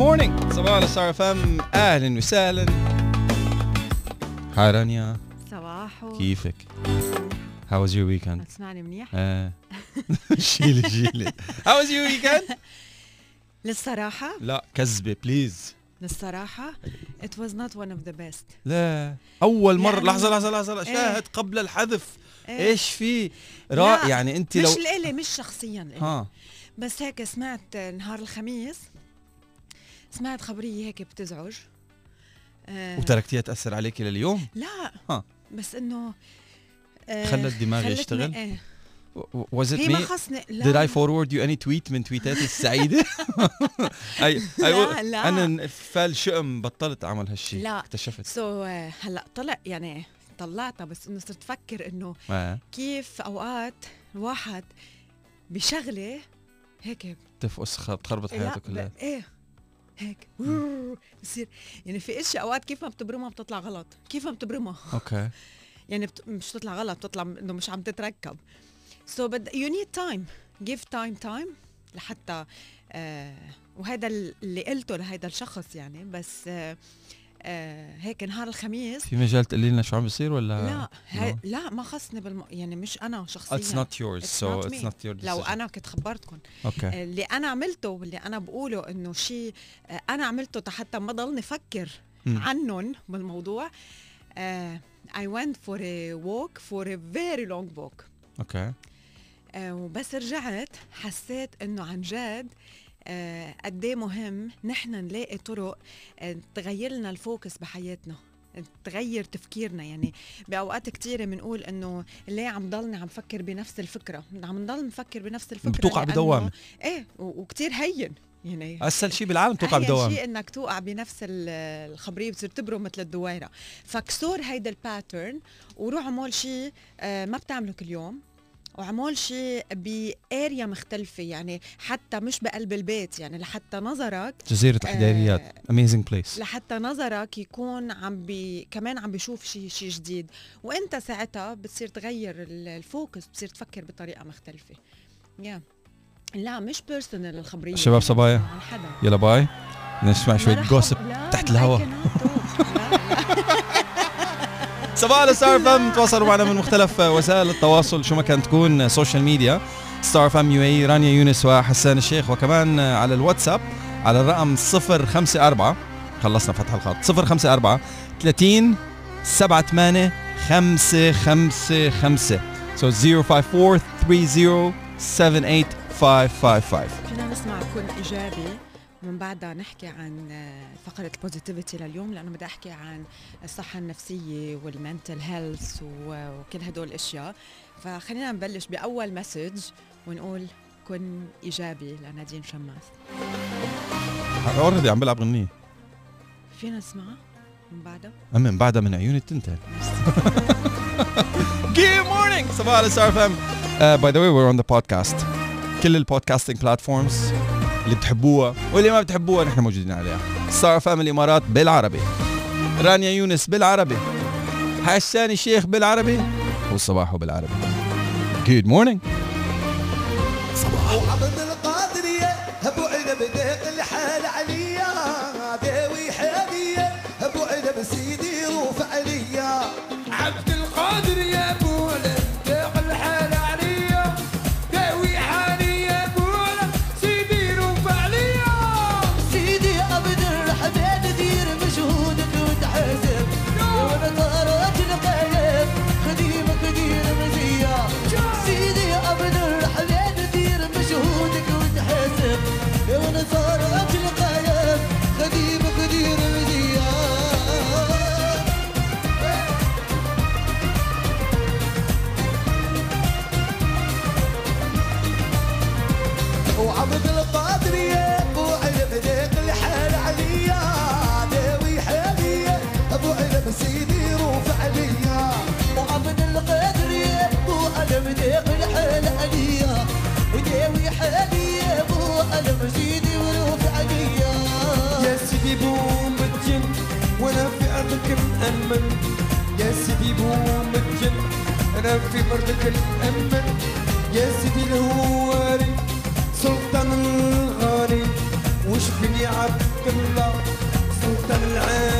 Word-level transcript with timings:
Morning 0.00 0.52
صباحو 0.52 0.72
على 0.72 0.86
ستار 0.86 1.10
اف 1.10 1.22
ام 1.22 1.60
أهلا 1.74 2.16
وسهلا. 2.18 2.66
Hi 4.56 4.70
رانيا 4.70 5.16
صباحو. 5.50 6.18
كيفك؟ 6.18 6.54
How 7.70 7.86
was 7.86 7.90
your 7.90 8.06
weekend? 8.22 8.46
تسمعني 8.48 8.82
منيح؟ 8.82 9.08
آه. 9.14 9.52
شيلي 10.38 10.90
شيلي. 10.90 11.32
How 11.66 11.82
was 11.82 11.86
your 11.88 12.10
weekend? 12.10 12.54
للصراحة. 13.64 14.30
لا 14.40 14.64
كذبة 14.74 15.16
please 15.24 15.74
للصراحة 16.02 16.72
it 17.22 17.38
was 17.42 17.50
not 17.52 17.72
one 17.76 17.90
of 17.90 18.08
the 18.08 18.12
best. 18.20 18.44
لا. 18.64 19.14
أول 19.42 19.78
مرة 19.78 19.94
يعني- 19.94 20.06
لحظة 20.06 20.30
لحظة 20.30 20.50
لحظة. 20.50 20.74
لا، 20.74 20.80
إيه. 20.80 20.94
شاهد 20.94 21.28
قبل 21.32 21.58
الحذف. 21.58 22.06
إيه. 22.48 22.58
إيش 22.68 22.90
في؟ 22.90 23.30
را 23.70 23.96
لا، 23.96 24.06
يعني 24.08 24.36
أنت 24.36 24.56
مش 24.58 24.64
لو 24.64 24.82
لإلي 24.82 25.12
مش 25.12 25.28
شخصيا 25.28 25.84
لإلي 25.84 26.00
ها. 26.00 26.26
بس 26.78 27.02
هيك 27.02 27.24
سمعت 27.24 27.76
نهار 27.76 28.18
الخميس 28.18 28.76
سمعت 30.10 30.40
خبرية 30.40 30.86
هيك 30.86 31.02
بتزعج 31.02 31.56
آه 32.68 32.98
وتركتيها 32.98 33.40
تأثر 33.40 33.74
عليك 33.74 34.00
لليوم؟ 34.00 34.46
لا 34.54 34.92
ها. 35.10 35.24
بس 35.54 35.74
إنه 35.74 36.14
آه 37.08 37.26
خلت 37.26 37.54
دماغي 37.54 37.92
يشتغل؟ 37.92 38.34
إيه 38.34 38.62
Was 39.54 39.66
it 39.68 39.72
هي 39.72 39.88
ما 39.88 39.98
me? 39.98 40.02
خصني 40.02 40.44
لا 40.48 40.64
Did 40.64 40.88
I 40.88 40.92
forward 40.92 41.32
you 41.32 41.40
any 41.48 41.68
tweet 41.68 41.92
من 41.92 42.04
تويتاتي 42.04 42.44
السعيدة؟ 42.50 43.04
أي 44.24 44.42
لا، 44.58 45.02
لا. 45.02 45.28
أنا 45.28 45.66
فال 45.66 46.16
شؤم 46.16 46.62
بطلت 46.62 47.04
أعمل 47.04 47.28
هالشيء 47.28 47.62
لا. 47.62 47.78
اكتشفت 47.78 48.26
سو 48.26 48.62
هلأ 49.02 49.24
طلع 49.34 49.58
يعني 49.66 50.04
طلعتها 50.38 50.84
بس 50.84 51.06
إنه 51.08 51.18
صرت 51.18 51.42
أفكر 51.42 51.88
إنه 51.88 52.14
آه. 52.30 52.58
كيف 52.72 53.20
أوقات 53.20 53.74
الواحد 54.14 54.64
بشغلة 55.50 56.20
هيك 56.82 57.16
تفقس 57.40 57.78
لا 58.32 58.38
حياته 58.40 58.60
كلها 58.60 58.90
إيه 59.00 59.22
هيك. 60.00 60.28
بصير. 61.22 61.48
يعني 61.86 62.00
في 62.00 62.20
اشياء 62.20 62.42
أوقات 62.42 62.64
كيف 62.64 62.82
ما 62.82 62.88
بتبرمها 62.88 63.28
بتطلع 63.28 63.58
غلط. 63.58 63.86
كيف 64.08 64.24
ما 64.24 64.30
بتبرمها. 64.30 64.76
okay. 64.92 65.30
يعني 65.88 66.06
بت... 66.06 66.28
مش 66.28 66.50
بتطلع 66.50 66.74
غلط 66.74 66.98
بتطلع 66.98 67.22
إنه 67.22 67.52
مش 67.52 67.70
عم 67.70 67.82
تتركب. 67.82 68.36
so 69.06 69.28
but 69.28 69.54
you 69.54 69.68
need 69.68 69.86
time 69.86 70.26
give 70.62 70.84
time 70.84 71.14
time 71.14 71.48
لحتى 71.94 72.44
آه 72.92 73.36
وهذا 73.76 74.06
اللي 74.06 74.62
قلته 74.62 74.96
لهيدا 74.96 75.28
الشخص 75.28 75.76
يعني. 75.76 76.04
بس 76.04 76.48
آه 76.48 76.76
آه 77.42 77.96
هيك 77.96 78.22
نهار 78.22 78.48
الخميس. 78.48 79.06
في 79.06 79.16
مجال 79.16 79.44
تقولي 79.44 79.70
لنا 79.70 79.82
شو 79.82 79.96
عم 79.96 80.02
بيصير 80.02 80.32
ولا 80.32 80.88
لا. 81.14 81.38
لا 81.44 81.70
ما 81.70 81.82
خصني 81.82 82.20
بالم... 82.20 82.44
يعني 82.50 82.76
مش 82.76 83.02
أنا 83.02 83.26
شخصيا. 83.26 83.58
So 83.58 83.60
not 83.60 83.88
it's 83.94 84.70
me. 84.70 84.82
not 84.82 85.04
your 85.04 85.14
decision. 85.14 85.24
لو 85.24 85.42
أنا 85.42 85.66
كنت 85.66 85.86
خبرتكم. 85.86 86.38
okay. 86.64 87.02
اللي 87.02 87.22
أنا 87.22 87.48
عملته 87.48 87.88
واللي 87.88 88.16
أنا 88.16 88.38
بقوله 88.38 88.88
إنه 88.88 89.12
شيء 89.12 89.54
آه، 89.86 90.00
أنا 90.10 90.26
عملته 90.26 90.70
حتى 90.70 90.98
ما 90.98 91.12
ضلني 91.12 91.40
أفكر. 91.40 91.90
عنهم 92.26 92.94
بالموضوع. 93.08 93.70
آه، 94.38 94.80
I 95.14 95.26
went 95.26 95.56
for 95.66 95.78
a 95.78 96.14
walk 96.14 96.60
for 96.70 96.86
a 96.86 96.98
very 97.16 97.46
long 97.46 97.78
walk. 97.78 98.04
okay. 98.38 98.72
آه، 99.54 99.74
وبس 99.74 100.14
رجعت 100.14 100.76
حسيت 100.92 101.50
إنه 101.62 101.84
عن 101.84 102.00
جد 102.00 102.16
آه، 102.16 102.46
قد 103.64 103.84
إيه 103.84 103.94
مهم 103.96 104.50
نحن 104.64 104.90
نلاقي 104.90 105.38
طرق 105.38 105.78
آه، 106.20 106.36
تغير 106.54 106.92
لنا 106.92 107.10
ال 107.10 107.18
focus 107.18 107.58
بحياتنا 107.58 108.14
تغير 108.84 109.24
تفكيرنا. 109.24 109.84
يعني 109.84 110.12
بأوقات 110.48 110.90
كثيره 110.90 111.24
بنقول 111.24 111.62
إنه 111.64 112.04
ليه 112.28 112.48
عم 112.48 112.70
ضلني 112.70 112.96
عم 112.96 113.06
فكر 113.06 113.42
بنفس 113.42 113.80
الفكرة؟ 113.80 114.24
عم 114.44 114.58
نضل 114.62 114.86
نفكر 114.86 115.22
بنفس 115.22 115.52
الفكرة 115.52 115.70
بتوقع 115.70 116.04
بدوامة. 116.04 116.50
إيه 116.84 117.06
و- 117.18 117.40
وكتير 117.40 117.70
هين. 117.72 118.14
يعني 118.44 118.78
أسهل 118.86 119.12
شيء 119.12 119.26
بالعالم 119.26 119.54
توقع 119.54 119.78
بدوام 119.78 120.10
شيء 120.10 120.24
إنك 120.24 120.50
توقع 120.50 120.78
بنفس 120.78 121.16
ال- 121.22 121.92
الخبرية 121.92 122.30
بتصير 122.30 122.48
تبرم 122.48 122.82
مثل 122.82 122.92
الدويره 123.02 123.50
فكسور 123.84 124.40
هيدا 124.42 124.70
ال 124.70 124.79
pattern 124.79 125.40
وروح 125.76 126.04
اعمل 126.04 126.34
شيء 126.34 126.72
آه، 127.00 127.24
ما 127.24 127.38
بتعمله 127.38 127.72
كل 127.72 127.88
يوم. 127.88 128.20
وعمل 128.80 129.18
شيء 129.18 129.66
ب 129.72 129.91
area 129.91 130.66
مختلفة 130.66 131.22
يعني 131.22 131.60
حتى 131.78 132.20
مش 132.20 132.40
بقلب 132.40 132.72
البيت 132.72 133.18
يعني 133.18 133.38
لحتى 133.38 133.76
نظرك 133.76 134.34
جزيرة 134.50 134.80
الحداريات 134.84 135.42
amazing 135.70 136.04
place 136.06 136.38
لحتى 136.38 136.74
نظرك 136.74 137.38
يكون 137.38 137.90
عم 137.90 138.22
بي 138.22 138.68
كمان 138.70 138.98
عم 138.98 139.10
بيشوف 139.10 139.44
شيء 139.44 139.68
شيء 139.68 139.90
جديد. 139.90 140.30
وإنت 140.62 140.96
ساعتها 140.96 141.54
بتصير 141.54 141.88
تغير 141.88 142.42
ال- 142.42 142.68
ال 142.68 142.78
focus 142.78 143.26
بتصير 143.26 143.48
تفكر 143.48 143.84
بطريقة 143.84 144.24
مختلفة. 144.24 144.74
يا 145.42 145.60
لا 146.34 146.60
مش 146.60 146.82
personal 146.88 147.38
الخبرية. 147.38 147.74
شباب 147.74 148.00
صبايا. 148.00 148.42
يلا 149.02 149.16
bye. 149.16 149.46
نسمع 150.02 150.34
رح- 150.34 150.70
gossip 150.70 150.96
تحت 151.32 151.50
الهواء. 151.50 151.88
صباحو 155.00 155.32
ستار 155.32 155.60
فام 155.60 155.92
تواصلوا 155.92 156.26
معنا 156.26 156.44
من 156.44 156.56
مختلف 156.56 157.00
وسائل 157.00 157.50
التواصل 157.50 158.04
شو 158.04 158.14
ما 158.14 158.22
كانت 158.22 158.46
تكون 158.46 158.88
سوشيال 158.88 159.22
ميديا 159.22 159.60
ستار 160.02 160.30
فام 160.30 160.50
UAE 160.50 160.86
رانيا 160.86 161.10
يونس 161.10 161.46
وحسان 161.46 161.98
الشيخ 161.98 162.30
وكمان 162.30 162.80
على 162.80 163.14
الواتساب 163.14 163.60
على 164.04 164.20
الرقم 164.20 164.56
054 164.74 165.76
خلصنا 166.22 166.52
فتح 166.52 166.74
الخط 166.74 166.96
054 167.10 167.80
30 168.22 168.76
78 169.24 170.10
555 170.48 172.40
so 172.76 172.84
054 172.84 173.80
30 174.08 174.72
78555 174.98 176.88
فينا 177.08 177.26
نسمع 177.26 177.60
كن 177.74 177.84
إيجابي. 177.96 178.48
ومن 179.02 179.18
بعدها 179.18 179.54
نحكي 179.54 179.86
عن 179.86 180.28
فقرة 180.86 181.10
ال 181.14 181.20
positivity 181.20 181.76
لليوم 181.76 182.14
لأنه 182.14 182.30
بدي 182.30 182.44
أحكي 182.44 182.70
عن 182.70 183.04
الصحة 183.44 183.78
النفسية 183.78 184.56
وال 184.64 184.78
mental 184.78 185.20
health 185.20 185.82
وكل 185.82 186.62
هدول 186.62 186.88
الأشياء. 186.88 187.34
فخلينا 187.84 188.32
نبلش 188.32 188.66
بأول 188.66 189.14
message 189.14 189.60
ونقول 190.06 190.46
كن 190.88 191.24
إيجابي 191.44 191.96
لنادين 191.96 192.42
شماس. 192.42 192.84
already 194.58 194.90
عم 194.90 195.00
بلعب 195.00 195.20
غنية. 195.20 195.46
فينا 196.60 196.78
نسمعها 196.78 197.16
من 197.72 197.82
بعدها 197.82 198.12
من 198.32 198.58
بعدها 198.58 198.82
من 198.82 198.94
عيوني 198.94 199.16
التنتين. 199.16 199.58
Good 201.74 202.06
morning! 202.06 202.52
صباحو 202.52 202.74
على 202.74 202.90
ستار 202.90 203.10
by 203.80 204.12
the 204.12 204.20
way 204.20 204.28
we're 204.28 204.46
on 204.46 204.56
the 204.56 204.62
podcast 204.68 205.16
كل 205.82 205.96
ال 205.96 206.01
podcasting 206.01 206.56
platforms 206.56 207.32
اللي 207.90 208.00
بتحبوها 208.00 208.54
واللي 208.72 208.90
ما 208.90 209.00
بتحبوها 209.02 209.44
نحن 209.44 209.60
موجودين 209.60 209.92
عليها. 209.92 210.18
ستار 210.50 210.80
فام 210.80 211.00
الامارات 211.00 211.42
بالعربي. 211.48 211.98
رانيا 212.82 213.10
يونس 213.10 213.46
بالعربي. 213.46 213.96
حسان 214.84 215.30
الشيخ 215.30 215.66
بالعربي. 215.66 216.20
والصباح 216.72 217.16
بالعربي. 217.16 217.48
Good 218.46 218.66
morning. 218.66 218.98
وعبد 220.94 221.38
هجوم 290.20 290.72
الجن 290.74 291.16
أنا 291.78 291.98
في 291.98 292.18
مربك 292.30 292.62
الأمن. 292.66 293.32
يا 294.14 294.26
سيدي 294.42 294.62
الهواري 294.66 295.74
سلطان 296.42 296.92
الغالي 296.92 298.02
وش 298.68 298.82
بني 299.02 299.26
عبد 299.26 299.86
الله؟ 299.86 300.34
سلطان 301.02 301.42
العالي. 301.52 301.99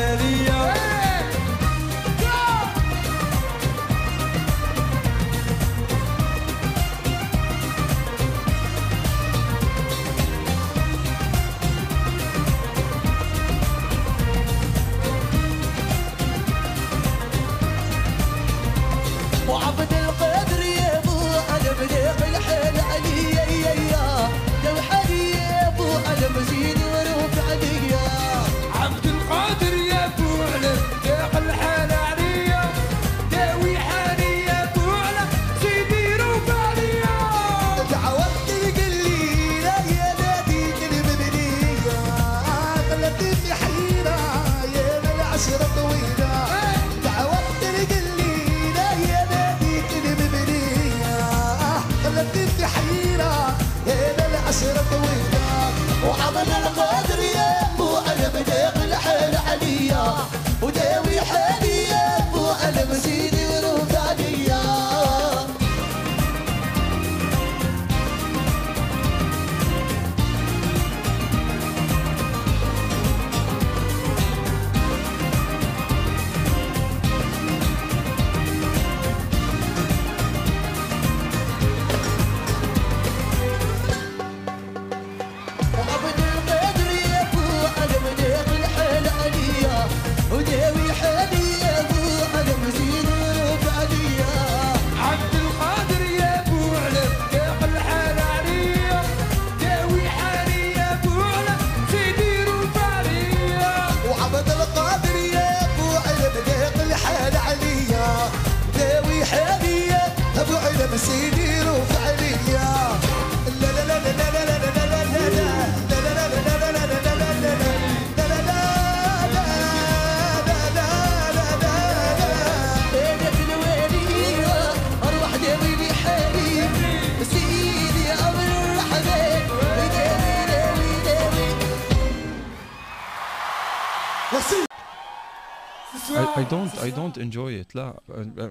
I, 136.13 136.41
I 136.41 136.43
don't 136.43 136.77
I 136.77 136.89
don't 136.89 137.17
enjoy 137.17 137.53
it 137.53 137.75
لا 137.75 137.99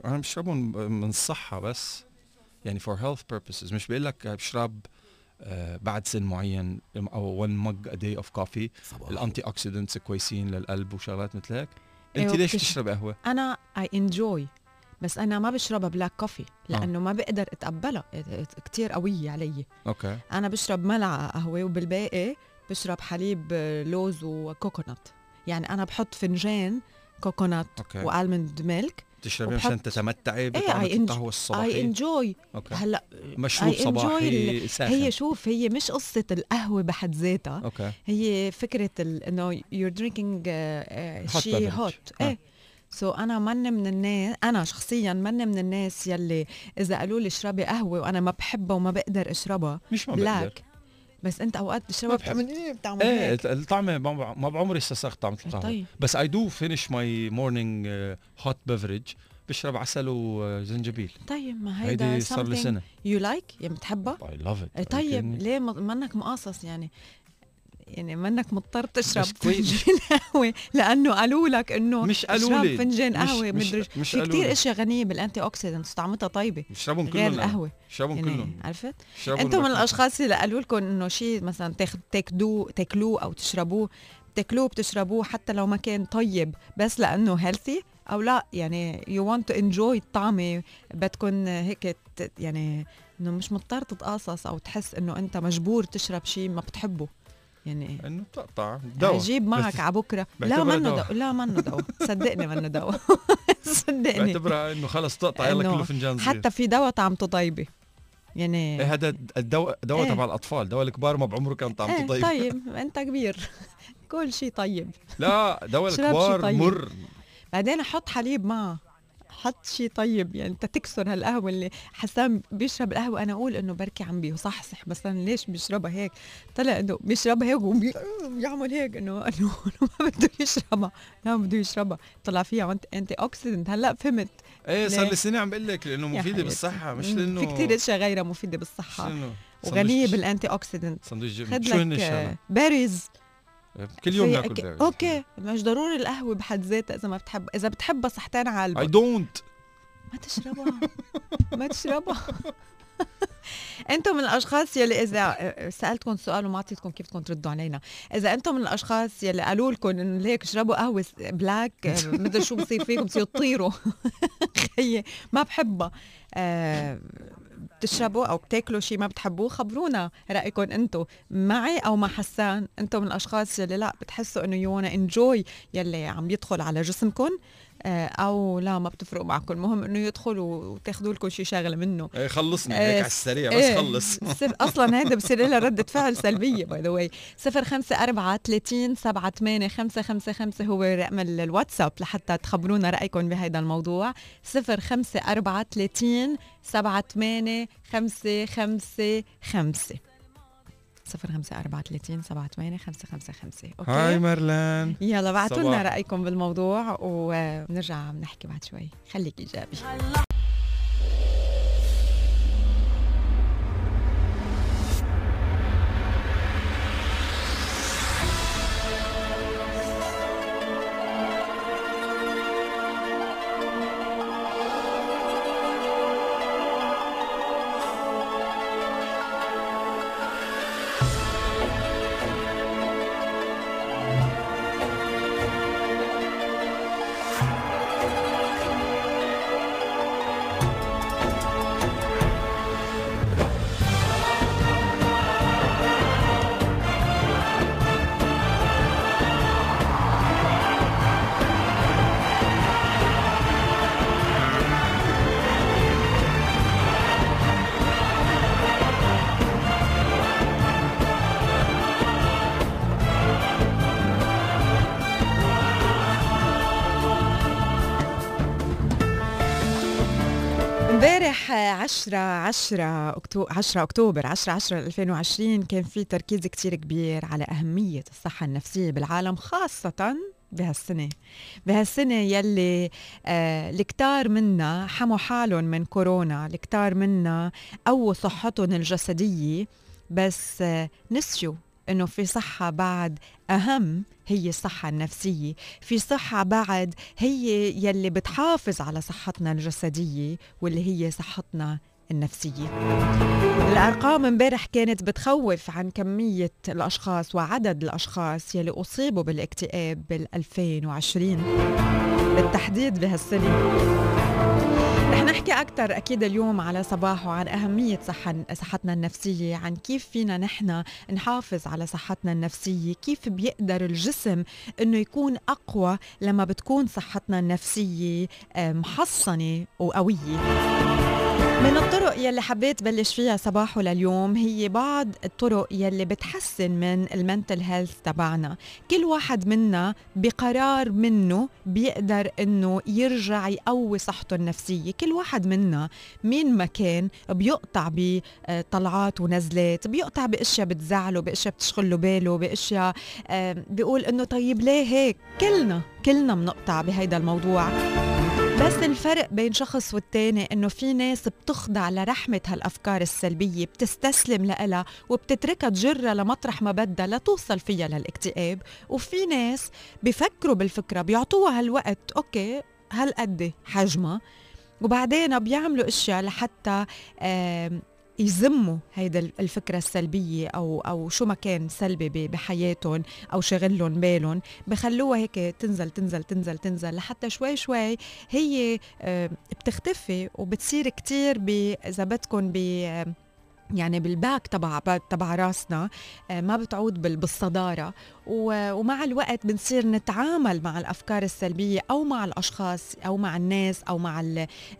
أنا 0.05 0.19
بشربهم 0.19 0.73
من 1.01 1.09
الصحة 1.09 1.61
بس 1.61 2.05
يعني 2.65 2.81
for 2.81 2.97
health 2.97 3.21
purposes. 3.37 3.73
مش 3.73 3.87
بقول 3.87 4.05
لك 4.05 4.27
بشرب 4.27 4.81
آه، 5.43 5.77
بعد 5.83 6.07
سن 6.07 6.23
معين 6.23 6.81
أو 6.97 7.23
1 7.23 7.51
mug 7.51 7.89
a 7.91 7.95
day 7.97 8.23
of 8.23 8.41
coffee. 8.43 8.69
ال 9.11 9.41
antioxidants 9.41 9.99
كويسين 9.99 10.51
للقلب 10.51 10.95
وشغلات 10.95 11.37
مثل 11.37 11.55
هيك. 11.55 11.69
انت 12.17 12.31
إيه، 12.31 12.37
ليش 12.37 12.55
وبتش- 12.55 12.63
تشرب 12.69 12.89
قهوة؟ 12.89 13.17
أنا 13.27 13.57
I 13.79 13.89
enjoy 13.95 14.47
بس 15.03 15.19
أنا 15.19 15.39
ما 15.39 15.51
بشربها 15.51 15.89
black 15.89 16.13
coffee 16.17 16.45
لأنه 16.69 16.99
ما 17.01 17.13
بقدر 17.13 17.43
أتقبلها. 17.43 18.05
كتير 18.65 18.93
قوية 18.93 19.31
علي. 19.31 19.67
okay. 19.87 20.19
أنا 20.33 20.49
بشرب 20.49 20.85
ملعقة 20.85 21.27
قهوة 21.27 21.65
وبالباقي 21.65 22.35
بشرب 22.71 23.01
حليب 23.01 23.49
آه، 23.53 23.83
لوز 23.83 24.25
و 24.25 24.35
coconut 24.35 25.09
يعني 25.47 25.71
أنا 25.71 25.85
بحط 25.85 26.15
فنجان 26.15 26.81
coconut 27.21 27.67
okay. 27.79 27.99
و 27.99 28.08
almond 28.08 28.63
milk 28.63 29.05
تشربي 29.23 29.55
وبحط- 29.55 29.67
مشان 29.67 29.83
تتمتعي 29.83 30.41
إيه 30.41 30.49
بطعمة 30.51 30.89
I 30.89 30.91
enjoy- 30.93 30.95
القهوة 30.95 31.33
I 31.63 31.81
enjoy 31.81 32.37
هلا 32.73 33.05
مشروب 33.39 33.75
صباحي 33.75 34.29
ال- 34.29 34.71
ساخن. 34.71 34.93
هي 34.93 35.11
شوف 35.11 35.49
هي 35.49 35.69
مش 35.69 35.91
قصة 35.91 36.25
القهوة 36.33 36.83
بحد 36.83 37.15
ذاتها. 37.15 37.61
okay. 37.65 37.91
هي 38.07 38.51
فكرة 38.51 38.91
إنه 39.01 39.61
you're 39.61 39.93
drinking 40.01 40.43
uh, 40.47 41.33
Hot 41.35 41.39
شيء. 41.39 41.71
hot. 41.71 41.95
إيه. 42.21 42.39
so 42.91 43.13
so 43.13 43.19
أنا 43.19 43.39
من 43.39 43.73
من 43.73 43.87
الناس 43.87 44.37
أنا 44.45 44.65
شخصيا 44.65 45.13
من 45.13 45.35
من 45.49 45.59
الناس 45.59 46.07
يلي 46.07 46.47
إذا 46.79 46.99
قالوا 46.99 47.21
لي 47.21 47.27
اشربي 47.27 47.65
قهوة 47.65 48.01
وأنا 48.01 48.21
ما 48.21 48.31
بحبها 48.31 48.77
وما 48.77 48.91
بقدر 48.91 49.31
أشربها 49.31 49.81
مش 49.93 50.09
ما 50.09 50.15
بقدر. 50.15 50.25
black 50.25 50.63
بس 51.25 51.41
انت 51.41 51.57
اوقات 51.57 51.83
بحب. 51.91 52.11
بتعمل 52.23 52.49
إيه؟ 52.49 52.73
بتعمل 52.73 53.03
إيه 53.03 53.39
الطعمه 53.45 53.99
ما 54.35 54.49
بعمري 54.49 54.79
استساغت 54.79 55.23
طعمه 55.23 55.37
القهوة. 55.47 55.63
طيب. 55.63 55.87
بس 56.01 56.17
I 56.17 56.29
do 56.29 56.49
finish 56.49 56.91
my 56.91 57.31
morning 57.31 57.89
hot 58.41 58.57
beverage 58.67 59.03
بشرب 59.49 59.77
عسل 59.77 60.05
وزنجبيل 60.09 61.13
طيب 61.29 61.63
ما 61.63 61.85
هيدا 61.89 62.21
صار 62.21 62.49
لي 62.49 62.57
سنة. 62.57 62.81
you 63.09 63.21
like 63.21 63.55
يعني 63.61 63.75
بتحبها 63.75 64.19
اي 64.31 64.37
love 64.37 64.65
it 64.77 64.93
طيب 64.93 65.35
ليه 65.43 65.59
ما- 65.59 65.73
منك 65.95 66.17
مقاصص 66.17 66.65
يعني؟ 66.65 66.91
يعني 67.95 68.17
منك 68.17 68.53
مضطر 68.53 68.87
تشرب. 68.87 69.25
فنجان 69.25 69.99
قهوة. 70.35 70.55
لأنه 70.75 71.15
قالوا 71.15 71.49
لك 71.49 71.73
إنه 71.73 72.03
مش 72.03 72.27
قالوا 72.27 72.59
لي. 72.65 72.77
فنجان 72.77 73.17
قهوة 73.17 73.53
مش- 73.53 73.67
مدري 73.69 73.85
مش 73.97 74.11
في 74.11 74.21
كثير. 74.27 74.53
إشياء 74.53 74.75
غنية 74.75 75.05
بال 75.05 75.43
antioxidants 75.43 75.95
طعمتها 75.95 76.27
طيبة. 76.27 76.65
بشربهم 76.71 77.09
غير 77.09 77.13
كلهم. 77.13 77.33
أنا. 77.35 77.45
القهوة. 77.45 77.71
بشربهم 77.91 78.17
يعني 78.17 78.31
كلهم. 78.35 78.53
عرفت؟ 78.65 78.95
أنتم 79.29 79.59
من. 79.61 79.67
الأشخاص 79.67 80.21
اللي 80.21 80.35
قالوا 80.35 80.61
لكم 80.61 80.77
إنه 80.77 81.09
شيء 81.09 81.43
مثلا 81.45 81.75
تاكلوه 82.13 82.71
تاكلوه 82.71 83.23
أو 83.23 83.33
تشربوه. 83.33 83.89
بتاكلوه 84.35 84.69
بتشربوه 84.69 85.25
حتى 85.25 85.53
لو 85.53 85.67
ما 85.67 85.77
كان 85.77 86.05
طيب 86.05 86.55
بس 86.77 87.01
لأنه 87.01 87.35
healthy 87.35 87.83
أو 88.11 88.21
لا. 88.23 88.47
يعني 88.53 89.05
you 89.09 89.33
want 89.33 89.49
to 89.49 89.55
enjoy 89.59 89.97
الطعمه 89.99 90.63
بدكم 90.95 91.47
هيك 91.47 91.97
يعني 92.39 92.87
إنه 93.21 93.31
مش 93.31 93.53
مضطر 93.53 93.83
تتقاصص 93.83 94.47
أو 94.47 94.59
تحس 94.59 94.95
إنه 94.95 95.17
أنت 95.19 95.37
مجبور 95.37 95.85
تشرب 95.85 96.25
شيء 96.25 96.49
ما 96.49 96.61
بتحبه. 96.61 97.09
يعني 97.67 97.99
إنه 98.07 98.23
بتقطع. 98.23 98.79
دواء. 98.97 99.19
جيب 99.19 99.47
معك 99.47 99.81
على 99.81 99.93
بكرة. 99.93 100.27
لا 100.41 100.65
منه 100.65 100.91
دواء. 100.91 101.13
لا 101.13 101.33
منه 101.33 101.61
دواء. 101.61 101.85
صدقني 102.09 102.47
منه 102.47 102.69
دواء. 102.69 103.01
صدقني. 103.63 104.33
بعتبرها 104.33 104.73
إنه 104.73 104.87
خلص 104.87 105.19
تقطع 105.19 105.49
يلا 105.49 105.63
كله 105.63 105.83
فنجان 105.85 106.19
صغير 106.19 106.29
حتى 106.39 106.51
في 106.51 106.67
دواء 106.67 106.91
طعمته 106.91 107.27
طيبة. 107.27 107.67
يعني 108.37 108.81
إيه 108.81 108.95
هذا 108.95 109.15
الدواء 109.37 109.79
دواء 109.83 110.05
إيه. 110.05 110.11
تبع 110.11 110.25
الأطفال. 110.25 110.69
دواء 110.69 110.83
الكبار 110.83 111.17
ما 111.17 111.27
بعمره 111.27 111.55
كان 111.55 111.73
طعمته 111.73 112.15
إيه 112.15 112.23
طيب. 112.23 112.23
طيب. 112.23 112.75
أنت 112.77 112.99
كبير. 112.99 113.51
كل 114.11 114.33
شيء 114.33 114.53
طيب. 114.57 114.91
لا 115.19 115.67
دواء 115.67 115.93
الكبار 115.93 116.41
طيب. 116.41 116.59
مر. 116.59 116.89
بعدين 117.53 117.83
حط 117.83 118.09
حليب 118.09 118.45
معه. 118.45 118.90
حط 119.43 119.67
شيء 119.67 119.91
طيب 119.95 120.37
يعني 120.37 120.51
أنت 120.53 120.67
تكسر 120.67 121.13
هالقهوة 121.13 121.51
اللي 121.51 121.71
حسام 121.93 122.43
بيشرب 122.53 122.93
القهوه 122.93 123.23
أنا 123.23 123.33
أقول 123.33 123.57
إنه 123.57 123.73
بركي 123.73 124.05
عم 124.05 124.21
بيصحصح 124.21 124.89
مثلا 124.89 125.19
ليش 125.25 125.47
بيشربها 125.47 125.91
هيك؟ 125.91 126.13
طلع 126.55 126.79
إنه 126.79 126.99
بيشربها 127.01 127.49
هيك 127.49 127.61
وبيعمل 127.63 128.71
هيك 128.71 128.97
إنه 129.01 129.27
إنه 129.27 129.51
ما 130.01 130.09
بده 130.09 130.31
يشربها 130.41 130.93
لا 131.25 131.37
بده 131.37 131.59
يشربها. 131.59 131.99
طلع 132.25 132.43
فيها 132.43 132.79
antioxidant 132.95 133.71
هلأ 133.71 133.95
فهمت. 133.95 134.29
إيه 134.69 134.89
صار؟ 134.89 135.11
لي 135.11 135.17
سنه 135.17 135.39
عم 135.39 135.51
بقول 135.51 135.69
لك 135.69 135.87
لأنه 135.87 136.09
مفيدة. 136.09 136.43
بالصحة 136.43 136.95
مش 136.95 137.07
لأنه 137.07 137.41
في 137.41 137.47
كثير 137.47 137.75
إشياء 137.75 137.99
غيرها 137.99 138.23
مفيدة 138.23 138.59
بالصحة. 138.59 139.13
وغنية 139.65 140.07
بال 140.07 140.47
antioxidant. 140.47 141.05
خد 141.05 141.65
شو 141.65 141.75
هن 141.75 141.93
لك 141.93 142.37
berries 142.51 143.05
كل 144.05 144.15
يوم 144.15 144.29
ناكل 144.31 144.49
okay- 144.55 144.61
berries 144.63 144.81
okay 144.83 145.25
مش 145.39 145.63
ضروري 145.65 145.97
القهوة 145.97 146.35
بحد 146.35 146.65
ذاتها 146.65 146.95
إذا 146.97 147.09
ما 147.09 147.17
بتحب 147.17 147.49
إذا 147.55 147.69
بتحبها 147.69 148.09
صحتين 148.11 148.49
على 148.49 148.81
اي 148.81 148.87
don't 148.87 149.39
ما 150.13 150.19
تشربها. 150.19 150.81
ما 151.53 151.67
تشربها. 151.67 152.27
أنتم 153.91 154.15
من 154.17 154.21
الأشخاص 154.21 154.77
يلي 154.77 155.03
إذا 155.03 155.55
سألتكم 155.71 156.17
سؤال 156.17 156.47
وما 156.47 156.57
أعطيتكم 156.57 156.91
كيف 156.91 157.07
بدكم 157.07 157.21
تردوا 157.21 157.51
علينا. 157.51 157.81
إذا 158.15 158.35
أنتم 158.35 158.55
من 158.55 158.61
الأشخاص 158.61 159.23
يلي 159.23 159.43
قالوا 159.43 159.73
لكم 159.73 159.89
إنه 159.89 160.19
ليك 160.19 160.43
اشربوا 160.43 160.75
قهوة 160.77 161.05
black 161.21 161.87
آه، 161.87 162.07
مدري 162.07 162.45
شو 162.45 162.57
بصير 162.57 162.85
فيكم 162.85 163.05
بتصيروا 163.05 163.27
تطيروا. 163.35 163.71
خيي 164.77 165.05
ما 165.33 165.43
بحبها. 165.43 165.91
آه، 166.35 166.99
بتشربوا 167.79 168.27
أو 168.27 168.37
بتاكلوا 168.37 168.81
شيء 168.81 168.99
ما 168.99 169.07
بتحبوه 169.07 169.49
خبرونا 169.49 170.11
رأيكم 170.31 170.63
أنتم 170.63 171.05
معي 171.31 171.79
أو 171.79 171.97
مع 171.97 172.09
حسان. 172.09 172.69
أنتم 172.79 173.01
من 173.01 173.07
الأشخاص 173.07 173.59
يلي 173.59 173.77
لا 173.77 173.95
بتحسوا 174.01 174.45
إنه 174.45 174.57
you 174.57 174.79
enjoy 174.79 175.45
يلي 175.75 176.07
عم 176.07 176.31
يدخل 176.31 176.61
على 176.61 176.83
جسمكم 176.83 177.31
أو 177.87 178.59
لا 178.59 178.79
ما 178.79 178.89
بتفرق 178.89 179.25
معكم. 179.25 179.55
المهم 179.55 179.85
إنه 179.85 179.99
يدخل 179.99 180.39
وتاخذوا 180.39 181.13
لكم 181.13 181.29
شي 181.29 181.45
شغلة 181.45 181.77
منه. 181.77 182.11
إيه 182.15 182.27
خلصني 182.29 182.79
إيه، 182.79 182.89
هيك 182.89 182.97
على 182.99 183.07
السريع 183.07 183.51
بس 183.51 183.57
إيه، 183.57 183.77
خلص. 183.77 184.19
أصلا 184.61 184.99
هيدا 185.01 185.15
بصير 185.15 185.49
لها 185.49 185.59
ردة 185.59 185.87
فعل 185.89 186.17
سلبية 186.17 186.65
by 186.65 186.81
the 186.81 186.89
way 186.89 187.11
054 187.47 188.39
30 188.45 188.95
78 188.95 189.69
555 189.69 190.67
هو 190.67 190.83
رقم 190.83 191.19
ال- 191.21 191.41
الواتساب 191.41 191.93
لحتى 192.01 192.37
تخبرونا 192.37 192.91
رأيكم 192.91 193.29
بهيدا 193.29 193.59
الموضوع. 193.59 194.15
054 194.55 195.65
30 195.71 196.37
78 196.65 197.67
555 197.93 200.10
054 201.17 201.83
30 201.83 202.23
78 202.23 202.79
555 202.79 203.71
okay؟ 203.81 203.91
هاي 203.91 204.19
مرلان 204.19 204.95
يلا 205.01 205.33
بعتوا 205.33 205.59
لنا 205.59 205.71
صباح. 205.71 205.93
رأيكم 205.93 206.25
بالموضوع 206.25 206.97
وبنرجع 207.01 208.11
بنحكي 208.11 208.49
بعد 208.49 208.65
شوي. 208.65 208.89
خليك 209.13 209.41
إيجابي. 209.41 209.77
10 271.81 272.17
10 272.19 273.11
أكتوبر 273.17 273.53
10 273.53 273.83
أكتوبر 273.83 274.27
10 274.27 274.53
10 274.53 274.79
2020 274.79 275.63
كان 275.63 275.83
في 275.83 276.05
تركيز 276.05 276.41
كتير 276.41 276.75
كبير 276.75 277.25
على 277.25 277.45
أهمية 277.45 278.05
الصحة 278.11 278.47
النفسية 278.47 278.91
بالعالم 278.91 279.37
خاصة 279.37 280.17
بهالسنة. 280.53 281.09
بهالسنة 281.67 282.15
يلي 282.15 282.91
آه 283.27 283.71
الكتار 283.71 284.29
منا 284.29 284.87
حموا 284.87 285.17
حالهم 285.17 285.65
من 285.65 285.85
كورونا 285.85 286.47
الكتار 286.47 286.95
منا 286.95 287.53
قووا 287.87 288.13
صحتهم 288.13 288.73
الجسدية 288.73 289.67
بس 290.11 290.63
آه 290.63 290.91
نسيوا 291.11 291.55
إنه 291.91 292.07
في 292.07 292.27
صحة 292.27 292.71
بعد 292.71 293.19
أهم 293.51 294.05
هي 294.27 294.49
الصحة 294.49 294.89
النفسية 294.89 295.55
في 295.81 295.99
صحة 295.99 296.43
بعد 296.43 296.95
هي 297.19 297.71
يلي 297.85 298.11
بتحافظ 298.11 298.81
على 298.81 299.01
صحتنا 299.01 299.53
الجسدية 299.53 300.37
واللي 300.61 300.87
هي 301.07 301.11
صحتنا 301.11 301.79
النفسية. 302.11 302.69
الأرقام 303.73 304.25
امبارح 304.25 304.67
كانت 304.67 305.03
بتخوف 305.03 305.71
عن 305.71 305.91
كمية 305.91 306.53
الأشخاص 306.69 307.35
وعدد 307.35 307.83
الأشخاص 307.83 308.55
يلي 308.55 308.71
أصيبوا 308.71 309.23
بالاكتئاب 309.23 310.03
بال 310.11 310.27
2020 310.35 311.43
بالتحديد 312.37 313.01
بهالسنة. 313.01 313.71
رح 315.11 315.23
نحكي 315.23 315.53
أكثر 315.53 315.97
أكيد 315.97 316.23
اليوم 316.23 316.61
على 316.61 316.83
صباح 316.83 317.27
وعن 317.27 317.49
أهمية 317.49 317.99
صحة 318.07 318.35
صحتنا 318.53 318.93
النفسية 318.93 319.57
عن 319.57 319.77
كيف 319.77 320.07
فينا 320.13 320.39
نحن 320.39 320.83
نحافظ 321.13 321.67
على 321.67 321.87
صحتنا 321.87 322.33
النفسية 322.33 322.95
كيف 322.95 323.29
بيقدر 323.29 323.85
الجسم 323.85 324.43
أنه 324.83 324.97
يكون 324.97 325.37
أقوى 325.49 325.99
لما 326.21 326.45
بتكون 326.45 326.87
صحتنا 326.87 327.39
النفسية 327.39 328.27
محصنة 328.57 329.65
وقوية. 329.79 330.41
من 331.63 331.77
الطرق 331.77 332.19
يلي 332.19 332.43
حبيت 332.43 332.83
بلش 332.83 333.15
فيها 333.15 333.37
صباحه 333.37 333.83
لليوم 333.83 334.37
هي 334.37 334.69
بعض 334.69 335.09
الطرق 335.25 335.67
يلي 335.71 336.05
بتحسن 336.05 336.71
من 336.71 337.13
المنتل 337.15 337.61
هيلث 337.61 337.95
تبعنا. 338.05 338.57
كل 338.91 339.05
واحد 339.05 339.49
منا 339.49 339.95
بقرار 340.17 340.91
منه 340.91 341.49
بيقدر 341.67 342.29
إنه 342.41 342.81
يرجع 342.87 343.49
يقوي 343.49 343.99
صحته 343.99 344.35
النفسية. 344.35 344.93
كل 345.01 345.13
واحد 345.13 345.47
منا 345.47 345.89
مين 346.25 346.57
ما 346.57 346.67
كان 346.67 347.09
بيقطع 347.31 347.89
بطلعات 347.93 349.21
ونزلات 349.21 349.87
بيقطع 349.87 350.27
بأشياء 350.27 350.67
بتزعله 350.67 351.21
بأشياء 351.21 351.55
بتشغله 351.55 351.97
باله 351.97 352.39
بأشياء 352.39 352.95
بيقول 353.71 354.01
إنه 354.01 354.25
طيب 354.25 354.61
ليه 354.61 354.85
هيك؟ 354.85 355.17
كلنا 355.41 355.81
كلنا 356.05 356.35
بنقطع 356.35 356.83
بهيدا 356.83 357.17
الموضوع. 357.17 357.69
بس 358.71 358.77
الفرق 358.77 359.29
بين 359.33 359.53
شخص 359.53 359.95
والتاني 359.95 360.49
إنه 360.53 360.69
في 360.69 360.93
ناس 360.93 361.29
بتخضع 361.29 361.91
لرحمة 361.91 362.41
هالأفكار 362.47 363.01
السلبية 363.01 363.65
بتستسلم 363.65 364.45
لها 364.45 364.85
وبتتركها 365.09 365.69
تجرها 365.69 366.15
لمطرح 366.15 366.63
ما 366.63 366.73
بدها 366.73 367.07
لتوصل 367.07 367.59
فيها 367.59 367.89
للاكتئاب. 367.89 368.63
وفي 368.89 369.27
ناس 369.27 369.71
بفكروا 370.03 370.55
بالفكرة 370.55 371.03
بيعطوها 371.03 371.59
هالوقت 371.59 372.13
أوكي 372.17 372.63
هالقد 372.93 373.53
حجمها. 373.65 374.21
وبعدين 374.81 375.39
بيعملوا 375.39 375.89
أشياء 375.89 376.23
لحتى 376.23 376.87
يزموا 378.21 378.77
هيدا 378.95 379.31
الفكرة 379.41 379.79
السلبية 379.79 380.49
أو 380.49 380.81
أو 380.81 381.09
شو 381.09 381.25
ما 381.25 381.35
كان 381.35 381.69
سلبي 381.69 382.29
بحياتهم 382.29 383.03
أو 383.33 383.41
شغلهم 383.41 384.01
بالهم 384.01 384.41
بخلوها 384.67 385.19
هيك 385.19 385.35
تنزل 385.35 385.91
تنزل 385.91 386.23
تنزل 386.23 386.59
تنزل 386.59 386.95
لحتى 386.95 387.31
شوي 387.31 387.57
شوي 387.57 387.97
هي 388.31 388.79
بتختفي 389.61 390.31
وبتصير 390.35 390.89
كتير 390.89 391.39
إذا 391.87 392.05
بدكم 392.05 392.53
يعني 393.75 394.01
بالباك 394.01 394.47
تبع 394.47 394.79
تبع 395.11 395.35
راسنا 395.35 395.89
آه، 396.31 396.41
ما 396.41 396.57
بتعود 396.57 397.03
بالصدارة. 397.03 397.95
ومع 398.27 399.05
الوقت 399.05 399.47
بنصير 399.47 399.87
نتعامل 399.87 400.63
مع 400.63 400.79
الأفكار 400.79 401.23
السلبية 401.23 401.81
أو 401.91 402.05
مع 402.05 402.25
الأشخاص 402.25 402.95
أو 403.07 403.17
مع 403.17 403.37
الناس 403.37 403.83
أو 403.89 403.99
مع 403.99 404.25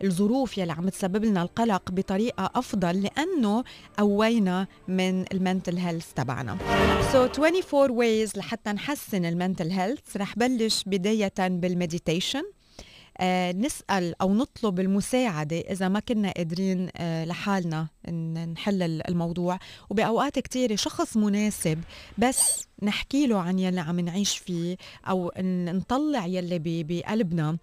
الظروف 0.03 0.57
يلي 0.57 0.71
عم 0.71 0.89
تسبب 0.89 1.25
لنا 1.25 1.41
القلق 1.41 1.91
بطريقة 1.91 2.51
أفضل 2.55 3.01
لأنه 3.01 3.63
قوينا 3.97 4.67
من 4.87 5.25
ال 5.33 5.39
mental 5.39 5.77
health 5.77 6.13
تبعنا. 6.13 6.57
So 7.13 7.15
24 7.15 7.89
ways 7.89 8.37
لحتى 8.37 8.71
نحسن 8.71 9.25
ال 9.25 9.32
mental 9.32 9.71
health. 9.71 10.17
رح 10.17 10.35
بلش 10.37 10.83
بداية 10.87 11.33
بال 11.39 11.55
meditation. 11.55 12.43
نسأل 13.51 14.21
أو 14.21 14.33
نطلب 14.33 14.79
المساعدة 14.79 15.59
إذا 15.59 15.87
ما 15.87 15.99
كنا 15.99 16.31
قادرين 16.31 16.89
آه، 16.97 17.25
لحالنا 17.25 17.87
نحل 18.53 18.83
الموضوع. 18.83 19.59
وبأوقات 19.89 20.39
كتيرة 20.39 20.75
شخص 20.75 21.17
مناسب 21.17 21.79
بس 22.17 22.67
نحكي 22.83 23.27
له 23.27 23.39
عن 23.39 23.59
يلي 23.59 23.81
عم 23.81 23.99
نعيش 23.99 24.37
فيه 24.37 24.77
أو 25.07 25.31
نطلع 25.37 26.25
يلي 26.25 26.83
بقلبنا. 26.83 27.57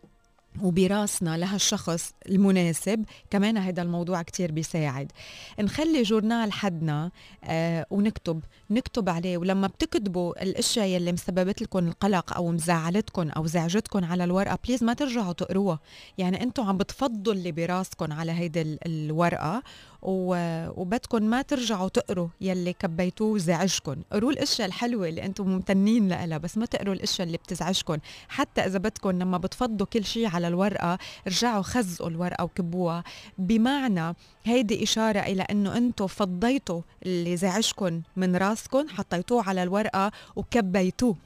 وبراسنا 0.63 1.37
لهالشخص 1.37 2.13
المناسب 2.29 3.05
كمان 3.31 3.57
هذا 3.57 3.83
الموضوع 3.83 4.23
كتير 4.23 4.53
بيساعد. 4.53 5.13
نخلي 5.61 6.03
جورنال 6.03 6.53
حدنا 6.53 7.11
آه 7.45 7.87
ونكتب 7.91 8.41
نكتب 8.71 9.09
عليه 9.09 9.39
ولما 9.39 9.67
بتكتبوا 9.67 10.43
الأشياء 10.43 10.87
يلي 10.87 11.13
مسببت 11.13 11.63
لكم 11.63 11.89
القلق 11.89 12.37
أو 12.37 12.51
مزعلتكم 12.51 13.29
أو 13.29 13.47
زعجتكم 13.47 14.05
على 14.05 14.25
الورقة 14.25 14.59
بليز 14.65 14.85
ما 14.85 14.95
ترجعوا 14.95 15.33
تقروها. 15.33 15.79
يعني 16.19 16.43
أنتم 16.43 16.63
عم 16.63 16.77
بتفضوا 16.77 17.33
اللي 17.33 17.53
براسكم 17.53 18.13
على 18.13 18.33
هيدي 18.33 18.79
الورقة 18.87 19.63
وبدكم 20.03 21.23
ما 21.23 21.43
ترجعوا 21.43 21.89
تقروا 21.89 22.29
يلي 22.41 22.73
كبيتوه 22.73 23.29
وزعجكم 23.29 23.97
قروا 24.13 24.31
الاشياء 24.31 24.69
الحلوة 24.69 25.09
اللي 25.09 25.25
أنتم 25.25 25.49
ممتنين 25.49 26.09
لها 26.09 26.39
بس 26.39 26.59
ما 26.59 26.67
تقروا 26.67 26.95
الاشياء 26.95 27.27
اللي 27.27 27.39
بتزعجكم 27.39 27.99
حتى 28.29 28.61
إذا 28.61 28.79
بدكم 28.79 29.11
لما 29.11 29.39
بتفضوا 29.39 29.87
كل 29.87 30.05
شيء 30.05 30.27
على 30.27 30.49
الورقة 30.49 30.99
رجعوا 31.27 31.63
خزقوا 31.63 32.09
الورقة 32.11 32.45
وكبوها. 32.45 33.05
بمعنى 33.39 34.15
هيدي 34.45 34.83
إشارة 34.83 35.19
إلى 35.21 35.43
إنه 35.43 35.77
أنتم 35.77 36.07
فضيتوا 36.07 36.83
اللي 37.07 37.37
زعجكم 37.37 38.03
من 38.17 38.37
راسكم 38.37 38.89
حطيتوه 38.89 39.49
على 39.49 39.63
الورقة 39.63 40.13
وكبيتوه. 40.37 41.17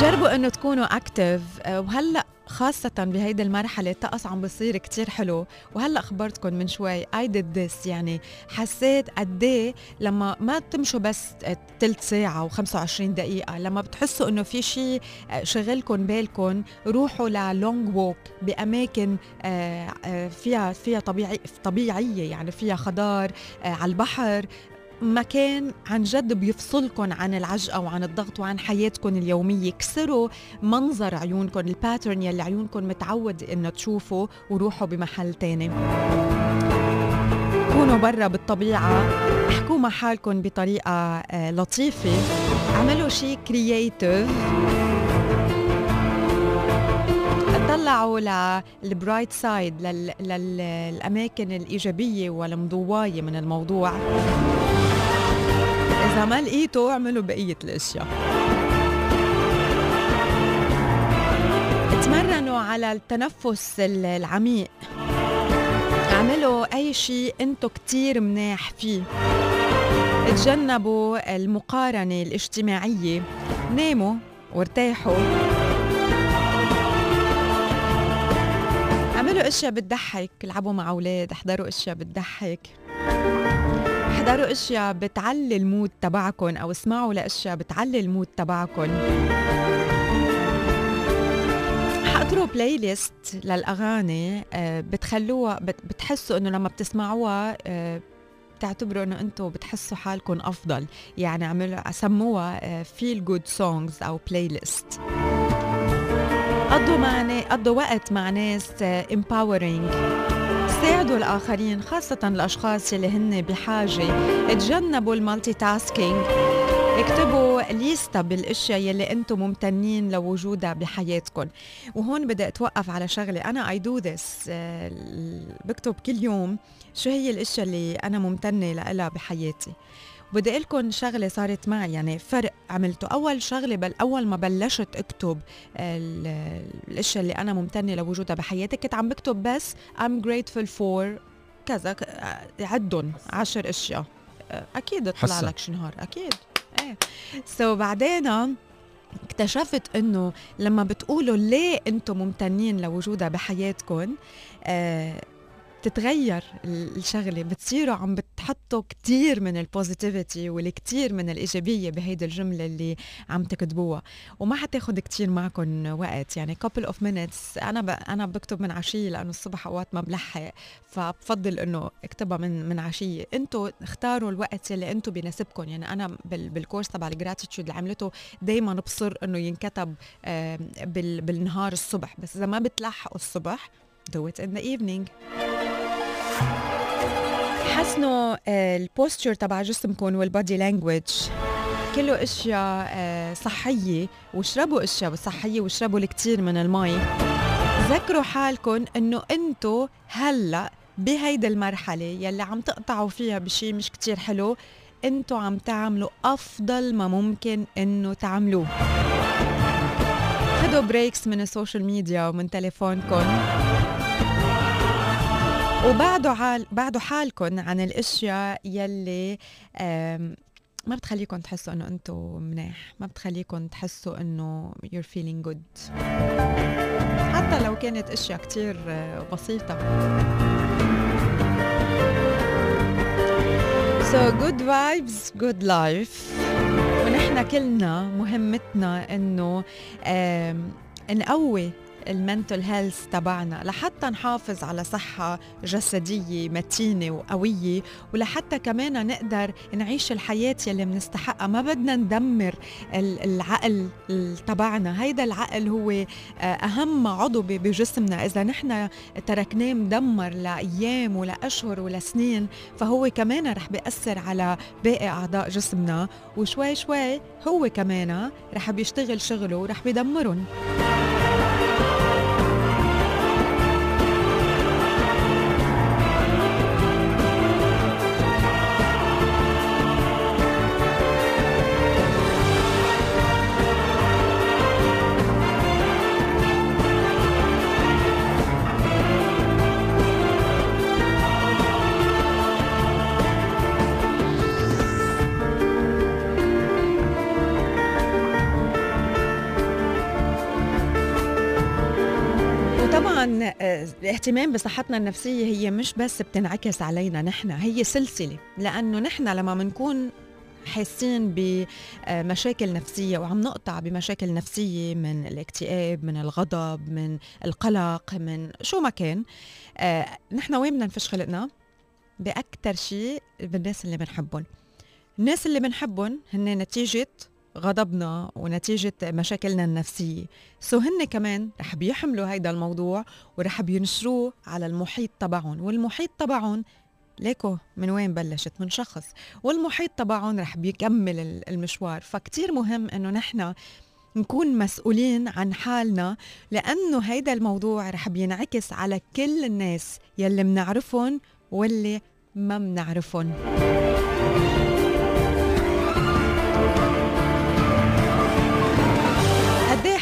جربوا 0.00 0.34
إنه 0.34 0.48
تكونوا 0.48 0.84
اكتف 0.84 1.42
وهلأ 1.68 2.24
خاصة 2.48 2.90
بهيدي 2.98 3.42
المرحلة 3.42 3.90
الطقس 3.90 4.26
عم 4.26 4.40
بصير 4.40 4.76
كتير 4.76 5.10
حلو. 5.10 5.46
وهلأ 5.74 6.00
خبرتكم 6.00 6.54
من 6.54 6.68
شوي 6.68 7.04
I 7.04 7.28
did 7.36 7.56
this 7.58 7.86
يعني 7.86 8.20
حسيت 8.48 9.10
قد 9.10 9.42
إيه 9.42 9.74
لما 10.00 10.36
ما 10.40 10.58
تمشوا 10.58 11.00
بس 11.00 11.24
تلت 11.80 12.00
ساعة 12.00 12.48
و25 12.48 13.00
دقيقة 13.02 13.58
لما 13.58 13.80
بتحسوا 13.80 14.28
إنه 14.28 14.42
في 14.42 14.62
شيء 14.62 15.00
شغلكم 15.42 16.06
بالكم 16.06 16.62
روحوا 16.86 17.28
لل 17.28 17.51
long 17.51 17.96
walk 17.96 18.16
بأماكن 18.42 19.16
آه، 19.42 19.94
آه، 20.04 20.28
فيها 20.28 20.72
فيها 20.72 21.00
طبيعي 21.00 21.40
طبيعية 21.64 22.30
يعني 22.30 22.50
فيها 22.50 22.76
خضار 22.76 23.32
آه، 23.64 23.68
على 23.68 23.90
البحر 23.90 24.46
مكان 25.02 25.72
عن 25.86 26.02
جد 26.02 26.32
بيفصلكم 26.32 27.12
عن 27.12 27.34
العجقة 27.34 27.80
وعن 27.80 28.04
الضغط 28.04 28.40
وعن 28.40 28.58
حياتكم 28.58 29.08
اليومية. 29.16 29.72
كسروا 29.72 30.28
منظر 30.62 31.14
عيونكم 31.14 31.60
ال 31.60 31.68
pattern 31.68 32.22
يلي 32.22 32.42
عيونكم 32.42 32.88
متعود 32.88 33.42
إنه 33.42 33.70
تشوفوا 33.70 34.26
وروحوا 34.50 34.86
بمحل 34.86 35.34
تاني. 35.34 35.70
كونوا 37.72 37.98
برا 37.98 38.26
بالطبيعة 38.26 39.08
احكوا 39.48 39.78
مع 39.78 39.88
حالكم 39.88 40.42
بطريقة 40.42 40.90
آه، 40.90 41.50
لطيفة. 41.50 42.10
اعملوا 42.74 43.08
شيء 43.08 43.38
creative 43.48 44.28
طلعوا 47.68 48.20
لل 48.82 48.94
bright 48.94 49.32
side 49.32 49.74
للأماكن 50.20 51.52
الإيجابية 51.52 52.30
والمضوايه 52.30 53.22
من 53.22 53.36
الموضوع. 53.36 53.92
إذا 56.18 56.26
ما 56.26 56.40
لقيتوا 56.40 56.92
اعملوا 56.92 57.22
بقية 57.22 57.56
الأشياء؟ 57.64 58.06
تمرنوا 62.02 62.58
على 62.58 62.92
التنفس 62.92 63.74
العميق. 63.80 64.70
اعملوا 66.12 66.74
أي 66.74 66.92
شيء 66.92 67.34
أنتوا 67.40 67.70
كتير 67.74 68.20
مناح 68.20 68.70
فيه. 68.70 69.02
تجنبوا 70.28 71.36
المقارنة 71.36 72.22
الاجتماعية. 72.22 73.22
ناموا 73.76 74.14
وارتاحوا. 74.54 75.16
اعملوا 79.16 79.48
أشياء 79.48 79.72
بتضحك. 79.72 80.30
العبوا 80.44 80.72
مع 80.72 80.88
أولاد 80.88 81.32
احضروا 81.32 81.68
أشياء 81.68 81.94
بتضحك. 81.94 82.60
احضروا 84.28 84.52
أشياء 84.52 84.92
بتعلي 84.92 85.56
ال 85.56 85.63
mood 85.63 85.90
تبعكم 86.00 86.56
أو 86.56 86.70
اسمعوا 86.70 87.14
لأشياء 87.14 87.56
بتعلي 87.56 88.00
ال 88.00 88.05
mood 88.05 88.26
تبعكم 88.36 88.86
حضروا 92.04 92.46
playlist 92.46 93.12
للأغاني 93.44 94.44
آه، 94.52 94.80
بتخلوها 94.80 95.58
بت- 95.62 95.86
بتحسوا 95.86 96.36
إنه 96.36 96.50
لما 96.50 96.68
بتسمعوها 96.68 97.58
آه، 97.66 98.00
بتعتبروا 98.58 99.02
إنه 99.02 99.20
أنتم 99.20 99.48
بتحسوا 99.48 99.96
حالكم 99.96 100.38
أفضل. 100.40 100.86
يعني 101.18 101.44
عملوا 101.44 101.90
سموها 101.90 102.82
feel 102.82 103.24
good 103.24 103.42
songs 103.46 104.02
أو 104.02 104.20
playlist 104.30 105.00
قضوا 106.70 106.96
مع 106.96 107.22
نا- 107.22 107.40
قضوا 107.52 107.76
وقت 107.76 108.12
مع 108.12 108.30
ناس 108.30 108.82
empowering 108.82 109.90
ساعدوا 110.82 111.16
الآخرين 111.16 111.82
خاصة 111.82 112.18
الأشخاص 112.24 112.92
اللي 112.92 113.08
هن 113.08 113.42
بحاجة. 113.42 114.04
تجنبوا 114.48 115.14
ال 115.14 115.52
multitasking. 115.52 116.24
اكتبوا 116.98 117.62
ليستا 117.62 118.20
بالأشياء 118.20 118.80
يلي 118.80 119.12
أنتم 119.12 119.38
ممتنين 119.38 120.10
لوجودها 120.10 120.72
بحياتكم. 120.72 121.46
وهون 121.94 122.26
بدي 122.26 122.48
أتوقف 122.48 122.90
على 122.90 123.08
شغلة. 123.08 123.40
أنا 123.40 123.70
I 123.70 123.78
do 123.78 123.98
this 123.98 124.50
بكتب 125.64 125.94
كل 126.06 126.24
يوم 126.24 126.58
شو 126.94 127.10
هي 127.10 127.30
الأشياء 127.30 127.66
اللي 127.66 127.94
أنا 127.94 128.18
ممتنة 128.18 128.72
لها 128.72 129.08
بحياتي. 129.08 129.72
بدي 130.32 130.50
أقول 130.50 130.62
لكم 130.62 130.90
شغلة 130.90 131.28
صارت 131.28 131.68
معي 131.68 131.92
يعني 131.92 132.18
فرق 132.18 132.52
عملته. 132.70 133.06
أول 133.06 133.42
شغلة 133.42 133.76
بل 133.76 133.94
أول 134.00 134.26
ما 134.26 134.36
بلشت 134.36 134.96
أكتب 134.96 135.40
ال- 135.76 136.62
الأشياء 136.88 137.22
اللي 137.22 137.32
أنا 137.34 137.52
ممتنة 137.52 137.94
لوجودها 137.94 138.36
بحياتي 138.36 138.76
كنت 138.76 138.94
عم 138.94 139.08
بكتب 139.08 139.42
بس 139.42 139.74
I'm 139.98 140.22
grateful 140.26 140.66
for 140.78 141.04
كذا 141.66 141.92
ك- 141.92 142.08
عدهم 142.60 143.12
عشر 143.30 143.68
أشياء. 143.68 144.04
أكيد 144.76 145.10
طلع. 145.12 145.40
لك 145.40 145.58
شي 145.58 145.72
نهار 145.72 145.94
أكيد. 145.98 146.34
إيه. 146.82 146.96
سو 147.46 147.74
so 147.74 147.78
بعدين 147.78 148.56
اكتشفت 149.24 149.96
إنه 149.96 150.32
لما 150.58 150.82
بتقولوا 150.82 151.36
ليه 151.36 151.80
أنتم 151.86 152.18
ممتنين 152.18 152.80
لوجودها 152.80 153.28
بحياتكم 153.28 154.14
آه 154.64 155.20
بتتغير 155.82 156.42
ال- 156.64 156.96
الشغلة 156.96 157.42
بتصيروا 157.42 157.94
عم 157.94 158.14
بتحطوا 158.14 158.82
كتير 158.88 159.40
من 159.40 159.56
ال 159.56 159.64
positivity 159.64 160.50
والكتير 160.50 161.12
من 161.12 161.30
الإيجابية 161.30 161.90
بهيدي 161.90 162.24
الجملة 162.24 162.66
اللي 162.66 162.96
عم 163.28 163.44
تكتبوها. 163.44 164.02
وما 164.38 164.56
حتاخد 164.56 164.98
كتير 165.00 165.30
معكم 165.30 165.86
وقت. 165.86 166.36
يعني 166.36 166.56
couple 166.66 166.82
of 166.84 166.94
minutes 166.94 167.62
أنا 167.62 167.80
ب... 167.80 167.90
أنا 167.90 168.26
بكتب 168.26 168.62
من 168.62 168.70
عشية 168.70 169.10
لأنه 169.10 169.30
الصبح 169.30 169.66
أوقات 169.66 169.88
ما 169.94 170.00
بلحق 170.00 170.52
فبفضل 170.86 171.58
إنه 171.58 171.90
اكتبها 172.04 172.38
من 172.38 172.68
من 172.68 172.78
عشية. 172.78 173.26
أنتم 173.34 173.70
اختاروا 173.82 174.30
الوقت 174.30 174.72
اللي 174.72 174.90
أنتم 174.90 175.12
بيناسبكم 175.12 175.64
يعني 175.68 175.92
أنا 175.92 176.16
بال... 176.24 176.50
بال 176.50 176.60
course 176.60 176.88
تبع 176.88 177.08
ال 177.08 177.14
gratitude 177.14 177.68
اللي 177.68 177.78
عملته 177.78 178.10
دائما 178.42 178.74
بصر 178.74 179.14
إنه 179.22 179.38
ينكتب 179.38 179.94
بال... 180.84 181.20
بالنهار 181.20 181.72
الصبح. 181.72 182.14
بس 182.18 182.36
إذا 182.36 182.46
ما 182.46 182.58
بتلحقوا 182.58 183.16
الصبح 183.16 183.70
do 184.16 184.20
it 184.30 184.42
in 184.44 184.48
the 184.56 184.62
evening. 184.62 185.04
حسنوا 187.76 188.36
آه، 188.48 188.76
ال 188.76 188.83
posture 188.83 189.34
تبع 189.34 189.62
جسمكم 189.62 190.14
وال 190.14 190.28
body 190.28 190.56
language 190.56 191.02
كله 191.94 192.22
إشياء 192.22 192.90
آه، 192.94 193.34
صحية. 193.34 194.06
واشربوا 194.34 194.84
إشياء 194.84 195.14
صحية 195.14 195.60
واشربوا 195.60 195.98
الكثير 195.98 196.40
من 196.42 196.56
المي. 196.56 196.98
ذكروا 197.90 198.22
حالكم 198.22 198.84
إنه 198.96 199.22
أنتو 199.30 199.88
هلأ 200.08 200.70
بهيدي 200.98 201.46
المرحلة 201.46 202.04
يلي 202.04 202.42
عم 202.42 202.60
تقطعوا 202.60 203.08
فيها 203.08 203.38
بشي 203.38 203.72
مش 203.72 203.90
كتير 203.90 204.16
حلو 204.18 204.56
أنتو 205.04 205.36
عم 205.36 205.58
تعملوا 205.58 206.08
أفضل 206.24 206.94
ما 206.94 207.08
ممكن 207.08 207.64
إنه 207.78 208.14
تعملوه. 208.14 208.66
خدوا 210.62 210.80
breaks 210.80 211.26
من 211.26 211.40
ال 211.40 211.46
social 211.46 211.84
media 211.84 212.28
ومن 212.28 212.50
تليفونكم 212.50 213.22
وبعدوا 215.86 216.34
حال 216.34 216.66
بعدوا 216.72 217.00
حالكم 217.00 217.58
عن 217.60 217.80
الأشياء 217.80 218.60
يلي 218.64 219.38
ما 220.86 220.96
بتخليكم 220.96 221.40
تحسوا 221.40 221.72
إنه 221.72 221.88
أنتم 221.88 222.42
مناح 222.42 222.94
ما 223.00 223.06
بتخليكم 223.06 223.66
تحسوا 223.66 224.20
إنه 224.20 224.72
you're 224.86 225.06
feeling 225.14 225.48
good. 225.48 225.92
حتى 227.34 227.64
لو 227.64 227.78
كانت 227.78 228.10
أشياء 228.10 228.38
كتير 228.38 228.76
آه، 228.88 229.26
بسيطة. 229.32 229.78
So 234.12 234.32
good 234.42 234.60
vibes, 234.60 235.38
good 235.42 235.62
life. 235.62 236.40
ونحن 237.04 237.48
كلنا 237.50 238.02
مهمتنا 238.02 239.14
إنه 239.14 239.64
نقوي 241.10 241.70
المنتل 242.08 242.60
هيلث 242.60 243.06
تبعنا 243.12 243.62
لحتى 243.64 244.06
نحافظ 244.06 244.64
على 244.64 244.84
صحة 244.84 245.40
جسدية 245.64 246.48
متينة 246.48 247.10
وقوية 247.10 247.82
ولحتى 248.14 248.58
كمان 248.58 249.06
نقدر 249.06 249.52
نعيش 249.74 250.12
الحياة 250.12 250.56
يلي 250.66 250.84
بنستحقها 250.84 251.46
ما 251.46 251.60
بدنا 251.62 251.96
ندمر 251.96 252.54
ال- 252.94 253.24
العقل 253.24 253.88
ال- 254.10 254.36
تبعنا. 254.46 255.02
هيدا 255.02 255.24
العقل 255.24 255.68
هو 255.68 255.90
آه، 255.90 256.04
أهم 256.44 257.06
عضو 257.06 257.42
بجسمنا. 257.42 258.24
إذا 258.26 258.42
نحن 258.42 258.88
تركناه 259.26 259.74
مدمر 259.74 260.28
لأيام 260.34 261.16
ولأشهر 261.16 261.80
ولسنين 261.80 262.46
فهو 262.78 263.10
كمان 263.14 263.52
رح 263.52 263.68
بيأثر 263.70 264.18
على 264.18 264.56
باقي 264.84 265.08
أعضاء 265.08 265.48
جسمنا. 265.48 266.08
وشوي 266.36 266.74
شوي 266.74 267.20
هو 267.48 267.68
كمان 267.74 268.30
رح 268.54 268.70
بيشتغل 268.70 269.20
شغله 269.20 269.56
ورح 269.56 269.84
بيدمرهم 269.84 270.44
وطبعا 303.18 303.54
آه، 303.60 303.88
الاهتمام 304.02 304.52
بصحتنا 304.52 304.96
النفسية 304.96 305.44
هي 305.44 305.70
مش 305.70 305.94
بس 305.94 306.22
بتنعكس 306.22 306.82
علينا 306.82 307.22
نحن 307.22 307.50
هي 307.50 307.84
سلسلة. 307.84 308.38
لأنه 308.58 308.98
نحن 308.98 309.28
لما 309.28 309.54
منكون 309.54 310.10
حاسين 310.66 311.34
بمشاكل 311.34 312.72
نفسية 312.72 313.18
وعم 313.18 313.40
نقطع 313.40 313.80
بمشاكل 313.80 314.34
نفسية 314.34 314.94
من 314.94 315.26
الاكتئاب 315.26 316.04
من 316.04 316.16
الغضب 316.16 316.88
من 316.88 317.18
القلق 317.44 318.14
من 318.14 318.50
شو 318.62 318.80
ما 318.80 318.90
كان 318.90 319.24
آه، 319.78 320.06
نحن 320.32 320.54
وين 320.54 320.72
بدنا 320.72 320.86
نفش 320.86 321.08
خلقنا؟ 321.08 321.48
بأكتر 322.18 322.74
شيء 322.74 323.22
بالناس 323.40 323.84
اللي 323.84 323.96
بنحبهم. 323.96 324.44
الناس 325.18 325.46
اللي 325.46 325.60
بنحبهم 325.60 326.20
هن 326.32 326.58
نتيجة 326.58 327.08
غضبنا 327.58 328.30
ونتيجة 328.36 328.92
مشاكلنا 329.02 329.64
النفسية. 329.64 330.24
سو 330.60 330.78
هن 330.78 331.04
كمان 331.10 331.48
رح 331.60 331.74
بيحملوا 331.76 332.26
هيدا 332.30 332.50
الموضوع 332.50 333.04
ورح 333.38 333.62
بينشروه 333.62 334.32
على 334.46 334.66
المحيط 334.66 335.10
تبعهم. 335.20 335.60
والمحيط 335.62 336.10
تبعهم 336.18 336.64
ليكو 337.20 337.56
من 337.76 337.90
وين 337.90 338.14
بلشت؟ 338.14 338.52
من 338.60 338.70
شخص. 338.70 339.04
والمحيط 339.42 339.90
تبعهم 339.90 340.40
رح 340.40 340.56
بيكمل 340.56 341.18
ال- 341.18 341.48
المشوار. 341.48 342.00
فكتير 342.00 342.52
مهم 342.52 342.88
إنه 342.90 343.10
نحن 343.10 343.54
نكون 344.16 344.58
مسؤولين 344.58 345.28
عن 345.28 345.54
حالنا 345.54 346.16
لأنه 346.50 346.98
هيدا 346.98 347.32
الموضوع 347.32 347.90
رح 347.90 348.08
بينعكس 348.08 348.72
على 348.72 349.00
كل 349.16 349.44
الناس 349.44 349.98
يلي 350.18 350.44
منعرفهم 350.44 351.20
واللي 351.50 352.00
ما 352.34 352.58
منعرفهم. 352.58 353.32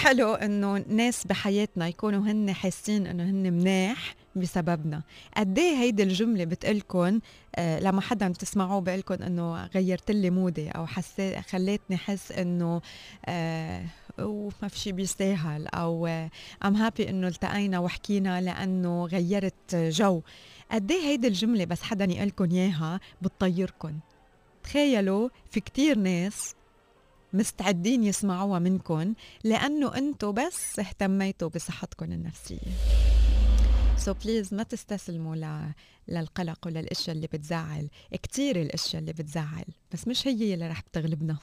حلو 0.06 0.34
إنه 0.34 0.84
ناس 0.88 1.26
بحياتنا 1.26 1.88
يكونوا 1.88 2.20
هن 2.20 2.52
حاسين 2.52 3.06
إنه 3.06 3.24
هن 3.24 3.52
مناح 3.52 4.14
بسببنا. 4.36 5.02
قد 5.36 5.58
إيه 5.58 5.76
هيدي 5.76 6.02
الجملة 6.02 6.44
بتقلكن 6.44 7.20
آه 7.56 7.80
لما 7.80 8.00
حدا 8.00 8.28
بتسمعوه 8.28 8.80
بقلكن 8.80 9.22
إنه 9.22 9.66
غيرت 9.66 10.10
لي 10.10 10.30
mood 10.30 10.62
ي 10.62 10.70
أو 10.70 10.86
حسيت 10.86 11.38
خليتني 11.38 11.96
احس 11.96 12.32
إنه 12.32 12.80
آه 13.26 13.84
وما 14.18 14.68
في 14.68 14.78
شيء 14.78 14.92
بيستاهل 14.92 15.66
أو 15.66 16.06
I'm 16.64 16.76
happy 16.76 17.08
إنه 17.10 17.28
التقينا 17.28 17.78
وحكينا 17.78 18.40
لأنه 18.40 19.04
غيرت 19.06 19.74
جو. 19.74 20.22
قد 20.72 20.90
إيه 20.90 21.02
هيدي 21.02 21.28
الجملة 21.28 21.64
بس 21.64 21.82
حدا 21.82 22.04
يقلكن 22.04 22.50
إياها 22.50 23.00
بتطيركن. 23.22 23.94
تخيلوا 24.64 25.28
في 25.50 25.60
كتير 25.60 25.98
ناس 25.98 26.54
مستعدين 27.32 28.04
يسمعوها 28.04 28.58
منكم 28.58 29.14
لأنه 29.44 29.96
أنتم 29.96 30.32
بس 30.32 30.78
اهتميتوا 30.78 31.48
بصحتكم 31.48 32.12
النفسية. 32.12 32.58
so 33.98 34.16
so 34.24 34.32
please 34.32 34.54
ما 34.54 34.62
تستسلموا 34.62 35.36
ل... 35.36 35.72
للقلق 36.08 36.58
وللأشياء 36.66 37.16
اللي 37.16 37.26
بتزعل 37.26 37.88
كتير 38.22 38.62
الأشياء 38.62 39.00
اللي 39.00 39.12
بتزعل 39.12 39.64
بس 39.92 40.08
مش 40.08 40.28
هي 40.28 40.54
اللي 40.54 40.68
رح 40.68 40.80
بتغلبنا 40.82 41.36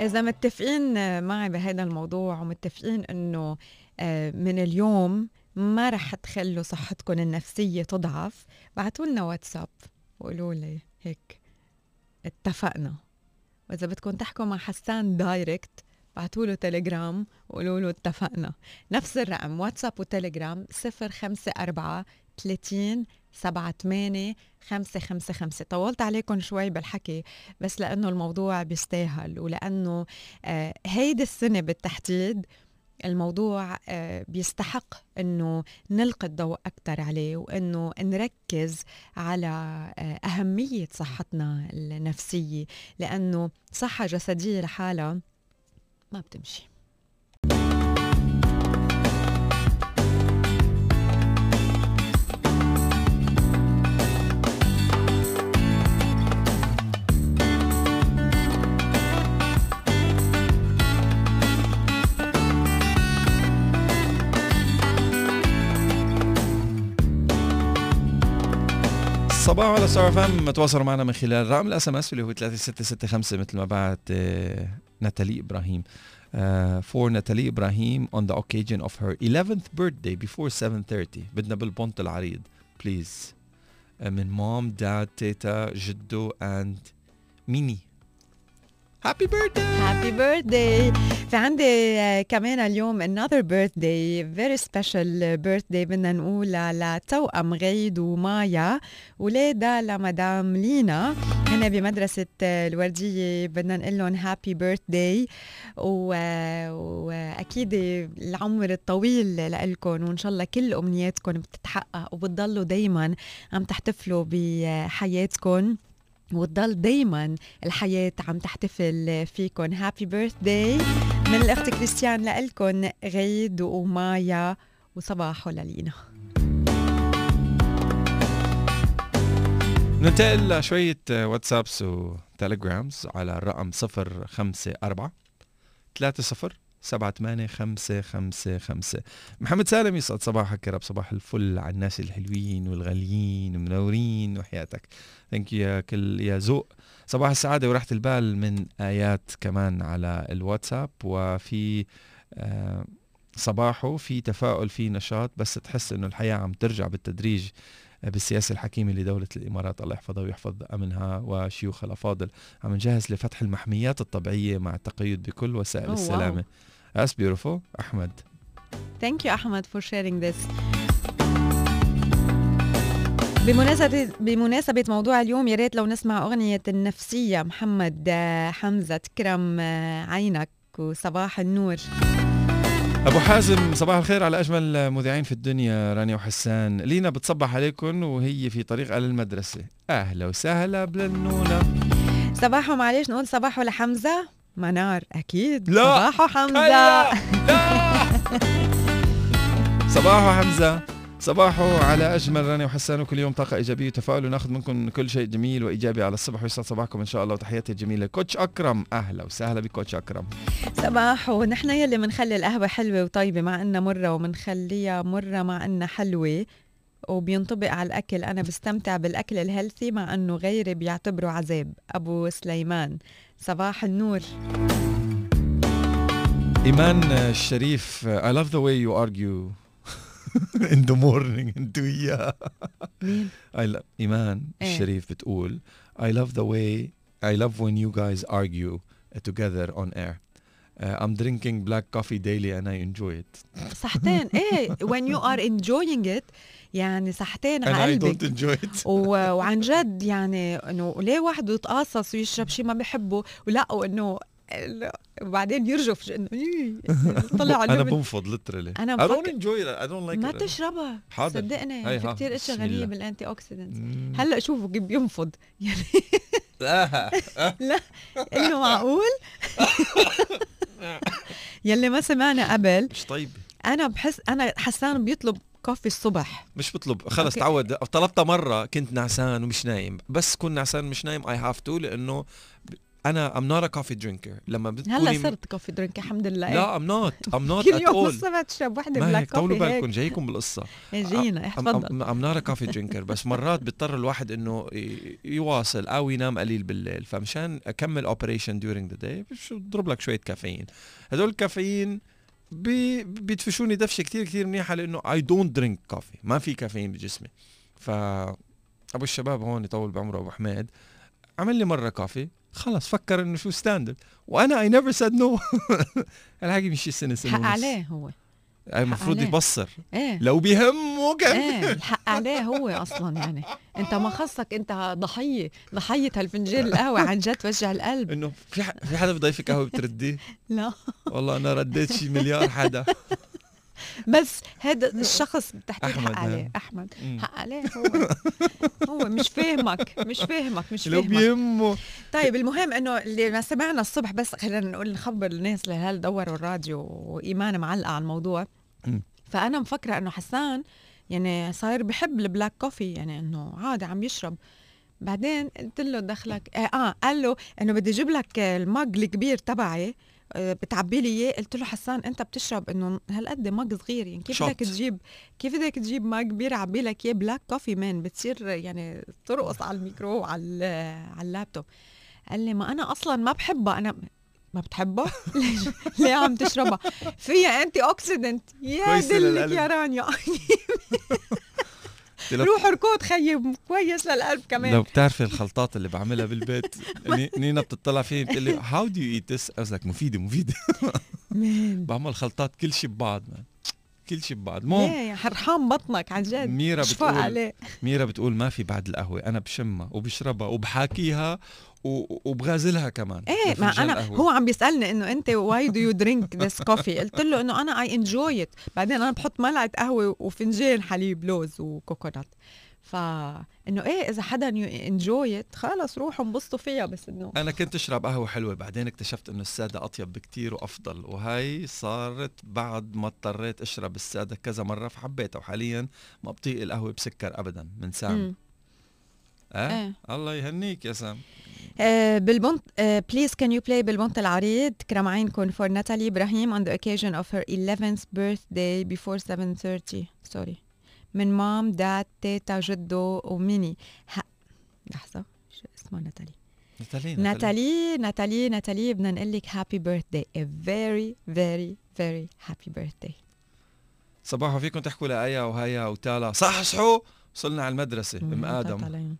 إذا 0.00 0.22
متفقين 0.22 1.22
معي 1.24 1.48
بهذا 1.48 1.82
الموضوع 1.82 2.40
ومتفقين 2.40 3.04
إنه 3.04 3.56
آه، 4.00 4.30
من 4.30 4.58
اليوم 4.58 5.28
ما 5.56 5.90
رح 5.90 6.14
تخلوا 6.14 6.62
صحتكم 6.62 7.12
النفسية 7.12 7.82
تضعف 7.82 8.46
بعتوا 8.76 9.06
لنا 9.06 9.22
واتساب 9.22 9.68
وقولوا 10.20 10.54
لي 10.54 10.78
هيك 11.02 11.40
اتفقنا. 12.26 12.94
وإذا 13.70 13.86
بدكم 13.86 14.10
تحكوا 14.10 14.44
مع 14.44 14.56
حسان 14.56 15.16
دايركت 15.16 15.84
بعتوا 16.16 16.46
له 16.46 16.54
تليجرام 16.54 17.26
وقولوا 17.48 17.80
له 17.80 17.90
اتفقنا. 17.90 18.52
نفس 18.92 19.16
الرقم 19.16 19.60
واتساب 19.60 19.92
وتليجرام 20.00 20.66
054 20.84 22.04
30 22.42 23.04
سبعة 23.32 23.74
ثمانية 23.82 24.34
خمسة 24.68 25.00
خمسة 25.00 25.34
خمسة. 25.34 25.64
طولت 25.68 26.02
عليكم 26.02 26.40
شوي 26.40 26.70
بالحكي 26.70 27.22
بس 27.60 27.80
لأنه 27.80 28.08
الموضوع 28.08 28.62
بيستاهل 28.62 29.40
ولأنه 29.40 30.06
آه 30.44 30.74
هيدي 30.86 31.22
السنة 31.22 31.60
بالتحديد 31.60 32.46
الموضوع 33.04 33.76
آه 33.88 34.24
بيستحق 34.28 34.94
إنه 35.18 35.64
نلقي 35.90 36.26
الضوء 36.26 36.58
أكثر 36.66 37.00
عليه 37.00 37.36
وإنه 37.36 37.92
نركز 38.00 38.82
على 39.16 39.46
آه 39.98 40.20
أهمية 40.26 40.88
صحتنا 40.92 41.68
النفسية 41.72 42.64
لأنه 42.98 43.50
صحة 43.72 44.06
جسدية 44.06 44.60
لحالها 44.60 45.20
ما 46.12 46.20
بتمشي. 46.20 46.68
صباح 69.58 69.70
على 69.70 69.88
ستار 69.88 70.08
اف 70.08 70.18
ام 70.18 70.50
تواصلوا 70.50 70.84
معنا 70.84 71.04
من 71.04 71.12
خلال 71.12 71.50
رقم 71.50 71.66
ال 71.66 71.88
SMS 71.88 72.12
اللي 72.12 72.22
هو 72.24 72.32
3665 72.32 73.40
مثل 73.40 73.56
ما 73.56 73.64
بعت 73.64 73.98
آه، 74.10 74.68
ناتالي 75.00 75.40
إبراهيم. 75.40 75.82
uh, 75.82 76.36
for 76.92 77.10
ناتالي 77.10 77.48
إبراهيم 77.48 78.08
on 78.16 78.20
the 78.32 78.34
occasion 78.36 78.80
of 78.82 78.92
her 79.02 79.16
11th 79.24 79.80
birthday 79.80 80.16
before 80.26 80.48
7:30 80.50 81.18
بدنا 81.36 81.54
بالبنط 81.54 82.00
العريض 82.00 82.40
please 82.84 83.34
uh, 84.02 84.06
من 84.06 84.30
mom 84.30 84.70
dad 84.70 85.08
تيتا 85.16 85.72
جدو 85.74 86.32
and 86.42 86.78
ميني. 87.48 87.78
happy 89.04 89.26
birthday 89.26 89.64
happy 89.64 90.10
birthday 90.10 90.92
في 91.30 91.36
عندي 91.36 91.98
آه، 92.00 92.22
كمان 92.22 92.58
اليوم 92.58 93.02
another 93.02 93.42
birthday 93.42 94.24
very 94.38 94.56
special 94.66 95.36
birthday 95.46 95.84
بدنا 95.86 96.12
نقول 96.12 96.52
لتوأم 96.52 97.54
غيد 97.54 97.98
ومايا 97.98 98.80
ولادها 99.18 99.82
لمدام 99.82 100.56
لينا. 100.56 101.14
هنا 101.48 101.68
بمدرسة 101.68 102.26
آه، 102.42 102.68
الوردية 102.68 103.46
بدنا 103.46 103.76
نقول 103.76 103.98
لهم 103.98 104.14
happy 104.14 104.54
birthday 104.54 105.26
وأكيد 105.76 107.74
العمر 108.22 108.70
الطويل 108.70 109.52
لكم 109.52 109.90
وإن 110.08 110.16
شاء 110.16 110.32
الله 110.32 110.46
كل 110.54 110.74
أمنياتكم 110.74 111.32
بتتحقق 111.32 112.14
وبتضلوا 112.14 112.64
دايما 112.64 113.14
عم 113.52 113.64
تحتفلوا 113.64 114.24
بحياتكم 114.28 115.76
وتضل 116.32 116.80
دايما 116.80 117.34
الحياة 117.66 118.12
عم 118.28 118.38
تحتفل 118.38 119.26
فيكم 119.26 119.72
happy 119.72 120.06
birthday 120.06 120.78
من 121.28 121.34
الأخت 121.34 121.70
كريستيان 121.70 122.22
لإلكم 122.22 122.88
غيد 123.04 123.60
ومايا 123.60 124.56
وصباح 124.96 125.48
للينا. 125.48 125.92
ننتقل 130.00 130.58
لشوية 130.58 131.00
WhatsApps 131.10 131.82
و 131.82 131.94
Telegrams 131.94 133.06
على 133.14 133.32
الرقم 133.32 133.70
054 133.70 135.10
30 135.98 136.50
سبعة 136.80 137.14
ثمانية 137.18 137.46
خمسة 137.46 138.00
خمسة 138.00 138.58
خمسة. 138.58 139.02
محمد 139.40 139.68
سالم 139.68 139.96
يسعد 139.96 140.22
صباحك 140.22 140.66
يا 140.66 140.72
رب. 140.72 140.82
صباح 140.82 141.12
الفل 141.12 141.58
على 141.58 141.70
الناس 141.74 142.00
الحلوين 142.00 142.68
والغاليين 142.68 143.56
ومنورين 143.56 144.38
وحياتك. 144.38 144.88
thank 145.30 145.52
you 145.52 145.80
كلك 145.80 146.38
ذوق. 146.38 146.72
صباح 147.06 147.30
السعادة 147.30 147.68
وراحة 147.68 147.86
البال 147.92 148.36
من 148.36 148.66
آيات 148.80 149.30
كمان 149.40 149.82
على 149.82 150.26
الواتساب. 150.30 150.90
وفي 151.04 151.86
آه 152.34 152.84
صباحه 153.36 153.96
في 153.96 154.20
تفاؤل 154.20 154.68
في 154.68 154.88
نشاط 154.88 155.30
بس 155.36 155.54
تحس 155.54 155.92
إنه 155.92 156.06
الحياة 156.06 156.34
عم 156.34 156.52
ترجع 156.52 156.86
بالتدريج. 156.86 157.48
بالسياسة 158.02 158.52
الحكيمة 158.52 158.92
لدولة 158.92 159.28
الإمارات. 159.36 159.80
الله 159.80 159.94
يحفظها 159.94 160.22
ويحفظ 160.22 160.54
أمنها 160.74 161.22
وشيوخها 161.24 161.86
الأفاضل. 161.86 162.28
عم 162.64 162.74
نجهز 162.74 163.12
لفتح 163.12 163.42
المحميات 163.42 164.00
الطبيعية 164.00 164.58
مع 164.58 164.74
التقيد 164.74 165.22
بكل 165.22 165.56
وسائل 165.56 165.86
Oh, 165.86 165.88
wow. 165.88 165.92
السلامة. 165.92 166.44
That's 166.98 167.10
beautiful 167.22 167.58
أحمد 167.80 168.10
Thank 169.02 169.24
you 169.24 169.26
أحمد 169.26 169.66
for 169.66 169.80
sharing 169.80 170.20
this. 170.24 170.48
بمناسبة 173.46 174.08
بمناسبة 174.20 174.84
موضوع 174.88 175.20
اليوم 175.20 175.48
يا 175.48 175.54
ريت 175.54 175.76
لو 175.76 175.86
نسمع 175.86 176.22
أغنية 176.22 176.62
النفسية. 176.68 177.42
محمد 177.42 178.08
حمزة 178.52 178.96
تكرم 178.96 179.60
عينك 180.10 180.48
وصباح 180.78 181.40
النور. 181.40 181.76
أبو 183.06 183.18
حازم 183.18 183.74
صباح 183.74 183.96
الخير 183.96 184.22
على 184.22 184.40
أجمل 184.40 184.90
مذيعين 184.90 185.22
في 185.22 185.32
الدنيا 185.32 185.94
رانيا 185.94 186.14
وحسان. 186.16 186.80
لينا 186.80 187.10
بتصبح 187.10 187.54
عليكم 187.54 188.02
وهي 188.02 188.50
في 188.50 188.62
طريقها 188.62 189.00
للمدرسة 189.00 189.60
أهلا 189.90 190.26
وسهلا 190.26 190.84
بلنونة. 190.84 191.60
صباحو 192.34 192.76
معلش 192.76 193.10
نقول 193.10 193.26
صباحو 193.26 193.62
لحمزة 193.62 194.28
منار 194.56 195.02
أكيد. 195.12 195.70
لا. 195.70 195.82
صباحو 195.84 196.26
حمزة 196.26 196.66
هلا 196.66 196.68
لا. 196.68 197.10
صباحو 199.94 200.42
حمزة 200.42 200.80
صباحو 201.20 201.76
على 201.76 202.14
أجمل 202.14 202.44
رانيا 202.44 202.66
وحسان 202.66 203.00
وكل 203.00 203.18
يوم 203.18 203.32
طاقة 203.32 203.56
إيجابية 203.56 203.86
وتفاؤل. 203.86 204.26
وناخذ 204.26 204.50
منكم 204.50 204.88
كل 204.88 205.10
شيء 205.10 205.26
جميل 205.26 205.64
وإيجابي 205.64 206.02
على 206.02 206.14
الصبح. 206.14 206.42
ويسعد 206.42 206.64
صباحكم 206.64 207.00
إن 207.00 207.06
شاء 207.06 207.24
الله. 207.24 207.34
وتحياتي 207.34 207.72
الجميلة 207.72 208.06
كوتش 208.06 208.36
أكرم. 208.36 208.84
أهلا 208.92 209.24
وسهلا 209.24 209.60
بكوتش 209.60 209.94
أكرم. 209.94 210.26
صباح 210.76 211.28
ونحن 211.28 211.70
يلي 211.70 211.98
بنخلي 211.98 212.36
القهوة 212.36 212.66
حلوة 212.66 213.04
وطيبة 213.04 213.40
مع 213.40 213.62
إنها 213.62 213.80
مرة 213.80 214.14
وبنخليها 214.14 215.02
مرة 215.02 215.42
مع 215.42 215.64
إنها 215.64 215.86
حلوة 215.86 216.46
وبينطبق 217.08 217.70
على 217.70 217.86
الأكل. 217.86 218.24
أنا 218.24 218.42
بستمتع 218.42 218.96
بالأكل 218.96 219.38
الهيلثي 219.38 219.90
مع 219.90 220.14
إنه 220.14 220.36
غيري 220.36 220.74
بيعتبره 220.74 221.28
عذاب. 221.28 221.72
أبو 221.90 222.30
سليمان. 222.30 222.98
صباح 223.38 223.84
النور. 223.84 224.20
إيمان 226.64 227.02
الشريف 227.02 228.08
I 228.08 228.32
love 228.32 228.50
the 228.50 228.60
way 228.60 228.76
you 228.84 228.92
argue. 229.06 229.67
in 230.73 230.81
the 230.85 230.95
morning 230.95 231.57
انتوا 231.57 231.83
اياها 231.83 232.33
مين؟ 233.01 233.29
I 233.57 233.59
love 233.75 233.83
ايمان 233.99 234.41
إيه. 234.61 234.73
الشريف 234.73 235.09
بتقول 235.09 235.59
I 235.99 236.11
love 236.11 236.29
the 236.33 236.43
way 236.45 236.89
I 237.25 237.35
love 237.37 237.59
when 237.59 237.77
you 237.77 237.91
guys 237.99 238.23
argue 238.29 238.79
together 239.29 239.67
on 239.75 239.89
air 239.95 240.19
Uh, 240.75 240.85
I'm 241.03 241.13
drinking 241.23 241.55
black 241.69 241.85
coffee 241.97 242.17
daily 242.29 242.51
and 242.57 242.65
I 242.67 242.77
enjoy 242.87 243.13
it. 243.23 243.33
صحتين 243.75 244.27
ايه 244.35 244.69
when 244.83 245.07
you 245.07 245.19
are 245.19 245.39
enjoying 245.39 246.05
it 246.05 246.23
يعني 246.73 247.11
صحتين 247.11 247.63
And 247.63 247.67
على 247.67 247.95
I 247.95 247.99
don't 247.99 248.03
قلبك 248.05 248.37
enjoy 248.37 248.65
it. 248.65 248.85
و- 248.85 249.31
وعن 249.31 249.59
جد 249.59 250.03
يعني 250.03 250.55
انه 250.55 250.95
ليه 250.99 251.19
واحد 251.19 251.49
يتقاصص 251.49 252.13
ويشرب 252.15 252.49
شيء 252.49 252.65
ما 252.65 252.73
بيحبه 252.73 253.23
ولا 253.47 253.71
وانه 253.71 254.11
لا، 254.13 254.19
وبعدين 255.22 255.66
يرجف 255.66 256.10
انه 256.10 256.28
إيه، 256.32 256.74
طلع 257.38 257.64
أنا 257.64 257.72
على 257.72 257.84
بنفض 257.84 258.34
literally. 258.34 258.80
أنا 258.80 258.96
I 258.96 259.10
don't 259.10 259.26
enjoy 259.26 259.62
it. 259.62 259.80
I 259.82 259.90
don't 259.90 260.10
like 260.10 260.18
ما 260.18 260.32
it. 260.32 260.36
تشربها. 260.36 261.00
حاضر. 261.10 261.40
صدقني 261.40 262.00
في 262.00 262.12
كثير 262.12 262.34
إشياء 262.34 262.58
غنيه. 262.58 262.84
بال 262.84 263.26
antioxidant. 263.26 263.76
هلأ 264.20 264.38
شوفوا 264.38 264.68
كيف 264.68 264.82
بينفض. 264.82 265.30
يعني 265.60 265.84
لا 267.60 267.80
إنه 268.36 268.60
معقول؟ 268.60 269.10
يلي 271.64 271.88
ما 271.88 272.00
سمعنا 272.00 272.52
قبل. 272.52 272.88
مش 272.90 273.04
طيبه 273.04 273.32
أنا 273.66 273.86
بحس 273.86 274.20
أنا 274.28 274.54
حسان 274.56 275.04
بيطلب 275.04 275.38
coffee 275.62 275.86
الصبح. 275.86 276.46
مش 276.56 276.76
بطلب 276.76 277.08
خلص. 277.08 277.34
تعود. 277.34 277.74
طلبتها 277.74 278.24
مرة 278.24 278.66
كنت 278.66 278.92
نعسان 278.92 279.44
ومش 279.44 279.66
نايم. 279.66 279.98
بس 280.08 280.36
كون 280.36 280.52
نعسان 280.52 280.84
مش 280.84 281.04
نايم 281.04 281.28
I 281.28 281.36
have 281.36 281.60
to 281.60 281.78
لأنه 281.78 282.24
أنا 283.06 283.38
I'm 283.38 283.48
not 283.48 283.62
a 283.62 283.66
coffee 283.66 283.94
drinker 283.94 284.40
لما 284.48 284.70
بتكوني 284.70 284.96
هلا 284.96 285.22
صرت 285.22 285.46
coffee 285.46 285.72
drinker 285.72 285.98
الحمد 285.98 286.26
لله. 286.26 286.54
لا 286.54 286.76
I'm 286.76 286.84
not 286.84 287.34
I'm 287.34 287.46
not 287.46 287.64
كل 287.64 287.82
يوم 287.82 288.06
الصبح 288.06 288.42
تشرب 288.42 288.78
وحدة 288.78 289.00
black 289.00 289.30
طولوا 289.30 289.58
coffee 289.58 289.70
بالكم 289.70 289.86
هيك. 289.86 289.94
جايكم 289.94 290.26
بالقصة. 290.26 290.64
جينا 290.94 291.48
تفضل 291.48 292.02
I'm 292.02 292.20
not 292.20 292.38
coffee 292.38 292.66
drinker 292.66 293.04
بس 293.04 293.26
مرات 293.26 293.62
بيضطر 293.62 293.94
الواحد 293.94 294.32
إنه 294.32 294.66
يواصل 295.24 295.86
أو 295.86 296.10
ينام 296.10 296.38
قليل 296.38 296.62
بالليل. 296.62 297.04
فمشان 297.04 297.60
أكمل 297.66 298.04
operation 298.04 298.58
during 298.58 298.90
the 298.90 298.96
day 298.96 299.24
بضرب 299.50 299.88
لك 299.88 300.00
شوية 300.00 300.20
كافيين. 300.24 300.66
هدول 301.10 301.28
الكافيين 301.28 302.00
بي 302.52 303.04
بيدفشوني 303.04 303.76
دفشة 303.76 304.02
كتير 304.02 304.24
كتير 304.24 304.46
منيحة 304.46 304.74
لأنه 304.74 305.00
I 305.12 305.20
don't 305.20 305.56
drink 305.56 305.78
coffee 305.88 306.18
ما 306.22 306.38
في 306.38 306.54
كافيين 306.54 306.92
بجسمي. 306.92 307.28
ف 307.76 307.90
أبو 307.90 309.04
الشباب 309.04 309.42
هون 309.42 309.64
يطول 309.64 309.90
بعمره 309.90 310.18
أبو 310.18 310.30
حميد 310.30 310.70
عمل 311.38 311.56
لي 311.56 311.64
مرة 311.64 311.88
coffee 311.88 312.28
خلص 312.52 312.88
فكر 312.88 313.22
إنه 313.22 313.36
شو 313.36 313.50
standard 313.50 313.96
وأنا 314.28 314.60
I 314.60 314.68
never 314.68 314.90
said 314.90 315.12
no 315.14 315.38
الحكي 316.42 316.70
مش 316.70 316.84
سنه 316.90 317.14
سنة 317.14 317.32
حق. 317.32 317.42
عليه 317.42 317.86
هو. 317.90 318.10
المفروض. 318.74 319.20
يبصر. 319.22 319.68
إيه. 319.94 320.18
لو 320.22 320.40
بيهمه 320.40 321.16
كم 321.16 321.26
إيه 321.26 321.72
الحق 321.72 322.08
عليه 322.08 322.40
هو 322.40 322.68
أصلا 322.68 323.16
يعني. 323.16 323.44
أنت 323.78 323.94
ما 323.94 324.10
خصك 324.10 324.54
أنت 324.54 324.94
ضحية 324.98 325.50
ضحية 325.74 326.10
هالفنجان 326.16 326.66
القهوة 326.66 327.00
عن 327.00 327.18
جد 327.18 327.36
توجع 327.36 327.70
القلب. 327.70 328.10
إنه 328.10 328.32
في 328.50 328.62
في 328.62 328.96
حدا 328.98 329.12
بضيفك 329.12 329.50
قهوة 329.50 329.64
بترديه؟ 329.64 330.16
لا. 330.48 330.72
والله 331.06 331.36
أنا 331.36 331.54
رديت 331.54 331.92
شي 331.92 332.08
مليار 332.08 332.48
حدا. 332.48 332.84
بس 334.06 334.40
هذا 334.58 334.86
الشخص 334.94 335.52
بتحكي 335.56 335.86
أحمد، 335.86 336.14
حق 336.14 336.18
عليه. 336.18 336.36
نعم. 336.42 336.50
أحمد. 336.56 336.94
حق 337.18 337.38
عليه 337.38 337.62
هو. 337.76 338.08
هو 338.88 338.98
مش 339.08 339.28
فاهمك 339.28 339.94
مش 340.06 340.20
فاهمك 340.20 340.64
مش 340.72 340.88
لو 340.88 341.02
فاهمك. 341.02 341.16
بيهمه. 341.16 341.76
طيب 342.12 342.36
المهم 342.36 342.72
إنه 342.72 342.98
اللي 342.98 343.30
ما 343.30 343.40
سمعنا 343.40 343.80
الصبح 343.80 344.12
بس 344.12 344.34
خلينا 344.34 344.60
نقول 344.60 344.92
نخبر 344.92 345.26
الناس 345.26 345.64
اللي 345.64 345.74
هل 345.74 346.00
دوروا 346.00 346.34
الراديو 346.34 346.80
وإيمان 347.06 347.60
معلقة 347.60 347.90
على 347.90 348.02
الموضوع. 348.02 348.46
فأنا 349.30 349.60
مفكرة 349.60 349.98
إنه 349.98 350.10
حسان 350.10 350.62
يعني 351.10 351.52
صاير 351.52 351.82
بحب 351.82 352.20
ال 352.20 352.25
black 352.25 352.52
coffee 352.58 352.92
يعني 352.92 353.18
إنه 353.18 353.54
عادي 353.58 353.84
عم 353.84 354.02
يشرب. 354.02 354.36
بعدين 355.00 355.48
قلت 355.48 355.80
له 355.80 356.00
دخلك 356.00 356.56
آه, 356.56 356.58
آه 356.76 356.94
قال 357.02 357.22
له 357.22 357.36
إنه 357.62 357.72
بدي 357.72 357.90
أجيب 357.90 358.10
لك 358.10 358.38
ال 358.38 358.53
mug 358.53 358.98
الكبير 358.98 359.38
تبعي. 359.38 359.94
بتعبي 360.38 361.00
لي 361.00 361.08
إياه 361.08 361.32
قلت 361.32 361.56
له 361.56 361.64
حسان 361.64 362.00
أنت 362.00 362.22
بتشرب 362.22 362.70
إنه 362.70 363.00
هالقد 363.10 363.48
mug 363.48 363.74
صغير 363.74 364.06
يعني 364.06 364.22
كيف. 364.22 364.42
بدك 364.42 364.56
تجيب 364.60 364.98
كيف 365.38 365.54
بدك 365.56 365.74
تجيب 365.74 366.04
mug 366.04 366.30
كبير 366.30 366.54
عبي 366.54 366.80
لك 366.82 367.04
إياه 367.04 367.14
black 367.14 367.42
coffee 367.50 367.74
man 367.74 368.02
بتصير 368.02 368.46
يعني 368.48 369.04
ترقص 369.26 369.62
على 369.62 369.78
الميكرو 369.78 370.18
وعلى 370.18 370.64
على 371.16 371.26
اللابتوب 371.26 371.64
قال 372.30 372.40
لي 372.40 372.54
ما 372.54 372.72
أنا 372.72 372.92
أصلا 372.92 373.16
ما 373.16 373.32
بحبها 373.32 373.78
أنا 373.78 373.94
ما 374.54 374.60
بتحبها؟ 374.60 375.12
ليش 375.34 375.68
ليه 375.98 376.14
عم 376.14 376.34
تشربها؟ 376.34 376.78
فيها 377.18 377.62
antioxidant 377.62 378.42
يا 378.62 379.00
دلك. 379.00 379.50
يا 379.52 379.66
رانيا 379.66 380.04
روح 382.32 382.64
اركض 382.66 383.02
خيي 383.02 383.40
كويس 383.68 384.06
للقلب 384.06 384.42
كمان. 384.48 384.72
لو 384.74 384.82
بتعرفي 384.82 385.22
الخلطات 385.24 385.76
اللي 385.76 385.88
بعملها 385.88 386.26
بالبيت 386.26 386.74
ني- 387.08 387.30
نينا 387.38 387.60
بتطلع 387.60 388.02
فيني 388.02 388.24
بتقول 388.24 388.42
لي 388.42 388.58
how 388.62 388.86
do 388.88 389.00
you 389.00 389.12
eat 389.14 389.32
this 389.32 389.50
قصدك 389.50 389.86
مفيدة 389.86 390.18
مفيدة. 390.18 390.54
بعمل 391.88 392.14
خلطات 392.14 392.56
كل 392.56 392.72
شيء 392.72 392.90
ببعض 392.90 393.22
man 393.28 393.42
كل 394.08 394.22
شيء 394.22 394.36
ببعض. 394.36 394.62
المهم 394.62 394.90
ليه 394.90 395.14
حرحان 395.14 395.68
بطنك 395.68 396.12
عن 396.12 396.22
جد. 396.22 396.48
ميرا 396.48 396.82
بتقول 396.82 397.14
عليه 397.14 397.54
ميرا 397.82 398.04
بتقول 398.04 398.34
ما 398.34 398.48
في 398.48 398.62
بعد 398.62 398.88
القهوة 398.88 399.20
أنا 399.20 399.38
بشمها 399.38 399.88
وبشربها 399.92 400.48
وبحاكيها 400.48 401.38
وبغازلها 402.24 402.88
كمان. 402.88 403.22
إيه 403.28 403.54
ما 403.58 403.70
أنا 403.70 403.94
قهوة. 403.94 404.16
هو 404.16 404.28
عم 404.28 404.44
بيسألني 404.44 404.90
إنه 404.90 405.12
أنت 405.12 405.30
why 405.30 405.68
do 405.68 405.80
you 405.80 405.90
drink 405.90 406.36
this 406.36 406.62
coffee 406.62 406.98
قلت 406.98 407.20
له 407.20 407.40
إنه 407.40 407.60
أنا 407.60 407.80
I 407.80 407.94
enjoy 407.94 408.42
it 408.42 408.54
بعدين 408.76 408.96
أنا 408.96 409.10
بحط 409.10 409.40
ملعقة 409.40 409.70
قهوة 409.78 410.16
وفنجان 410.18 410.82
حليب 410.82 411.24
لوز 411.24 411.60
و 411.60 411.68
coconut. 411.68 412.34
فانه 412.82 413.46
إيه 413.86 414.08
إذا 414.10 414.22
حدا 414.22 414.48
enjoy 414.86 415.38
it 415.38 415.54
خلص 415.54 415.98
روحوا 415.98 416.24
انبسطوا 416.24 416.58
فيها 416.58 416.86
بس 416.86 417.08
إنه. 417.08 417.32
أنا 417.36 417.50
كنت 417.50 417.74
أشرب 417.74 418.06
قهوة 418.06 418.26
حلوة 418.26 418.54
بعدين 418.54 418.86
اكتشفت 418.86 419.28
إنه 419.28 419.40
السادة 419.40 419.84
أطيب 419.84 420.12
بكتير 420.12 420.54
وأفضل. 420.54 421.04
وهي 421.04 421.66
صارت 421.66 422.40
بعد 422.42 422.96
ما 422.96 423.06
اضطريت 423.06 423.60
أشرب 423.60 423.96
السادة 423.96 424.36
كذا 424.36 424.62
مرة 424.62 424.88
فحبيتها. 424.88 425.38
وحاليا 425.38 425.88
ما 426.22 426.30
بطيق 426.30 426.62
القهوه 426.62 426.92
بسكر 426.92 427.40
ابدا 427.40 427.68
من 427.80 427.92
سام. 427.92 428.34
آه؟ 429.52 429.68
إيه. 429.68 429.94
الله 430.10 430.34
يهنيك 430.34 430.84
يا 430.84 430.92
سام. 430.92 431.18
بالبنط 432.18 432.62
please 433.12 433.34
can 433.34 433.52
you 433.52 433.60
play 433.60 433.82
بالبنط 433.82 434.18
العريض؟ 434.18 434.74
كرم 434.90 435.08
عينكم 435.08 435.50
for 435.50 435.68
Natalie 435.68 436.10
Ibrahim 436.10 436.52
on 436.52 436.64
the 436.64 436.72
occasion 436.72 437.14
of 437.14 437.30
her 437.30 437.44
11th 437.48 438.04
birthday 438.12 438.84
before 438.84 439.18
7:30 439.18 440.06
sorry. 440.32 440.56
من 441.14 441.32
mom 441.32 441.72
dad 441.72 442.06
تيتا 442.20 442.60
جدو 442.60 443.20
وميني 443.24 443.76
ها 444.12 444.22
لحظة. 444.94 445.24
شو 445.50 445.62
اسمها 445.78 446.00
ناتالي؟ 446.00 446.32
ناتالي 446.80 447.16
ناتالي. 447.16 447.96
ناتالي 447.98 448.48
ناتالي 448.48 448.94
بدنا 448.94 449.10
نقول 449.10 449.32
لك 449.32 449.48
happy 449.48 449.78
birthday 449.78 450.26
a 450.38 450.40
very 450.66 451.34
very 451.34 451.76
very 452.00 452.50
happy 452.50 452.70
birthday. 452.78 453.12
صباحو 454.24 454.58
فيكم 454.58 454.80
تحكوا 454.80 455.08
لآيا 455.08 455.42
وهيا 455.42 455.86
وتالا. 455.86 456.32
صحصحوا 456.32 456.98
وصلنا 457.34 457.62
على 457.62 457.72
المدرسة. 457.72 458.18
أم 458.18 458.44
آدم. 458.44 459.16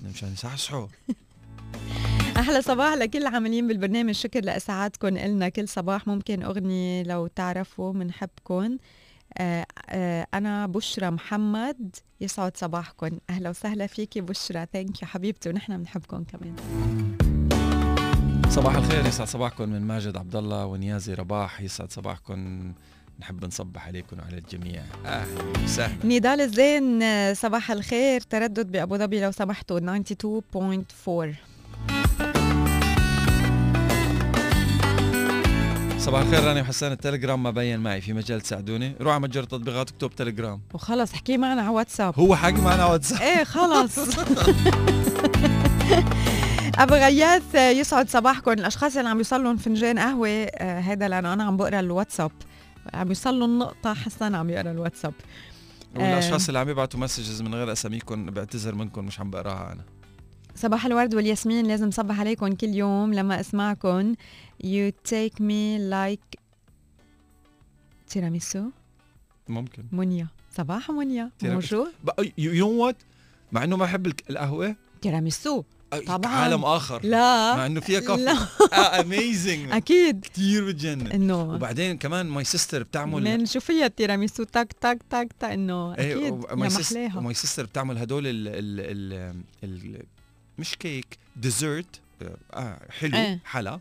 مشان 0.00 0.32
يصحصحوا 0.32 0.86
أحلى 2.38 2.62
صباح 2.62 2.94
لكل 2.94 3.18
العاملين 3.18 3.68
بالبرنامج 3.68 4.12
شكر 4.14 4.40
لأسعادكم. 4.44 5.16
النا 5.16 5.48
كل 5.48 5.68
صباح 5.68 6.06
ممكن 6.06 6.42
أغنية 6.42 7.02
لو 7.02 7.26
تعرفوا 7.26 7.92
بنحبكم 7.92 8.76
آه 9.38 9.66
آه 9.88 10.26
أنا 10.34 10.66
بشرى 10.66 11.10
محمد 11.10 11.96
يسعد 12.20 12.56
صباحكم. 12.56 13.18
أهلا 13.30 13.50
وسهلا 13.50 13.86
فيكي 13.86 14.20
بشرى. 14.20 14.66
ثانك 14.72 15.02
يو 15.02 15.08
حبيبتي 15.08 15.48
ونحن 15.48 15.78
بنحبكم 15.78 16.24
كمان. 16.24 16.56
صباح 18.48 18.76
الخير 18.76 19.06
يسعد 19.06 19.26
صباحكم 19.26 19.68
من 19.68 19.82
ماجد 19.82 20.16
عبد 20.16 20.36
الله 20.36 20.66
ونيازي 20.66 21.14
رباح. 21.14 21.60
يسعد 21.60 21.92
صباحكم 21.92 22.72
نحب 23.20 23.44
نصبح 23.44 23.86
عليكم 23.86 24.16
وعلى 24.18 24.38
الجميع. 24.38 24.82
أهلا 25.06 25.64
وسهلا. 25.64 25.94
نضال 26.04 26.40
الزين 26.40 27.02
آه، 27.02 27.32
صباح 27.32 27.70
الخير. 27.70 28.20
تردد 28.20 28.72
بأبو 28.72 28.96
ظبي 28.96 29.20
لو 29.20 29.30
سمحتوا 29.30 29.78
92.4 29.78 31.34
صباح 35.98 36.20
الخير 36.22 36.44
راني 36.44 36.60
وحسان. 36.60 36.92
التليجرام 36.92 37.42
ما 37.42 37.50
بين 37.50 37.80
معي 37.80 38.00
في 38.00 38.12
مجال 38.12 38.40
تساعدوني. 38.40 38.94
روح 39.00 39.12
على 39.12 39.22
متجر 39.22 39.42
التطبيقات 39.42 39.90
اكتب 39.90 40.10
تليجرام. 40.10 40.60
وخلص 40.74 41.12
احكي 41.12 41.36
معنا 41.36 41.62
على 41.62 41.70
واتساب. 41.70 42.18
هو 42.20 42.36
حكي 42.36 42.60
معنا 42.60 42.86
واتساب. 42.86 43.20
إيه 43.22 43.44
خلص. 43.44 43.98
أبو 46.78 46.94
غياث 46.94 47.54
آه، 47.56 47.70
يسعد 47.70 48.08
صباحكم. 48.08 48.50
الأشخاص 48.50 48.96
اللي 48.96 49.08
عم 49.08 49.18
يوصلهم 49.18 49.56
فنجان 49.56 49.98
قهوة 49.98 50.28
آه، 50.28 50.80
هذا 50.80 51.08
لأنه 51.08 51.32
أنا 51.32 51.44
عم 51.44 51.56
بقرأ 51.56 51.80
الواتساب. 51.80 52.30
عم 52.94 53.08
يوصلوا 53.08 53.46
النقطة 53.46 53.94
حسان 53.94 54.34
عم 54.34 54.50
يقرأ 54.50 54.70
الواتساب. 54.70 55.14
والأشخاص 55.96 56.48
اللي 56.48 56.58
عم 56.58 56.68
يبعتوا 56.68 57.00
messages 57.00 57.42
من 57.42 57.54
غير 57.54 57.72
أساميكم 57.72 58.26
بعتذر 58.26 58.74
منكم 58.74 59.04
مش 59.04 59.20
عم 59.20 59.30
بقراها 59.30 59.72
أنا. 59.72 59.84
صباح 60.56 60.86
الورد 60.86 61.14
والياسمين 61.14 61.66
لازم 61.66 61.90
صبح 61.90 62.20
عليكم 62.20 62.54
كل 62.54 62.68
يوم 62.68 63.14
لما 63.14 63.40
أسمعكم. 63.40 64.14
You 64.64 64.92
take 65.08 65.40
me 65.40 65.80
like 65.90 66.40
تيراميسو. 68.08 68.70
ممكن. 69.48 69.84
منيا. 69.92 70.28
صباح 70.56 70.90
منيا. 70.90 71.30
تيراميسو. 71.38 71.76
موجود 71.76 72.32
you 72.38 72.72
know 72.72 72.84
what 72.84 72.96
مع 73.52 73.64
إنه 73.64 73.76
ما 73.76 73.84
بحب 73.84 74.06
القهوة. 74.30 74.76
تيراميسو. 75.02 75.64
طبعاً. 76.00 76.32
عالم 76.32 76.64
آخر. 76.64 77.00
لا. 77.04 77.56
مع 77.56 77.66
إنه 77.66 77.80
فيها 77.80 78.00
لا. 78.16 78.36
amazing 79.00 79.72
أكيد. 79.72 80.24
كثير 80.24 80.66
بتجنن. 80.66 81.06
إنه. 81.06 81.42
وبعدين 81.42 81.98
كمان 81.98 82.26
my 82.26 82.44
sister 82.44 82.82
بتعمل 82.82 83.22
من 83.38 83.46
شو 83.46 83.60
فيها 83.60 83.86
التيراميسو. 83.86 84.44
تك 84.44 84.72
تك 84.80 85.02
تك 85.10 85.28
تك 85.40 85.44
إنه 85.44 85.92
أكيد 85.94 86.44
يا 86.94 87.20
my 87.20 87.34
sister 87.34 87.64
بتعمل 87.64 87.98
هدول 87.98 88.26
ال 88.26 88.48
ال 88.48 89.40
ال 89.64 90.02
مش 90.58 90.76
كيك 90.76 91.18
dessert 91.36 92.00
آه 92.54 92.78
حلو 92.90 93.16
إيه. 93.16 93.40
حلا. 93.44 93.80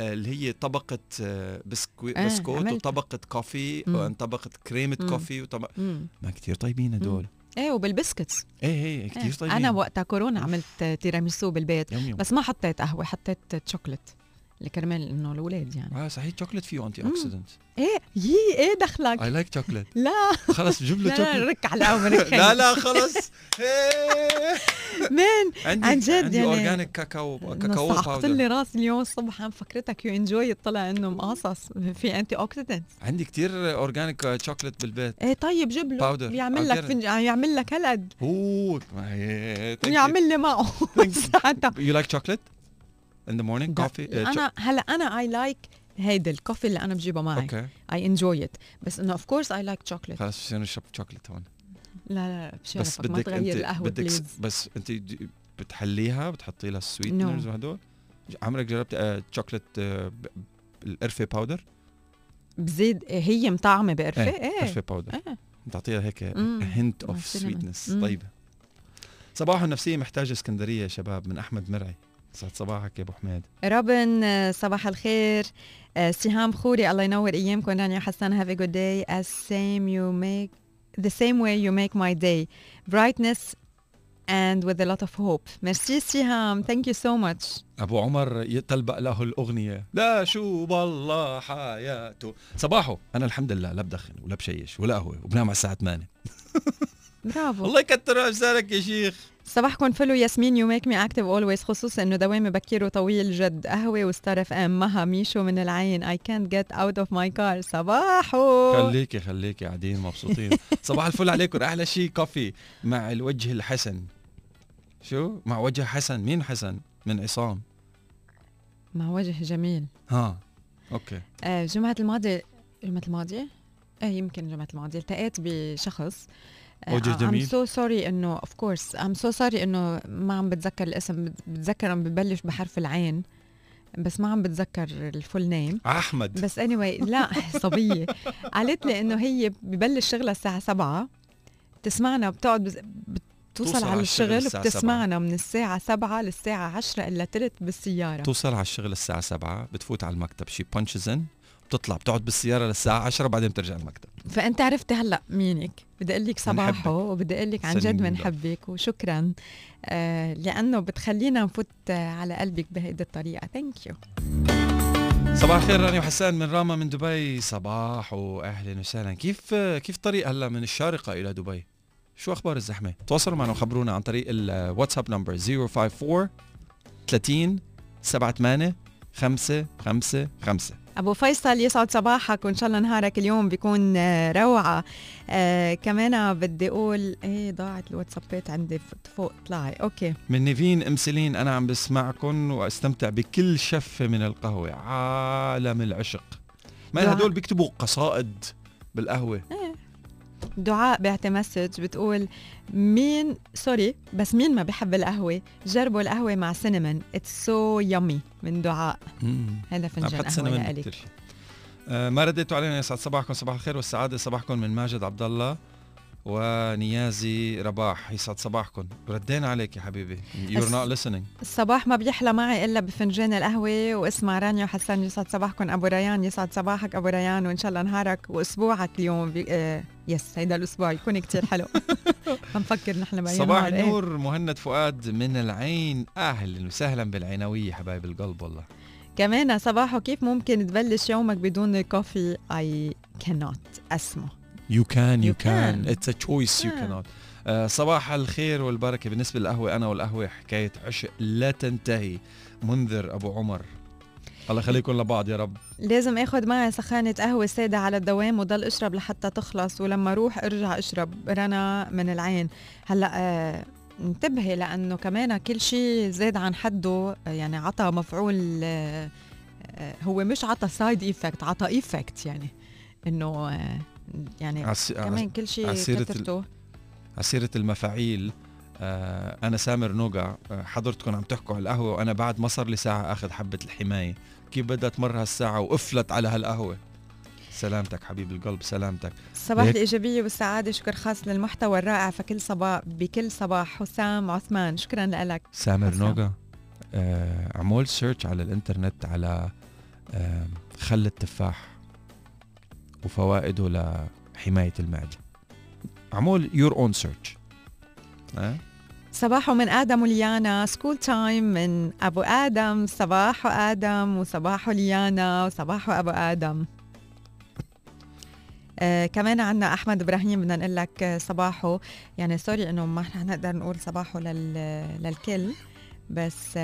آه، 0.00 0.12
اللي 0.12 0.28
هي 0.28 0.52
طبقة 0.52 0.98
آه، 1.20 1.60
بسكوي 1.66 2.16
إيه، 2.16 2.26
بسكوت. 2.26 2.72
وطبقة 2.72 3.18
coffee. 3.28 3.84
وطبقة 3.88 4.50
كريمة. 4.66 4.96
coffee 4.96 5.42
وطبق 5.42 5.70
مم. 5.78 6.06
ما 6.22 6.30
كتير 6.30 6.54
طيبين 6.54 6.94
هدول. 6.94 7.26
إيه 7.58 7.72
وبال 7.72 7.90
biscuits. 7.90 8.46
إيه 8.62 8.84
إيه 8.84 9.08
كتير 9.08 9.22
إيه. 9.22 9.32
طيبين. 9.32 9.56
أنا 9.56 9.70
وقتها 9.70 10.02
كورونا 10.02 10.40
عملت 10.40 10.84
تيراميسو 11.00 11.50
بالبيت 11.50 11.92
يوم 11.92 12.02
يوم. 12.02 12.16
بس 12.16 12.32
ما 12.32 12.42
حطيت 12.42 12.82
قهوة 12.82 13.04
حطيت 13.04 13.38
شوكلت 13.66 14.14
اللي 14.58 14.70
كرمال 14.70 15.08
إنه 15.08 15.32
الاولاد 15.32 15.74
يعني. 15.76 16.04
آه 16.04 16.08
صحيح 16.08 16.34
شوكليت 16.38 16.64
فيه 16.64 16.86
anti. 16.86 17.02
oxidant 17.04 17.48
إيه 17.78 17.98
يي 18.16 18.36
إيه 18.58 18.78
دخلك؟ 18.80 19.22
I 19.22 19.30
like 19.30 19.54
chocolate 19.54 19.86
لا. 19.94 20.32
خلص 20.48 20.82
بجيب 20.82 21.02
له 21.02 21.10
شوكليت 21.16 21.36
رك 21.48 21.66
على 21.66 21.80
القهوه 21.80 22.08
رك 22.08 22.32
لا 22.40 22.54
لا 22.54 22.74
خلص 22.74 23.16
إيه. 23.60 24.56
man 25.10 25.82
عن 25.84 26.00
جد 26.00 26.10
عندي 26.10 26.36
يعني. 26.36 26.48
organic 26.48 26.90
كاكاو 26.92 27.38
كاكاو 27.38 27.88
powder 27.88 28.28
لي 28.28 28.46
راسي 28.46 28.78
اليوم 28.78 29.00
الصبح 29.00 29.42
عم 29.42 29.50
فكرتك. 29.50 30.04
you 30.04 30.14
enjoy 30.14 30.54
طلع 30.54 30.90
إنه 30.90 31.10
مقاصص 31.10 31.68
في 31.94 32.18
antioxidant 32.20 32.84
عندي 33.02 33.24
كتير 33.24 33.74
organic 33.74 34.42
chocolate 34.42 34.80
بالبيت. 34.82 35.14
إيه 35.22 35.34
طيب 35.34 35.68
جيب 35.68 35.92
له. 35.92 35.98
powder. 35.98 36.28
بيعمل 36.28 36.68
لك 36.68 36.90
يعمل 37.04 37.56
لك 37.56 37.72
هالقد 37.72 38.12
أوه 38.22 38.80
يعمل 39.86 40.28
لي 40.28 40.36
معه. 40.36 40.72
you 41.78 41.94
like 41.94 42.10
chocolate 42.10 42.40
in 43.28 43.36
the 43.36 43.42
morning 43.42 43.76
coffee 43.80 44.22
أنا 44.22 44.52
هلا 44.56 44.80
أنا 44.80 45.18
I 45.18 45.28
like 45.28 45.58
هيدا 45.96 46.30
ال 46.30 46.35
coffee 46.35 46.66
اللي 46.66 46.78
أنا 46.80 46.94
بجيبه 46.94 47.22
معي. 47.22 47.42
okay 47.42 47.66
I 47.92 48.06
enjoy 48.06 48.44
it 48.44 48.56
بس 48.82 49.00
إنه 49.00 49.12
of 49.12 49.24
course 49.24 49.52
I 49.52 49.62
like 49.62 49.80
chocolate 49.84 50.18
خلص 50.18 50.36
بصير 50.46 50.58
نشرب 50.58 50.84
شوكليت 50.92 51.30
هون. 51.30 51.42
لا 52.06 52.14
لا 52.50 52.58
بس 52.64 52.76
بشرفك 52.78 53.10
ما 53.10 53.14
بدك 53.16 53.26
تغير 53.26 53.56
القهوة 53.56 53.88
بدك 53.88 54.00
please 54.00 54.22
بس 54.40 54.70
أنت 54.76 54.92
بتحليها 55.58 56.30
بتحطي 56.30 56.70
لها 56.70 56.78
ال 56.78 56.84
sweeteners 56.84 57.44
No. 57.44 57.48
وهدول؟ 57.48 57.78
عمرك 58.42 58.66
جربت 58.66 58.94
آه، 58.94 59.22
شوكليت 59.32 59.62
آه، 59.78 60.08
ب- 60.08 60.26
القرفة 60.86 61.24
powder؟ 61.24 61.64
بزيد 62.58 63.04
هي 63.08 63.50
مطعمة 63.50 63.92
بقرفة؟ 63.92 64.22
إيه 64.22 64.42
إيه. 64.42 64.60
قرفة 64.60 64.82
powder 64.88 65.14
إيه. 65.14 65.38
بتعطيها 65.66 66.00
هيك. 66.00 66.22
hint 66.62 67.04
of. 67.04 67.26
sweetness. 67.26 67.90
طيبه 67.90 68.26
صباح 69.34 69.62
النفسية 69.62 69.96
محتاجة 69.96 70.32
اسكندرية 70.32 70.82
يا 70.82 70.88
شباب 70.88 71.28
من 71.28 71.38
أحمد 71.38 71.70
مرعي. 71.70 71.94
سعد 72.36 72.56
صباحك 72.56 72.98
يا 72.98 73.04
أبو 73.04 73.12
حميد. 73.12 73.46
رابن 73.64 74.24
آه، 74.24 74.50
صباح 74.50 74.86
الخير. 74.86 75.46
آه، 75.96 76.10
سهام 76.10 76.52
خوري 76.52 76.90
الله 76.90 77.02
ينور 77.02 77.34
ايامكم 77.34 77.70
رانيا 77.80 78.00
حسان 78.00 78.44
have 78.44 78.48
a 78.48 78.54
good 78.54 78.72
day. 78.72 79.12
As 79.12 79.26
same 79.26 79.88
you 79.88 80.12
make 80.12 80.52
the 81.04 81.10
same 81.10 81.38
way 81.40 81.56
you 81.56 81.72
make 81.72 81.94
my 81.94 82.14
day. 82.14 82.46
Brightness 82.90 83.54
and 84.28 84.64
with 84.64 84.80
a 84.80 84.84
lot 84.84 85.02
of 85.02 85.14
hope. 85.14 85.48
merci 85.62 86.00
سهام 86.00 86.62
thank 86.64 86.86
you 86.86 86.94
so 86.94 87.16
much. 87.24 87.62
أبو 87.78 88.00
عمر 88.00 88.42
بتلبق 88.48 88.98
له 88.98 89.22
الأغنية. 89.22 89.86
لا 89.94 90.24
شو 90.24 90.66
بالله 90.66 91.40
حياته. 91.40 92.34
صباحو. 92.56 92.98
أنا 93.14 93.26
الحمد 93.26 93.52
لله 93.52 93.72
لا 93.72 93.82
بدخن 93.82 94.14
ولا 94.24 94.34
بشيش 94.34 94.80
ولا 94.80 94.94
قهوة. 94.98 95.18
وبنام 95.24 95.44
على 95.44 95.52
الساعة 95.52 95.74
8 95.74 96.08
برافو. 97.24 97.64
الله 97.66 97.80
يكتر 97.80 98.26
امثالك 98.28 98.72
يا 98.72 98.80
شيخ. 98.80 99.35
صباحكم 99.48 99.92
فل 99.92 100.14
وياسمين 100.14 100.56
you 100.56 100.66
make 100.66 100.88
me 100.88 101.04
active 101.04 101.22
always 101.22 101.62
خصوصا 101.62 102.02
إنه 102.02 102.16
دوامي 102.16 102.50
بكير 102.50 102.84
وطويل 102.84 103.32
جد. 103.32 103.66
قهوة 103.66 104.04
و 104.04 104.40
Star 104.40 104.52
FM 104.52 104.78
مها 104.78 105.04
ميشو 105.04 105.42
من 105.42 105.58
العين. 105.58 106.02
اي 106.02 106.18
كانت 106.18 106.54
جيت 106.54 106.72
اوت 106.72 106.98
اوف 106.98 107.12
ماي 107.12 107.30
كار 107.30 107.60
صباحو. 107.60 108.72
خليكي 108.72 109.20
خليكي 109.20 109.64
قاعدين 109.64 110.00
مبسوطين. 110.00 110.50
صباح 110.82 111.06
الفل 111.06 111.30
عليكم. 111.30 111.62
أحلى 111.62 111.86
شيء 111.86 112.10
coffee 112.10 112.52
مع 112.84 113.12
الوجه 113.12 113.52
الحسن. 113.52 114.02
شو؟ 115.02 115.40
مع 115.46 115.58
وجه 115.58 115.82
حسن. 115.82 116.20
مين 116.20 116.42
حسن؟ 116.42 116.78
من 117.06 117.20
عصام. 117.20 117.60
مع 118.94 119.10
وجه 119.10 119.42
جميل. 119.42 119.84
ها 120.08 120.38
okay. 120.92 121.20
آه، 121.44 121.62
الجمعة 121.62 121.96
الماضية 122.00 122.42
الجمعة 122.84 123.02
الماضية؟ 123.06 123.48
إيه 124.02 124.18
يمكن 124.18 124.44
الجمعة 124.44 124.68
الماضية 124.74 124.98
التقيت 124.98 125.36
بشخص 125.38 126.26
وجه 126.90 127.16
جميل. 127.16 127.40
I'm 127.42 127.46
so 127.48 127.64
sorry 127.64 128.08
إنه 128.08 128.32
of 128.32 128.54
course 128.54 128.96
I'm 128.96 129.14
so 129.14 129.30
sorry 129.30 129.62
إنه 129.62 130.00
ما 130.08 130.34
عم 130.38 130.48
بتذكر 130.48 130.86
الاسم. 130.86 131.24
بت- 131.24 131.32
بتذكر 131.46 131.90
عم 131.90 132.02
ببلش 132.02 132.40
بحرف 132.44 132.78
العين 132.78 133.22
بس 133.98 134.20
ما 134.20 134.28
عم 134.32 134.42
بتذكر 134.42 134.82
ال 134.90 135.00
full 135.00 135.42
name 135.48 135.80
أحمد. 135.86 136.40
بس 136.40 136.60
anyway 136.60 137.02
لا 137.08 137.30
صبية. 137.62 138.06
قالت 138.54 138.86
لي 138.86 139.00
إنه 139.00 139.20
هي 139.20 139.52
ببلش 139.62 140.08
شغلها 140.10 140.30
الساعة 140.32 140.58
سبعة. 140.58 141.08
بتسمعنا 141.82 142.30
بتقعد 142.30 142.64
بز... 142.64 142.78
بتوصل 143.08 143.72
توصل 143.72 143.86
على 143.86 144.00
الشغل 144.00 144.32
الساعة 144.32 144.60
وبتسمعنا 144.60 145.18
من 145.18 145.32
الساعة 145.34 145.78
سبعة 145.78 146.22
للساعة 146.22 146.76
عشرة 146.76 147.08
إلا 147.08 147.24
تلت 147.24 147.52
بالسيارة. 147.60 148.22
توصل 148.22 148.52
على 148.52 148.62
الشغل 148.62 148.92
الساعة 148.92 149.20
7 149.20 149.68
بتفوت 149.72 150.04
على 150.04 150.14
المكتب. 150.14 150.48
she 150.48 150.66
punches 150.74 151.08
in 151.08 151.24
بتطلع 151.68 151.96
بتقعد 151.96 152.24
بالسيارة 152.24 152.66
للساعة 152.66 153.00
10 153.00 153.26
بعدين 153.26 153.48
بترجع 153.48 153.76
المكتب. 153.76 154.08
فأنت 154.30 154.60
عرفت 154.60 154.92
هلأ 154.92 155.22
مينك 155.30 155.70
بدي 156.00 156.12
أقول 156.12 156.26
لك 156.26 156.38
صباحو 156.38 156.90
وبدي 156.90 157.36
أقول 157.36 157.50
لك 157.50 157.64
عن 157.64 157.78
جد. 157.78 157.96
بنحبك 157.96 158.68
وشكرا. 158.68 159.32
آه 159.84 160.34
لأنه 160.34 160.80
بتخلينا 160.80 161.44
نفوت 161.44 161.66
على 161.88 162.34
قلبك 162.34 162.66
بهيدي 162.70 163.02
الطريقة. 163.02 163.48
thank 163.54 163.86
you 163.86 163.94
صباح 165.34 165.56
الخير 165.62 165.80
راني 165.80 165.98
وحسان 165.98 166.34
من 166.34 166.50
راما 166.50 166.76
من 166.76 166.88
دبي. 166.88 167.40
صباح 167.40 168.12
واهلا 168.12 168.80
وسهلا. 168.80 169.14
كيف 169.14 169.54
كيف 169.54 169.96
الطريق 169.96 170.28
هلأ 170.28 170.48
من 170.48 170.62
الشارقة 170.62 171.12
إلى 171.12 171.32
دبي؟ 171.32 171.66
شو 172.16 172.32
أخبار 172.32 172.56
الزحمة؟ 172.56 172.94
تواصلوا 173.06 173.36
معنا 173.36 173.50
وخبرونا 173.52 173.92
عن 173.92 174.00
طريق 174.00 174.24
الواتساب 174.28 175.10
number 175.10 175.32
054 175.32 176.28
30 177.08 177.58
78 178.02 178.74
5 179.14 179.66
5 179.78 180.28
5 180.42 180.74
أبو 180.96 181.14
فيصل 181.14 181.60
يسعد 181.60 181.90
صباحك 181.90 182.44
وإن 182.44 182.54
شاء 182.54 182.66
الله 182.66 182.78
نهارك 182.78 183.18
اليوم 183.18 183.48
بيكون 183.48 183.96
آه 183.96 184.32
روعة. 184.32 184.84
آه 185.30 185.74
كمان 185.74 186.34
بدي 186.34 186.68
أقول 186.68 187.16
إيه 187.24 187.52
ضاعت 187.52 187.90
الواتسابات 187.90 188.50
عندي 188.50 188.80
فوق 189.16 189.32
طلعي. 189.48 189.72
أوكي. 189.72 190.14
من 190.28 190.44
نيفين 190.44 190.82
ام 190.82 190.96
سيلين 190.96 191.36
أنا 191.36 191.56
عم 191.56 191.66
بسمعكم 191.66 192.50
وأستمتع 192.50 193.08
بكل 193.08 193.58
شفه 193.58 194.06
من 194.06 194.22
القهوة. 194.22 194.72
عالم 194.72 195.82
العشق. 195.82 196.24
ما. 196.92 197.12
هدول 197.12 197.32
بيكتبوا 197.32 197.68
قصائد 197.78 198.44
بالقهوة؟ 198.94 199.40
دعاء 200.56 201.02
بعتي 201.02 201.30
message 201.30 201.80
بتقول 201.80 202.28
مين 202.72 203.34
sorry 203.54 203.94
بس 204.12 204.34
مين 204.34 204.54
ما 204.54 204.62
بحب 204.62 204.94
القهوة؟ 204.94 205.40
جربوا 205.66 206.00
القهوة 206.00 206.34
مع 206.34 206.52
cinnamon 206.52 207.02
it's 207.14 207.46
so 207.46 207.80
yummy 207.80 208.20
من 208.42 208.62
دعاء. 208.62 208.98
هذا 209.70 209.88
فنجان 209.88 210.20
قهوة 210.22 210.72
شيء 210.90 211.08
آه، 211.88 212.08
ما 212.10 212.24
رديتوا 212.24 212.56
علينا 212.56 212.78
يسعد 212.78 212.98
صباحكم 212.98 213.34
صباح 213.34 213.54
الخير 213.54 213.76
والسعادة 213.76 214.16
صباحكم 214.16 214.58
من 214.58 214.70
ماجد 214.70 215.04
عبد 215.04 215.22
الله. 215.22 215.56
ونيازي 216.26 217.62
رباح. 217.62 218.12
يسعد 218.12 218.38
صباحكم. 218.38 218.84
ردينا 219.08 219.48
عليك 219.48 219.76
يا 219.76 219.82
حبيبي. 219.82 220.16
أس- 220.48 220.58
not 220.58 220.88
listening. 220.98 221.22
الصباح 221.42 221.86
ما 221.86 221.96
بيحلى 221.96 222.32
معي 222.32 222.64
إلا 222.64 222.80
بفنجان 222.80 223.32
القهوة 223.32 223.94
واسمع 223.94 224.38
رانيا 224.38 224.64
وحسان. 224.64 225.02
يسعد 225.02 225.28
صباحكم. 225.28 225.70
أبو 225.70 225.86
ريان 225.86 226.24
يسعد 226.24 226.52
صباحك 226.52 226.94
أبو 226.94 227.08
ريان. 227.08 227.46
وإن 227.46 227.56
شاء 227.56 227.68
الله 227.68 227.82
نهارك 227.82 228.26
وأسبوعك 228.28 228.90
اليوم 228.98 229.30
بي... 229.30 229.44
آه 229.48 229.82
yes 230.08 230.24
هيدا 230.38 230.56
الأسبوع 230.56 230.92
يكون 230.92 231.18
كتير 231.18 231.46
حلو. 231.46 231.64
عم 232.54 232.60
نفكر 232.60 232.96
نحن 232.96 233.24
باي 233.24 233.34
صباح 233.36 233.64
إيه. 233.64 233.80
النور 233.84 234.16
مهند 234.16 234.58
فؤاد 234.58 235.08
من 235.10 235.36
العين 235.36 236.06
أهلا 236.16 236.66
وسهلا 236.66 237.04
بالعينوية 237.04 237.72
حبايب 237.72 238.04
القلب 238.04 238.42
والله. 238.42 238.64
كمان 239.16 239.58
صباحو 239.58 240.00
كيف 240.00 240.22
ممكن 240.22 240.66
تبلش 240.66 241.10
يومك 241.10 241.36
بدون 241.36 241.80
coffee؟ 241.80 242.36
I 242.52 242.94
cannot. 243.24 243.58
اسمه 243.92 244.28
you 244.70 244.84
can 244.94 245.22
you, 245.22 245.30
You 245.30 245.34
can. 245.34 245.84
can. 245.84 245.94
it's 245.94 246.08
a 246.08 246.14
choice 246.26 246.64
you 246.64 246.66
آه. 246.68 246.80
cannot. 246.80 247.06
آه 247.46 247.66
صباح 247.66 248.12
الخير 248.12 248.62
والبركة. 248.62 249.10
بالنسبة 249.10 249.40
للقهوة 249.40 249.76
أنا 249.76 249.86
والقهوة 249.86 250.26
حكاية 250.26 250.72
عشق 250.86 251.10
لا 251.18 251.50
تنتهي. 251.50 252.18
منذر 252.62 253.14
أبو 253.14 253.32
عمر. 253.32 253.62
الله 254.50 254.60
يخليكم 254.60 254.92
لبعض 255.00 255.28
يا 255.28 255.36
رب. 255.36 255.56
لازم 255.78 256.18
آخذ 256.18 256.46
معي 256.48 256.70
سخانة 256.70 257.14
قهوة 257.18 257.46
سادة 257.46 257.78
على 257.78 257.96
الدوام 257.96 258.38
وضل 258.38 258.64
أشرب 258.64 258.94
لحتى 258.94 259.30
تخلص. 259.30 259.80
ولما 259.80 260.12
أروح 260.12 260.44
أرجع 260.44 260.78
أشرب 260.78 261.14
رنا 261.28 261.88
من 261.90 262.10
العين. 262.10 262.48
هلأ 262.86 263.10
آه 263.14 263.64
انتبهي 264.00 264.56
لأنه 264.56 264.96
كمان 264.96 265.36
كل 265.36 265.60
شيء 265.60 266.10
زاد 266.10 266.36
عن 266.36 266.54
حده. 266.54 267.16
يعني 267.26 267.56
عطى 267.56 267.84
مفعول 267.84 268.60
آه 268.64 269.10
آه 269.76 269.94
هو 270.02 270.24
مش 270.24 270.44
عطى 270.44 270.68
side 270.68 271.02
effect 271.02 271.42
عطى 271.42 271.66
effect 271.66 272.26
يعني. 272.26 272.48
إنه 273.06 273.48
آه 273.48 273.78
يعني 274.40 274.64
عس... 274.64 274.92
كمان 274.92 275.30
كل 275.30 275.48
شيء 275.48 275.68
عسيرة 275.70 275.98
ال- 275.98 276.04
كترته. 276.04 276.36
على 277.16 277.22
سيرة 277.22 277.50
المفاعيل 277.56 278.32
آه 278.80 279.36
أنا 279.42 279.56
سامر 279.56 279.92
نوقع 279.92 280.34
آه 280.50 280.62
حضرتكم 280.62 281.14
عم 281.16 281.22
تحكوا 281.22 281.54
على 281.56 281.62
القهوة 281.62 281.92
وأنا 281.92 282.12
بعد 282.12 282.40
ما 282.40 282.48
صار 282.48 282.66
لي 282.68 282.76
ساعة 282.76 283.12
أخذ 283.12 283.30
حبة 283.30 283.58
الحماية. 283.64 284.14
كيف 284.50 284.66
بدها 284.66 284.88
تمر 284.88 285.20
هالساعة 285.20 285.60
وقفلت 285.60 286.12
على 286.12 286.28
هالقهوة؟ 286.28 286.76
سلامتك 287.50 288.04
حبيب 288.04 288.32
القلب 288.32 288.62
سلامتك. 288.62 289.12
صباح. 289.34 289.64
الإيجابية 289.64 290.22
والسعادة 290.22 290.70
شكر 290.72 290.92
خاص 290.92 291.28
للمحتوى 291.28 291.78
الرائع 291.78 292.10
فكل 292.10 292.40
صباح 292.40 292.80
بكل 292.86 293.30
صباح. 293.30 293.78
حسام 293.78 294.30
عثمان 294.30 294.76
شكرا 294.76 295.06
لك. 295.06 295.42
سامر 295.52 295.90
حسن. 295.90 295.98
نوقع 295.98 296.30
آه 296.94 297.58
عمول 297.58 297.86
search 297.88 298.26
على 298.26 298.42
الإنترنت 298.42 299.04
على 299.04 299.50
آه 300.14 300.46
خل 300.80 301.06
التفاح. 301.06 301.68
وفوائده 303.06 303.68
لحماية 303.68 304.72
المعدة. 304.78 305.18
عمول 306.12 306.50
your 306.54 306.76
own 306.76 306.92
search 306.92 307.36
صباحو 309.12 309.54
من 309.54 309.68
آدم 309.68 310.02
وليانا 310.02 310.66
school 310.66 310.96
time 310.96 311.44
من 311.44 311.92
أبو 312.02 312.22
آدم. 312.22 312.86
صباحو 312.86 313.48
آدم 313.48 314.16
وصباحو 314.16 314.70
ليانا 314.70 315.46
وصباحو 315.46 315.92
أبو 315.92 316.10
آدم. 316.10 316.64
آه 318.78 319.06
كمان 319.06 319.40
عنا 319.40 319.74
أحمد 319.74 320.02
إبراهيم 320.02 320.40
بدنا 320.40 320.56
نقول 320.56 320.76
لك 320.76 321.16
صباحو. 321.20 321.78
يعني 322.18 322.38
sorry 322.38 322.70
إنه 322.70 322.86
ما 322.86 323.00
رح 323.00 323.16
نقدر 323.16 323.56
نقول 323.56 323.80
صباحو 323.80 324.18
لل 324.18 324.54
للكل 325.02 325.52
بس 326.10 326.58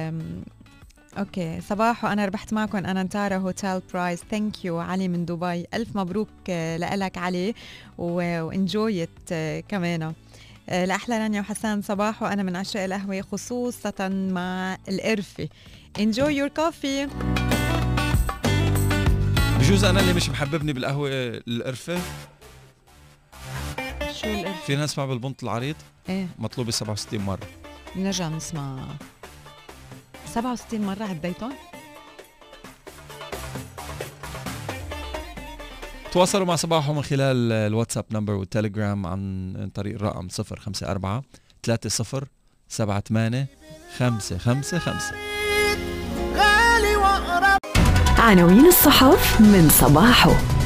okay 1.19 1.61
صباحو 1.61 2.07
أنا 2.07 2.25
ربحت 2.25 2.53
معكم 2.53 2.79
أنا 2.79 3.03
نتارا 3.03 3.37
hotel 3.37 3.81
prize. 3.95 4.23
Thank 4.31 4.65
you 4.65 4.79
علي 4.79 5.09
من 5.09 5.25
دبي. 5.25 5.67
ألف 5.75 5.97
مبروك 5.97 6.29
آه، 6.51 6.77
لك 6.77 7.19
علي 7.19 7.55
و 7.99 8.16
enjoy 8.16 9.01
it 9.01 9.35
كمان. 9.69 10.13
آه، 10.69 10.85
لأحلى 10.85 11.19
رانيا 11.19 11.41
وحسان 11.41 11.83
صباح 11.83 12.23
وأنا 12.23 12.43
من 12.43 12.57
عشاق 12.57 12.83
القهوة 12.83 13.21
خصوصا 13.21 14.09
مع 14.09 14.79
القرفة. 14.89 15.49
Enjoy 15.99 16.33
your 16.41 16.51
coffee. 16.61 17.09
بجوز 19.61 19.85
أنا 19.85 20.01
اللي 20.01 20.13
مش 20.13 20.29
محببني 20.29 20.73
بالقهوة 20.73 21.11
القرفة. 21.49 21.99
شو 24.13 24.27
القرفة؟ 24.27 24.67
في 24.67 24.77
ناس 24.77 24.99
مع 24.99 25.05
بالبنط 25.07 25.43
العريض؟ 25.43 25.77
إيه. 26.09 26.27
مطلوبه 26.39 26.71
67 26.71 27.21
مرة. 27.21 27.47
نرجع 27.97 28.29
نسمع. 28.29 28.85
67 30.35 30.81
مرة 30.81 31.05
عديتهم؟ 31.05 31.53
تواصلوا 36.13 36.47
مع 36.47 36.57
صباحو 36.57 36.93
من 36.93 37.03
خلال 37.03 37.53
الواتساب 37.53 38.05
نمبر 38.11 38.33
والتليجرام 38.33 39.07
عن 39.07 39.71
طريق 39.75 39.95
الرقم 39.95 40.29
054 40.39 41.23
30 41.63 42.21
78 42.69 43.47
555 43.99 45.19
غالي 46.35 46.97
وأقرب. 46.97 47.59
عناوين 48.19 48.67
الصحف 48.67 49.41
من 49.41 49.69
صباحه. 49.69 50.62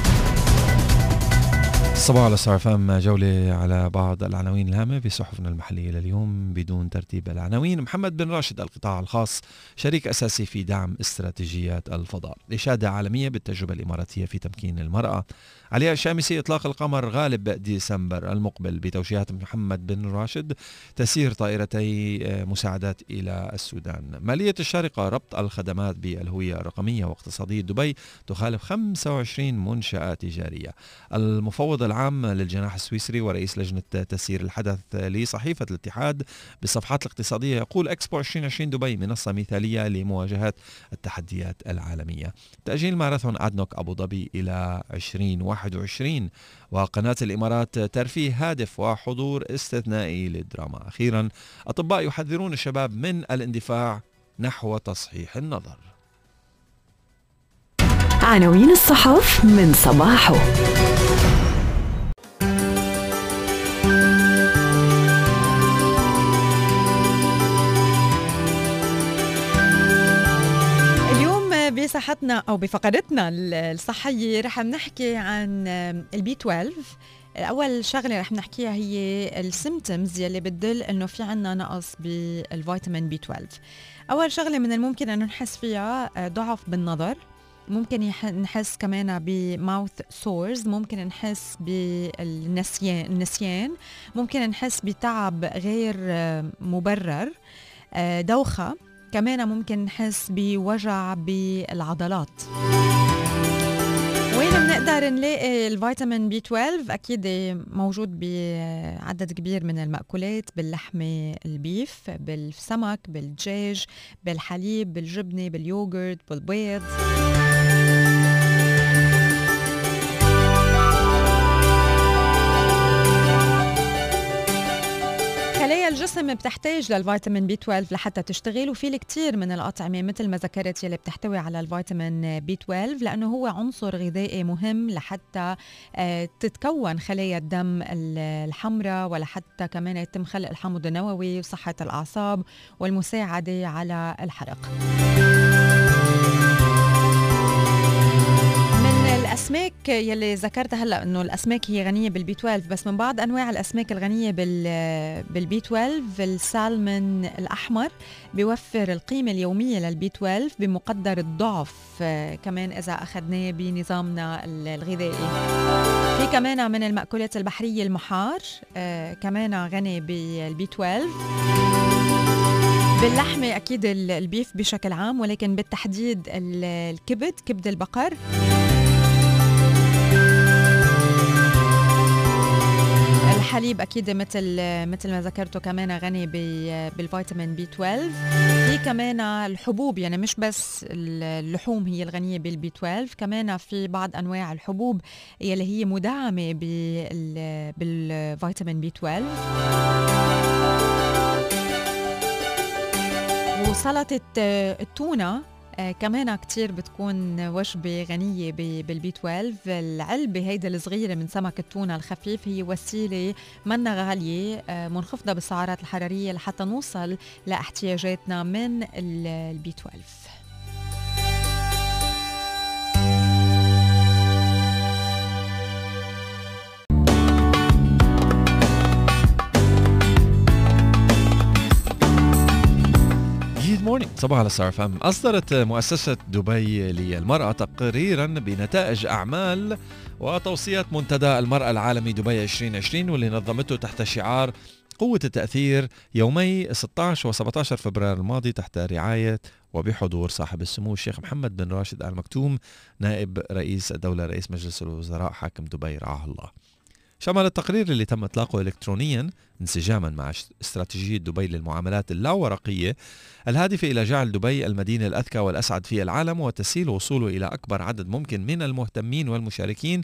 الصباح 1.96 2.22
على 2.22 2.36
ستار 2.36 3.00
جولة 3.00 3.52
على 3.52 3.90
بعض 3.90 4.22
العناوين 4.22 4.68
الهامة 4.68 5.00
في 5.00 5.08
صحفنا 5.08 5.48
المحلية 5.48 5.90
لليوم 5.90 6.52
بدون 6.52 6.90
ترتيب 6.90 7.28
العناوين. 7.28 7.80
محمد 7.80 8.16
بن 8.16 8.30
راشد 8.30 8.60
القطاع 8.60 9.00
الخاص 9.00 9.40
شريك 9.76 10.08
أساسي 10.08 10.46
في 10.46 10.62
دعم 10.62 10.96
استراتيجيات 11.00 11.88
الفضاء. 11.88 12.38
إشادة 12.52 12.90
عالمية 12.90 13.28
بالتجربة 13.28 13.74
الإماراتية 13.74 14.24
في 14.26 14.38
تمكين 14.38 14.78
المرأة. 14.78 15.24
علياء 15.72 15.92
الشامسي 15.92 16.38
إطلاق 16.38 16.66
القمر 16.66 17.08
غالب 17.08 17.48
ديسمبر 17.48 18.32
المقبل 18.32 18.78
بتوجيهات 18.78 19.32
محمد 19.32 19.86
بن 19.86 20.10
راشد 20.10 20.52
تسير 20.96 21.32
طائرتي 21.32 22.18
مساعدات 22.44 23.00
إلى 23.10 23.50
السودان. 23.52 24.18
مالية 24.20 24.54
الشارقة 24.60 25.08
ربط 25.08 25.34
الخدمات 25.34 25.96
بالهوية 25.96 26.54
الرقمية 26.54 27.04
واقتصادية 27.04 27.60
دبي 27.60 27.96
تخالف 28.26 28.62
25 28.62 29.54
منشأة 29.54 30.14
تجارية. 30.14 30.74
المفوض 31.14 31.82
العام 31.82 32.26
للجناح 32.26 32.74
السويسري 32.74 33.20
ورئيس 33.20 33.58
لجنة 33.58 33.80
تسيير 34.08 34.40
الحدث 34.40 34.78
لصحيفة 34.94 35.66
الاتحاد 35.70 36.22
بالصفحات 36.60 37.06
الاقتصادية 37.06 37.56
يقول 37.56 37.88
إكسبو 37.88 38.18
2020 38.18 38.70
دبي 38.70 38.96
منصة 38.96 39.32
مثالية 39.32 39.88
لمواجهة 39.88 40.54
التحديات 40.92 41.62
العالمية. 41.66 42.34
تأجيل 42.64 42.96
ماراثون 42.96 43.34
أدنوك 43.38 43.74
أبو 43.74 43.94
ظبي 43.94 44.30
إلى 44.34 44.82
2021 44.94 45.55
وقناة 46.70 47.16
الإمارات 47.22 47.78
ترفيه 47.78 48.50
هادف 48.50 48.80
وحضور 48.80 49.44
استثنائي 49.50 50.28
للدراما. 50.28 50.88
أخيرا 50.88 51.28
أطباء 51.66 52.06
يحذرون 52.06 52.52
الشباب 52.52 52.96
من 52.96 53.18
الاندفاع 53.18 54.00
نحو 54.38 54.78
تصحيح 54.78 55.36
النظر. 55.36 55.76
عناوين 58.22 58.70
الصحف 58.70 59.44
من 59.44 59.72
صباحه. 59.74 60.36
بصحتنا 71.96 72.42
أو 72.48 72.56
بفقرتنا 72.56 73.28
الصحية 73.72 74.40
رح 74.40 74.58
نحكي 74.58 75.16
عن 75.16 75.66
ال 76.14 76.23
B 76.23 76.32
12 76.32 76.72
أول 77.36 77.84
شغلة 77.84 78.20
رح 78.20 78.32
نحكيها 78.32 78.72
هي 78.72 79.30
ال 79.40 79.49
symptoms 79.49 80.20
يلي 80.20 80.40
بتدل 80.40 80.82
إنه 80.82 81.06
في 81.06 81.22
عنا 81.22 81.54
نقص 81.54 81.94
بالفيتامين 82.00 83.08
B 83.08 83.16
12 83.16 83.46
أول 84.10 84.32
شغلة 84.32 84.58
من 84.58 84.72
الممكن 84.72 85.08
إنه 85.08 85.24
نحس 85.24 85.56
فيها 85.56 86.10
آه، 86.16 86.28
ضعف 86.28 86.70
بالنظر. 86.70 87.16
ممكن 87.68 88.00
نحس 88.42 88.76
كمان 88.76 89.18
ب 89.18 89.32
mouth 89.32 90.00
sores 90.10 90.68
ممكن 90.68 90.98
نحس 90.98 91.56
بالنسيان 91.60 93.06
النسيان. 93.06 93.76
ممكن 94.14 94.40
نحس 94.50 94.80
بتعب 94.80 95.44
غير 95.44 95.96
آه، 96.00 96.44
مبرر. 96.60 97.32
آه، 97.94 98.20
دوخة. 98.20 98.74
كمان 99.16 99.48
ممكن 99.48 99.84
نحس 99.84 100.26
بوجع 100.30 101.14
بالعضلات. 101.14 102.42
وين 104.38 104.50
بنقدر 104.50 105.08
نلاقي 105.08 105.66
الفيتامين 105.66 106.28
B 106.28 106.36
12 106.38 106.84
أكيد 106.90 107.26
موجود 107.70 108.20
بعدد 108.20 109.32
كبير 109.32 109.64
من 109.64 109.78
المأكولات 109.78 110.50
باللحمة 110.56 111.34
ال 111.46 111.59
beef 111.59 112.10
بالسمك 112.20 113.00
بالدجاج 113.08 113.84
بالحليب 114.24 114.92
بالجبنة 114.92 115.48
باليوغورت 115.48 116.18
بالبيض. 116.30 116.82
الجسم 125.96 126.34
بتحتاج 126.34 126.92
للفيتامين 126.92 127.46
B 127.46 127.54
12 127.54 127.86
لحتى 127.94 128.22
تشتغل 128.22 128.70
وفي 128.70 128.88
الكثير 128.88 129.36
من 129.36 129.52
الأطعمة 129.52 130.02
مثل 130.02 130.28
ما 130.28 130.36
ذكرت 130.36 130.84
يلي 130.84 130.96
بتحتوي 130.96 131.38
على 131.38 131.60
الفيتامين 131.60 132.40
B 132.40 132.52
12 132.52 133.04
لأنه 133.04 133.26
هو 133.26 133.46
عنصر 133.46 133.96
غذائي 133.96 134.44
مهم 134.44 134.90
لحتى 134.90 135.56
آه، 135.96 136.28
تتكون 136.40 136.98
خلايا 137.00 137.38
الدم 137.38 137.82
ال- 137.82 138.18
الحمراء 138.48 139.08
ولحتى 139.08 139.68
كمان 139.68 139.96
يتم 139.96 140.24
خلق 140.24 140.48
الحمض 140.48 140.86
النووي 140.86 141.38
وصحة 141.38 141.74
الأعصاب 141.80 142.42
والمساعدة 142.80 143.66
على 143.68 144.16
الحرق. 144.20 144.58
الأسماك 149.50 149.88
يلي 149.88 150.34
ذكرتها 150.34 150.82
هلأ 150.84 151.02
إنه 151.02 151.22
الأسماك 151.22 151.70
هي 151.70 151.84
غنية 151.86 152.10
بال 152.10 152.25
B 152.25 152.32
12 152.32 152.62
بس 152.70 152.86
من 152.86 152.96
بعض 152.96 153.20
أنواع 153.20 153.50
الأسماك 153.50 153.92
الغنية 153.92 154.30
بال 154.30 154.62
بال 155.30 155.49
B 155.49 155.58
12 155.58 156.02
السالمون 156.18 157.24
الأحمر 157.24 157.88
بيوفر 158.34 158.92
القيمة 158.92 159.30
اليومية 159.30 159.78
لل 159.78 159.97
B 159.97 160.06
12 160.06 160.48
بمقدر 160.58 161.18
الضعف 161.18 161.74
كمان 162.44 162.72
إذا 162.72 162.92
أخذناه 162.92 163.50
بنظامنا 163.50 164.44
ال- 164.44 164.68
الغذائي. 164.68 165.12
في 166.18 166.32
كمان 166.32 166.70
من 166.70 166.82
المأكولات 166.82 167.36
البحرية 167.36 167.82
المحار 167.82 168.38
آه، 168.76 169.14
كمان 169.14 169.54
غني 169.66 170.00
بال 170.00 170.43
B 170.43 170.64
12 170.64 171.06
باللحمة 173.02 173.56
أكيد 173.56 173.84
ال- 173.84 174.10
ال 174.10 174.20
beef 174.20 174.56
بشكل 174.56 174.92
عام 174.92 175.20
ولكن 175.20 175.56
بالتحديد 175.56 176.28
ال- 176.28 176.64
الكبد 176.64 177.32
كبد 177.46 177.66
البقر. 177.66 178.14
الحليب 183.56 183.80
أكيد 183.80 184.10
مثل 184.10 184.56
مثل 184.90 185.10
ما 185.10 185.20
ذكرته 185.20 185.60
كمان 185.60 185.92
غني 185.98 186.26
بالفيتامين 186.96 187.54
B 187.54 187.62
12 187.62 188.10
في 188.66 188.78
كمان 188.84 189.20
الحبوب 189.20 189.98
يعني 189.98 190.16
مش 190.18 190.34
بس 190.34 190.86
اللحوم 190.90 191.86
هي 191.86 192.02
الغنية 192.02 192.38
بال 192.38 192.58
B 192.58 192.68
12 192.76 193.14
كمان 193.18 193.56
في 193.56 193.88
بعض 193.88 194.16
أنواع 194.16 194.52
الحبوب 194.52 195.00
يلي 195.40 195.64
هي 195.64 195.84
مدعمة 195.84 196.52
بال- 196.52 197.72
بالفيتامين 197.76 198.80
B 198.80 198.92
12 198.96 199.24
وسلطة 203.70 204.20
آه، 204.38 204.76
التونة 204.82 205.42
آه، 205.78 205.92
كمان 205.92 206.34
كتير 206.36 206.72
بتكون 206.72 207.48
وجبة 207.48 208.06
غنية 208.10 208.52
بال 208.82 209.00
B 209.00 209.08
12 209.08 209.54
العلبة 209.66 210.40
هيدا 210.48 210.68
الصغيرة 210.68 211.14
من 211.14 211.28
سمك 211.28 211.58
التونة 211.58 211.96
الخفيف 211.96 212.48
هي 212.48 212.62
وسيلة 212.62 213.34
منا 213.66 214.08
غالية 214.08 214.64
آه، 214.70 214.88
منخفضة 214.88 215.32
بالسعرات 215.32 215.80
الحرارية 215.80 216.32
لحتى 216.32 216.64
نوصل 216.64 217.16
لاحتياجاتنا 217.46 218.42
من 218.42 218.82
ال- 218.82 219.26
ال 219.26 219.48
B 219.48 219.70
12 219.70 219.98
صباح 234.16 234.38
على 234.38 234.48
ستار 234.48 234.72
فام 234.72 234.96
أصدرت 234.96 235.54
مؤسسة 235.54 236.16
دبي 236.28 236.92
للمرأة 236.92 237.52
تقريرا 237.52 238.26
بنتائج 238.26 239.06
أعمال 239.06 239.78
وتوصيات 240.20 240.92
منتدى 240.92 241.38
المرأة 241.38 241.70
العالمي 241.70 242.12
دبي 242.12 242.42
2020 242.42 243.10
واللي 243.10 243.28
نظمته 243.28 243.76
تحت 243.76 244.02
شعار 244.02 244.52
قوة 244.98 245.20
التأثير 245.24 245.88
يومي 246.14 246.74
16 246.74 247.28
و 247.28 247.32
17 247.32 247.76
فبراير 247.76 248.16
الماضي 248.16 248.52
تحت 248.52 248.78
رعاية 248.78 249.40
وبحضور 249.72 250.28
صاحب 250.28 250.62
السمو 250.62 250.92
الشيخ 250.92 251.20
محمد 251.20 251.56
بن 251.56 251.72
راشد 251.72 252.02
آل 252.02 252.16
مكتوم 252.16 252.58
نائب 253.00 253.42
رئيس 253.52 253.92
الدولة 253.92 254.26
رئيس 254.26 254.50
مجلس 254.50 254.82
الوزراء 254.82 255.32
حاكم 255.32 255.64
دبي 255.64 255.96
رعاه 255.96 256.24
الله. 256.24 256.50
شمل 257.18 257.44
التقرير 257.46 257.88
اللي 257.88 258.04
تم 258.04 258.24
إطلاقه 258.24 258.60
إلكترونيا 258.60 259.30
انسجاما 259.60 260.10
مع 260.10 260.32
استراتيجية 260.62 261.16
دبي 261.16 261.46
للمعاملات 261.46 262.10
اللاورقية 262.10 262.96
الهادفة 263.48 263.90
إلى 263.90 264.04
جعل 264.04 264.32
دبي 264.32 264.66
المدينة 264.66 265.06
الأذكى 265.06 265.38
والأسعد 265.38 265.86
في 265.86 266.02
العالم 266.02 266.40
وتسهيل 266.40 266.88
وصوله 266.88 267.26
إلى 267.26 267.46
أكبر 267.46 267.82
عدد 267.82 268.08
ممكن 268.08 268.46
من 268.46 268.62
المهتمين 268.62 269.28
والمشاركين 269.28 270.00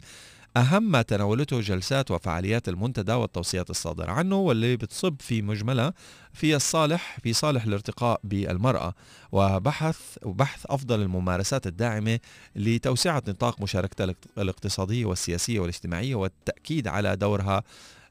أهم 0.57 0.91
ما 0.91 1.01
تناولته 1.01 1.61
جلسات 1.61 2.11
وفعاليات 2.11 2.69
المنتدى 2.69 3.13
والتوصيات 3.13 3.69
الصادرة 3.69 4.11
عنه 4.11 4.35
واللي 4.35 4.77
بتصب 4.77 5.15
في 5.19 5.41
مجملها 5.41 5.93
في 6.33 6.55
الصالح 6.55 7.17
في 7.23 7.33
صالح 7.33 7.63
الارتقاء 7.63 8.19
بالمرأة 8.23 8.93
وبحث 9.31 10.17
وبحث 10.23 10.65
أفضل 10.65 11.01
الممارسات 11.01 11.67
الداعمة 11.67 12.19
لتوسعة 12.55 13.23
نطاق 13.27 13.61
مشاركتها 13.61 14.15
الاقتصادية 14.37 15.05
والسياسية 15.05 15.59
والاجتماعية 15.59 16.15
والتأكيد 16.15 16.87
على 16.87 17.15
دورها 17.15 17.63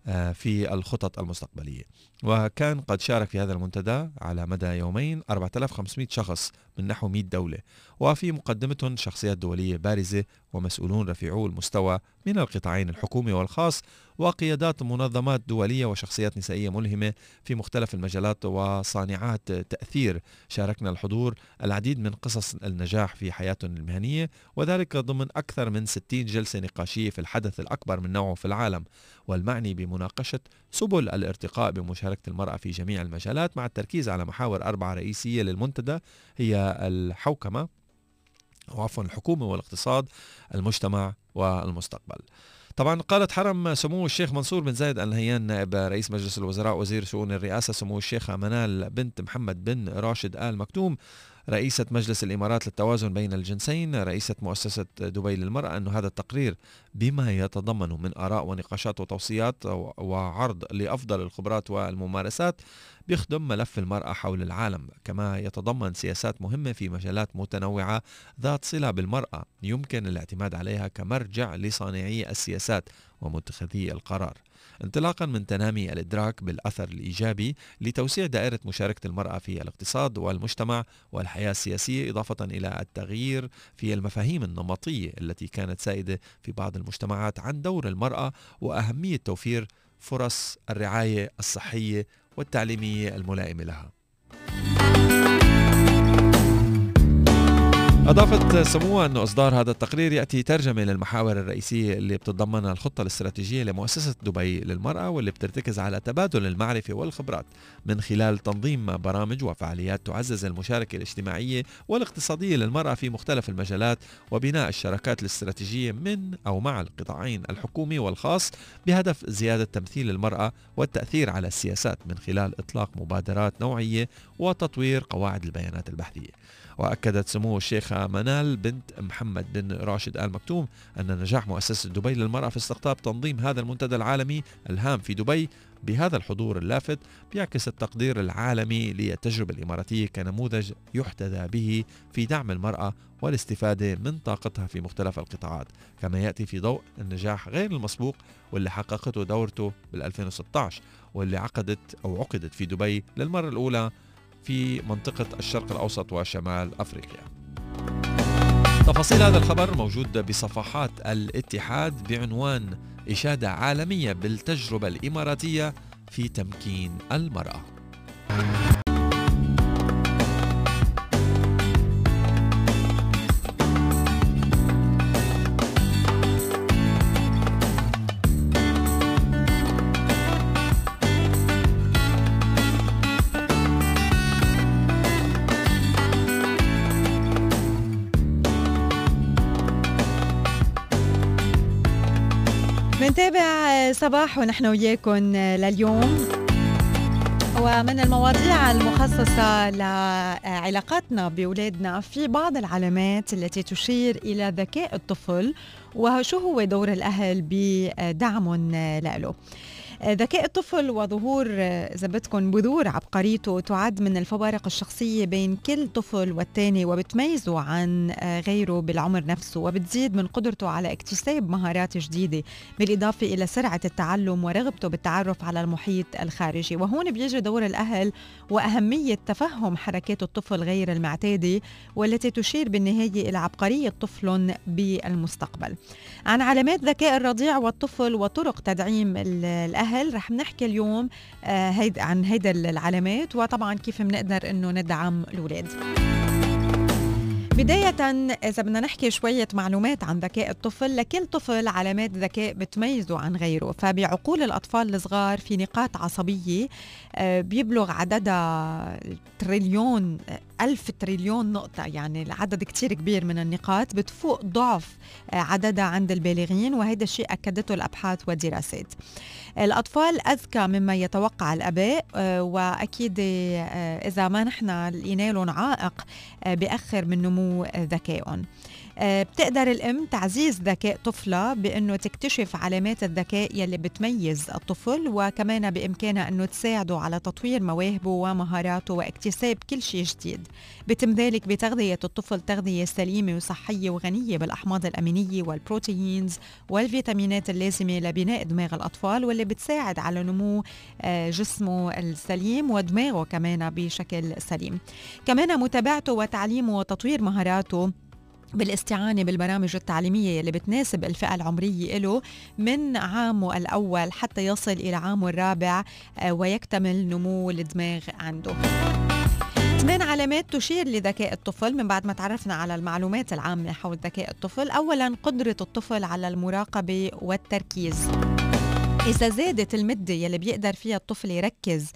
آه، 0.07 0.33
في 0.33 0.75
الخطط 0.75 1.19
المستقبلية. 1.19 1.83
وكان 2.25 2.81
قد 2.81 3.01
شارك 3.01 3.29
في 3.29 3.41
هذا 3.41 3.53
المنتدى 3.53 4.09
على 4.21 4.47
مدى 4.47 4.67
يومين 4.67 5.23
4500 5.31 6.07
شخص 6.11 6.53
من 6.79 6.87
نحو 6.87 7.09
100 7.09 7.23
دولة 7.23 7.59
وفي 8.01 8.33
مقدمتهم 8.33 8.97
شخصيات 8.97 9.39
دولية 9.39 9.77
بارزة 9.77 10.25
ومسؤولون 10.53 11.09
رفيعو 11.09 11.47
المستوى 11.47 11.99
من 12.27 12.39
القطاعين 12.39 12.89
الحكومي 12.89 13.33
والخاص 13.33 13.83
وقيادات 14.19 14.83
منظمات 14.83 15.43
دولية 15.47 15.87
وشخصيات 15.87 16.39
نسائية 16.39 16.69
ملهمة 16.69 17.13
في 17.45 17.55
مختلف 17.55 17.95
المجالات 17.95 18.45
وصانعات 18.45 19.53
تأثير. 19.53 20.21
شاركنا 20.49 20.91
الحضور 20.91 21.35
العديد 21.63 21.99
من 21.99 22.11
قصص 22.11 22.55
النجاح 22.55 23.15
في 23.17 23.33
حياتهم 23.33 23.77
المهنية 23.77 24.31
وذلك 24.57 24.97
ضمن 24.97 25.27
أكثر 25.37 25.71
من 25.71 25.87
60 25.87 26.25
جلسة 26.25 26.59
نقاشية 26.59 27.11
في 27.11 27.21
الحدث 27.21 27.61
الأكبر 27.61 28.01
من 28.01 28.13
نوعه 28.13 28.35
في 28.35 28.45
العالم. 28.45 28.85
والمعني 29.27 29.75
بمناقشة 29.75 30.41
سبل 30.71 31.09
الارتقاء 31.09 31.71
بمشاركة 31.71 32.31
المرأة 32.31 32.57
في 32.57 32.71
جميع 32.71 33.03
المجالات 33.03 33.57
مع 33.57 33.67
التركيز 33.67 34.09
على 34.09 34.25
محاور 34.25 34.63
أربعة 34.63 34.95
رئيسية 34.95 35.43
للمنتدى 35.43 35.99
هي 36.37 36.62
الحوكمة 36.71 37.69
أو 38.73 38.83
عفوا 38.83 39.05
الحكومة 39.05 39.47
والاقتصاد 39.47 40.09
المجتمع 40.55 41.15
والمستقبل. 41.35 42.19
طبعا 42.77 43.01
قالت 43.01 43.33
حرم 43.33 43.75
سمو 43.75 44.07
الشيخ 44.07 44.33
منصور 44.33 44.61
بن 44.61 44.73
زايد 44.73 44.99
ال 44.99 45.11
نهيان 45.11 45.43
نائب 45.43 45.75
رئيس 45.75 46.11
مجلس 46.11 46.39
الوزراء 46.39 46.77
وزير 46.77 47.05
شؤون 47.05 47.33
الرئاسة 47.33 47.73
سمو 47.73 47.99
الشيخة 47.99 48.37
منال 48.37 48.91
بنت 48.91 49.21
محمد 49.21 49.65
بن 49.65 49.89
راشد 49.89 50.37
آل 50.37 50.59
مكتوم. 50.59 50.97
رئيسة 51.49 51.87
مجلس 51.91 52.25
الإمارات 52.25 52.67
للتوازن 52.67 53.15
بين 53.15 53.33
الجنسين 53.33 54.03
رئيسة 54.03 54.35
مؤسسة 54.43 54.87
دبي 54.99 55.37
للمرأة 55.37 55.77
أن 55.77 55.89
هذا 55.89 56.07
التقرير 56.07 56.57
بما 56.95 57.33
يتضمن 57.33 58.03
من 58.03 58.19
آراء 58.19 58.47
ونقاشات 58.47 59.01
وتوصيات 59.01 59.57
وعرض 59.99 60.65
لأفضل 60.73 61.21
الخبرات 61.21 61.71
والممارسات 61.71 62.61
بيخدم 63.09 63.49
ملف 63.49 63.79
المرأة 63.79 64.13
حول 64.13 64.43
العالم. 64.43 64.89
كما 65.05 65.39
يتضمن 65.39 65.95
سياسات 65.95 66.43
مهمة 66.43 66.73
في 66.73 66.89
مجالات 66.89 67.29
متنوعة 67.35 68.03
ذات 68.41 68.65
صلة 68.65 68.91
بالمرأة 68.91 69.45
يمكن 69.63 70.07
الاعتماد 70.07 70.55
عليها 70.55 70.89
كمرجع 70.89 71.55
لصانعي 71.55 72.31
السياسات 72.31 72.89
ومتخذي 73.21 73.93
القرار. 73.93 74.39
انطلاقا 74.85 75.27
من 75.27 75.47
تنامي 75.47 75.93
الإدراك 75.93 76.45
بالأثر 76.45 76.89
الإيجابي 76.89 77.57
لتوسيع 77.81 78.27
دائرة 78.27 78.61
مشاركة 78.65 79.07
المرأة 79.07 79.39
في 79.39 79.63
الاقتصاد 79.63 80.19
والمجتمع 80.19 80.85
والحياة 81.13 81.51
السياسية 81.51 82.11
إضافة 82.11 82.45
إلى 82.45 82.79
التغيير 82.81 83.49
في 83.77 83.95
المفاهيم 83.95 84.43
النمطية 84.43 85.13
التي 85.21 85.49
كانت 85.49 85.81
سائدة 85.81 86.21
في 86.43 86.53
بعض 86.53 86.77
المجتمعات 86.77 87.41
عن 87.41 87.63
دور 87.63 87.89
المرأة 87.89 88.33
وأهمية 88.61 89.17
توفير 89.17 89.67
فرص 89.99 90.59
الرعاية 90.71 91.31
الصحية 91.39 92.07
والتعليمية 92.37 93.09
الملائمة 93.17 93.65
لها. 93.65 93.93
أضافت 98.07 98.69
سموها 98.69 99.07
أن 99.07 99.17
إصدار 99.17 99.55
هذا 99.61 99.71
التقرير 99.71 100.13
يأتي 100.13 100.43
ترجمة 100.43 100.85
للمحاور 100.85 101.33
الرئيسية 101.33 101.95
اللي 101.95 102.17
بتتضمنها 102.17 102.73
الخطة 102.73 103.01
الاستراتيجية 103.03 103.63
لمؤسسة 103.63 104.15
دبي 104.23 104.61
للمرأة 104.61 105.11
واللي 105.11 105.31
بترتكز 105.31 105.79
على 105.79 106.01
تبادل 106.01 106.47
المعرفة 106.47 106.95
والخبرات 106.95 107.45
من 107.87 108.01
خلال 108.01 108.39
تنظيم 108.39 108.97
برامج 108.97 109.45
وفعاليات 109.45 110.07
تعزز 110.07 110.45
المشاركة 110.45 110.97
الاجتماعية 110.97 111.63
والاقتصادية 111.89 112.57
للمرأة 112.57 112.95
في 112.95 113.11
مختلف 113.11 113.49
المجالات 113.49 113.99
وبناء 114.31 114.69
الشراكات 114.69 115.21
الاستراتيجية 115.21 115.93
من 115.93 116.31
أو 116.47 116.61
مع 116.61 116.81
القطاعين 116.81 117.43
الحكومي 117.51 117.99
والخاص 117.99 118.51
بهدف 118.87 119.31
زيادة 119.31 119.65
تمثيل 119.65 120.11
المرأة 120.11 120.53
والتأثير 120.77 121.31
على 121.31 121.49
السياسات 121.49 121.99
من 122.07 122.19
خلال 122.19 122.61
إطلاق 122.61 122.91
مبادرات 122.97 123.55
نوعية 123.61 124.09
وتطوير 124.39 125.05
قواعد 125.11 125.45
البيانات 125.45 125.89
البحثية. 125.89 126.43
وأكدت 126.79 127.29
سمو 127.29 127.57
الشيخة 127.57 128.07
منال 128.07 128.57
بنت 128.57 129.01
محمد 129.01 129.53
بن 129.53 129.73
راشد 129.73 130.17
آل 130.17 130.33
مكتوم 130.33 130.67
أن 131.01 131.19
نجاح 131.21 131.49
مؤسسة 131.49 131.89
دبي 131.89 132.15
للمرأة 132.15 132.49
في 132.49 132.57
استقطاب 132.57 132.97
تنظيم 132.97 133.41
هذا 133.41 133.61
المنتدى 133.61 133.97
العالمي 133.97 134.43
الهام 134.71 134.99
في 134.99 135.15
دبي 135.15 135.49
بهذا 135.83 136.17
الحضور 136.17 136.59
اللافت 136.59 136.99
بيعكس 137.33 137.69
التقدير 137.69 138.21
العالمي 138.21 138.93
للتجربة 138.93 139.55
الإماراتية 139.55 140.07
كنموذج 140.07 140.73
يحتذى 140.95 141.49
به 141.49 141.85
في 142.13 142.27
دعم 142.27 142.51
المرأة 142.51 142.95
والاستفادة 143.23 143.95
من 143.95 144.19
طاقتها 144.19 144.67
في 144.67 144.81
مختلف 144.81 145.19
القطاعات. 145.19 145.67
كما 146.03 146.19
يأتي 146.19 146.47
في 146.47 146.61
ضوء 146.61 146.83
النجاح 146.99 147.49
غير 147.49 147.71
المسبوق 147.71 148.17
واللي 148.53 148.71
حققته 148.71 149.23
دورته 149.23 149.73
بال 149.93 150.03
2016 150.03 150.83
واللي 151.15 151.37
عقدت 151.37 151.79
أو 152.05 152.21
عقدت 152.21 152.55
في 152.55 152.67
دبي 152.67 153.05
للمرة 153.17 153.49
الأولى 153.49 153.91
في 154.45 154.83
منطقة 154.89 155.27
الشرق 155.39 155.73
الأوسط 155.73 156.13
وشمال 156.13 156.81
أفريقيا. 156.81 157.21
تفاصيل 158.87 159.23
هذا 159.23 159.39
الخبر 159.39 159.77
موجود 159.77 160.27
بصفحات 160.27 160.91
الاتحاد 161.07 162.09
بعنوان 162.09 162.79
إشادة 163.11 163.51
عالمية 163.51 164.13
بالتجربة 164.13 164.89
الإماراتية 164.89 165.75
في 166.11 166.29
تمكين 166.29 166.99
المرأة. 167.13 167.61
صباح 194.03 194.39
ونحن 194.39 194.67
وياكم 194.67 195.37
لليوم. 195.37 196.27
ومن 197.61 198.01
المواضيع 198.01 198.71
المخصصة 198.71 199.71
لعلاقاتنا 199.71 201.29
بأولادنا 201.29 202.01
في 202.01 202.29
بعض 202.29 202.57
العلامات 202.57 203.33
التي 203.33 203.63
تشير 203.63 204.17
إلى 204.25 204.53
ذكاء 204.57 204.95
الطفل 204.95 205.55
وشو 205.95 206.39
هو 206.39 206.65
دور 206.65 206.93
الأهل 206.93 207.45
بدعم 207.51 208.75
له. 209.05 209.35
ذكاء 210.07 210.45
الطفل 210.45 210.91
وظهور 210.91 211.47
إذا 211.51 212.07
بدكم 212.07 212.51
بذور 212.51 212.89
عبقريته 212.89 213.61
تعد 213.61 214.03
من 214.03 214.17
الفوارق 214.17 214.67
الشخصية 214.67 215.25
بين 215.25 215.57
كل 215.57 215.89
طفل 215.89 216.33
والتاني 216.33 216.85
وبتميزه 216.85 217.61
عن 217.61 218.11
غيره 218.47 218.81
بالعمر 218.81 219.25
نفسه 219.25 219.61
وبتزيد 219.61 220.17
من 220.17 220.27
قدرته 220.27 220.69
على 220.69 220.93
اكتساب 220.93 221.51
مهارات 221.51 221.97
جديدة 221.97 222.43
بالإضافة 222.79 223.27
إلى 223.27 223.47
سرعة 223.47 223.81
التعلم 223.85 224.45
ورغبته 224.45 224.89
بالتعرف 224.89 225.45
على 225.45 225.61
المحيط 225.61 226.07
الخارجي. 226.21 226.77
وهون 226.77 227.11
بيجي 227.11 227.41
دور 227.41 227.67
الأهل 227.67 228.13
وأهمية 228.51 229.19
تفهم 229.27 229.77
حركات 229.77 230.23
الطفل 230.23 230.63
غير 230.63 230.93
المعتادة 230.93 231.61
والتي 231.97 232.31
تشير 232.31 232.69
بالنهاية 232.69 233.29
إلى 233.29 233.39
عبقرية 233.39 233.93
طفل 234.01 234.55
بالمستقبل. 234.67 235.77
عن 236.27 236.41
علامات 236.41 236.85
ذكاء 236.85 237.17
الرضيع 237.17 237.59
والطفل 237.59 238.15
وطرق 238.15 238.61
تدعيم 238.61 239.17
الأهل. 239.17 240.15
رح 240.15 240.31
نحكي 240.31 240.67
اليوم 240.67 241.09
آه، 241.45 241.71
هيد 241.71 241.99
عن 241.99 242.25
هيدا 242.25 242.51
العلامات 242.51 243.37
وطبعا 243.37 243.75
كيف 243.75 244.03
بنقدر 244.03 244.51
إنه 244.51 244.71
ندعم 244.71 245.23
الأولاد. 245.23 245.69
بداية 247.57 248.01
إذا 248.45 248.63
بدنا 248.63 248.81
نحكي 248.81 249.11
شوية 249.11 249.49
معلومات 249.55 250.05
عن 250.05 250.21
ذكاء 250.21 250.51
الطفل 250.51 250.97
لكل 250.97 251.27
طفل 251.27 251.69
علامات 251.69 252.11
ذكاء 252.11 252.53
بتميزه 252.53 253.19
عن 253.19 253.37
غيره. 253.37 253.75
فبعقول 253.79 254.43
الأطفال 254.43 254.95
الصغار 254.95 255.39
في 255.39 255.57
نقاط 255.57 255.97
عصبية 255.97 256.69
بيبلغ 257.21 257.91
عددها 257.91 259.01
تريليون 259.39 260.19
ألف 260.61 260.91
تريليون 260.91 261.53
نقطة. 261.53 261.87
يعني 261.87 262.23
العدد 262.23 262.65
كتير 262.65 262.93
كبير 262.93 263.25
من 263.25 263.39
النقاط 263.39 263.95
بتفوق 263.95 264.45
ضعف 264.45 264.97
آه، 265.31 265.37
عددها 265.37 265.85
عند 265.85 266.13
البالغين 266.13 266.75
وهذا 266.75 267.05
الشيء 267.05 267.33
أكدته 267.33 267.75
الأبحاث 267.75 268.21
والدراسات 268.29 268.87
الأطفال 269.59 270.27
أذكى 270.27 270.67
مما 270.67 270.95
يتوقع 270.95 271.55
الآباء 271.55 272.05
آه، 272.15 272.43
وأكيد 272.43 273.17
آه، 273.21 274.09
إذا 274.09 274.29
ما 274.29 274.45
نحن 274.45 274.89
لقينا 274.89 275.33
لهم 275.33 275.51
عائق 275.51 276.05
آه، 276.45 276.55
بأخر 276.55 277.05
من 277.05 277.23
نمو 277.23 277.65
ذكائهم. 277.77 278.43
آه، 278.99 279.23
بتقدر 279.23 279.71
الأم 279.71 280.07
تعزيز 280.11 280.61
ذكاء 280.61 280.97
طفلها 281.05 281.55
بأنه 281.55 281.97
تكتشف 281.97 282.57
علامات 282.57 283.05
الذكاء 283.05 283.57
يلي 283.57 283.77
بتميز 283.77 284.51
الطفل 284.51 285.05
وكمان 285.09 285.71
بإمكانها 285.71 286.29
أنه 286.29 286.45
تساعده 286.45 286.99
على 287.03 287.19
تطوير 287.21 287.63
مواهبه 287.63 288.11
ومهاراته 288.11 288.95
واكتساب 288.95 289.57
كل 289.71 289.83
شيء 289.83 290.05
جديد. 290.05 290.49
بتم 290.89 291.11
ذلك 291.11 291.49
بتغذية 291.49 291.99
الطفل 292.05 292.41
تغذية 292.41 292.85
سليمة 292.85 293.37
وصحية 293.37 293.91
وغنية 293.91 294.39
بالأحماض 294.39 294.87
الأمينية 294.87 295.43
والبروتينز 295.43 296.39
والفيتامينات 296.71 297.51
اللازمة 297.51 297.99
لبناء 297.99 298.43
دماغ 298.43 298.75
الأطفال 298.75 299.25
واللي 299.25 299.45
بتساعد 299.45 299.99
على 299.99 300.23
نمو 300.23 300.63
آه، 301.03 301.31
جسمه 301.31 301.99
السليم 301.99 302.71
ودماغه 302.71 303.25
كمان 303.25 303.71
بشكل 303.71 304.35
سليم. 304.39 304.79
كمان 305.27 305.61
متابعته 305.61 306.13
وتعليمه 306.13 306.79
وتطوير 306.79 307.23
مهاراته 307.23 307.93
بالاستعانة 308.55 309.25
بالبرامج 309.25 309.77
التعليمية 309.77 310.41
اللي 310.41 310.51
بتناسب 310.51 311.05
الفئة 311.05 311.35
العمرية 311.35 311.99
له 311.99 312.23
من 312.59 312.97
عامه 312.97 313.57
الأول 313.57 314.13
حتى 314.13 314.47
يصل 314.47 314.73
إلى 314.73 314.97
عامه 314.97 315.29
الرابع 315.29 315.85
آه، 316.19 316.33
ويكتمل 316.33 317.09
نمو 317.09 317.51
الدماغ 317.51 318.03
عنده. 318.21 318.55
ثمان 319.79 320.03
علامات 320.03 320.53
تشير 320.53 320.89
لذكاء 320.89 321.33
الطفل 321.33 321.75
من 321.75 321.89
بعد 321.89 322.07
ما 322.07 322.13
تعرفنا 322.13 322.55
على 322.55 322.75
المعلومات 322.75 323.33
العامة 323.33 323.73
حول 323.73 323.99
ذكاء 324.05 324.31
الطفل. 324.31 324.71
أولا 324.71 325.15
قدرة 325.23 325.57
الطفل 325.61 326.05
على 326.05 326.29
المراقبة 326.29 327.11
والتركيز. 327.23 328.09
إذا 329.07 329.29
زادت 329.29 329.75
المدة 329.75 330.15
يلي 330.15 330.39
بيقدر 330.39 330.73
فيها 330.73 330.97
الطفل 330.97 331.31
يركز 331.31 331.91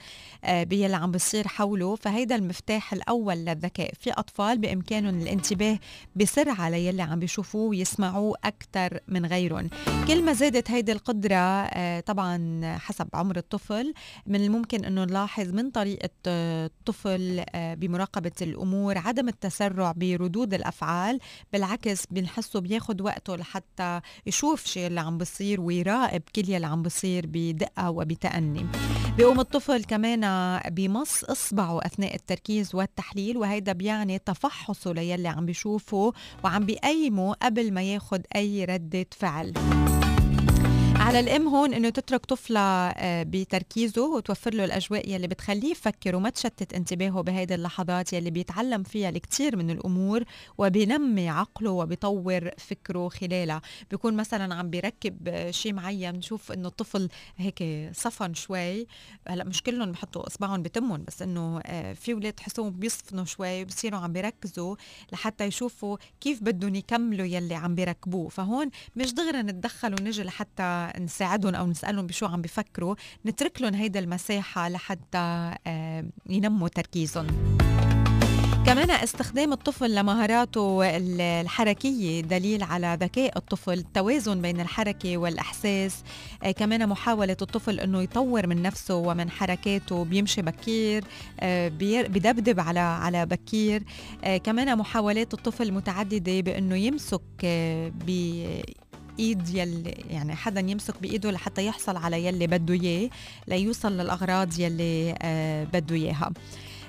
باللي 0.46 0.96
عم 0.96 1.10
بيصير 1.10 1.48
حوله. 1.48 1.96
فهيدا 1.96 2.36
المفتاح 2.36 2.92
الأول 2.92 3.34
للذكاء. 3.34 3.92
في 4.00 4.10
أطفال 4.10 4.58
بإمكانهم 4.58 5.22
الانتباه 5.22 5.78
بسرعة 6.16 6.68
ليلي 6.70 7.02
عم 7.02 7.18
بيشوفوه 7.18 7.68
ويسمعوه 7.70 8.36
أكثر 8.44 9.00
من 9.08 9.26
غيرهم. 9.26 9.68
كل 10.08 10.22
ما 10.22 10.32
زادت 10.32 10.70
هيدي 10.70 10.92
القدرة 10.92 11.36
آه، 11.36 12.00
طبعا 12.00 12.60
حسب 12.78 13.08
عمر 13.14 13.36
الطفل 13.36 13.94
من 14.26 14.44
الممكن 14.44 14.84
أنه 14.84 15.04
نلاحظ 15.04 15.48
من 15.48 15.70
طريقة 15.70 16.10
آه، 16.26 16.66
الطفل 16.66 17.44
آه، 17.54 17.74
بمراقبة 17.74 18.32
الأمور 18.42 18.98
عدم 18.98 19.28
التسرع 19.28 19.92
بردود 19.96 20.54
الأفعال. 20.54 21.18
بالعكس 21.52 22.06
بنحسه 22.10 22.60
بياخد 22.60 23.00
وقته 23.00 23.36
لحتى 23.36 24.00
يشوف 24.26 24.64
شيء 24.66 24.86
اللي 24.86 25.00
عم 25.00 25.18
بصير 25.18 25.60
ويراقب 25.60 26.22
كل 26.34 26.50
يلي 26.50 26.66
عم 26.66 26.82
بصير 26.82 27.24
بدقة 27.26 27.90
وبتأني. 27.90 28.66
بيقوم 29.16 29.40
الطفل 29.40 29.84
كمان 29.84 30.24
بمص 30.68 31.24
إصبعه 31.24 31.86
أثناء 31.86 32.14
التركيز 32.14 32.74
والتحليل 32.74 33.36
وهيدا 33.36 33.72
بيعني 33.72 34.18
تفحصه 34.18 34.92
ليلي 34.92 35.28
عم 35.28 35.46
بيشوفه 35.46 36.12
وعم 36.44 36.66
بيقيمه 36.66 37.32
قبل 37.32 37.72
ما 37.72 37.82
ياخد 37.82 38.26
أي 38.36 38.64
ردة 38.64 39.06
فعل. 39.10 39.52
على 41.06 41.20
الام 41.20 41.48
هون 41.48 41.74
انه 41.74 41.88
تترك 41.88 42.26
طفلها 42.26 42.94
آه، 42.98 43.22
بتركيزه 43.22 44.02
وتوفر 44.02 44.54
له 44.54 44.64
الأجواء 44.64 45.10
يلي 45.10 45.26
بتخليه 45.26 45.70
يفكر 45.70 46.16
وما 46.16 46.30
تشتت 46.30 46.74
انتباهه 46.74 47.20
بهيدي 47.20 47.54
اللحظات 47.54 48.12
يلي 48.12 48.30
بيتعلم 48.30 48.82
فيها 48.82 49.08
الكثير 49.08 49.56
من 49.56 49.70
الأمور 49.70 50.24
وبينمي 50.58 51.28
عقله 51.28 51.70
وبيطور 51.70 52.50
فكره 52.58 53.08
خلالها. 53.08 53.62
بيكون 53.90 54.16
مثلا 54.16 54.54
عم 54.54 54.70
بيركب 54.70 55.28
آه، 55.28 55.50
شيء 55.50 55.72
معين 55.72 56.14
نشوف 56.14 56.52
إنه 56.52 56.68
الطفل 56.68 57.08
هيك 57.36 57.64
صفن 57.92 58.34
شوي. 58.34 58.86
هلأ 59.28 59.44
مش 59.44 59.62
كلهم 59.62 59.92
بحطوا 59.92 60.26
إصبعهم 60.26 60.62
بتمهم 60.62 61.04
بس 61.04 61.22
إنه 61.22 61.60
آه، 61.66 61.92
في 61.92 62.12
أولاد 62.12 62.32
تحسهم 62.32 62.70
بيصفنوا 62.70 63.24
شوي 63.24 63.62
وبصيروا 63.62 64.00
عم 64.00 64.12
بيركزوا 64.12 64.76
لحتى 65.12 65.44
يشوفوا 65.44 65.96
كيف 66.20 66.42
بدهم 66.42 66.74
يكملوا 66.74 67.26
يلي 67.26 67.54
عم 67.54 67.74
بيركبوه. 67.74 68.28
فهون 68.28 68.70
مش 68.96 69.14
دغري 69.14 69.42
نتدخل 69.42 69.92
ونجي 70.00 70.22
لحتى 70.22 70.95
نساعدهم 70.98 71.54
أو 71.54 71.66
نسألهم 71.66 72.06
بشو 72.06 72.26
عم 72.26 72.42
بيفكروا 72.42 72.94
نترك 73.26 73.62
لهم 73.62 73.74
هيدا 73.74 74.00
المساحة 74.00 74.68
لحتى 74.68 75.54
آه، 75.66 76.04
ينموا 76.28 76.68
تركيزهم. 76.68 77.26
كمان 78.66 78.90
استخدام 78.90 79.52
الطفل 79.52 79.94
لمهاراته 79.94 80.96
ال- 80.96 81.20
الحركية 81.20 82.20
دليل 82.20 82.62
على 82.62 82.98
ذكاء 83.00 83.38
الطفل 83.38 83.72
التوازن 83.72 84.42
بين 84.42 84.60
الحركة 84.60 85.16
والإحساس. 85.18 86.02
آه، 86.42 86.50
كمان 86.50 86.88
محاولة 86.88 87.36
الطفل 87.42 87.80
أنه 87.80 88.02
يطور 88.02 88.46
من 88.46 88.62
نفسه 88.62 88.94
ومن 88.94 89.30
حركاته 89.30 90.04
بيمشي 90.04 90.42
بكير 90.42 91.04
آه، 91.40 91.68
بدبدب 91.78 92.60
على 92.60 92.80
على 92.80 93.26
بكير. 93.26 93.82
كمان 94.44 94.78
محاولات 94.78 95.34
الطفل 95.34 95.72
متعددة 95.72 96.40
بأنه 96.40 96.76
يمسك 96.76 97.22
ايد 99.18 99.48
يلي 99.48 99.90
يعني 100.10 100.34
حدا 100.34 100.60
يمسك 100.60 100.94
بإيده 101.02 101.30
لحتى 101.30 101.66
يحصل 101.66 101.96
على 101.96 102.26
يلي 102.26 102.46
بده 102.46 102.74
إياه 102.74 103.10
ليوصل 103.48 103.92
للأغراض 103.92 104.60
يلي 104.60 105.14
آه 105.22 105.64
بده 105.64 105.96
إياها. 105.96 106.30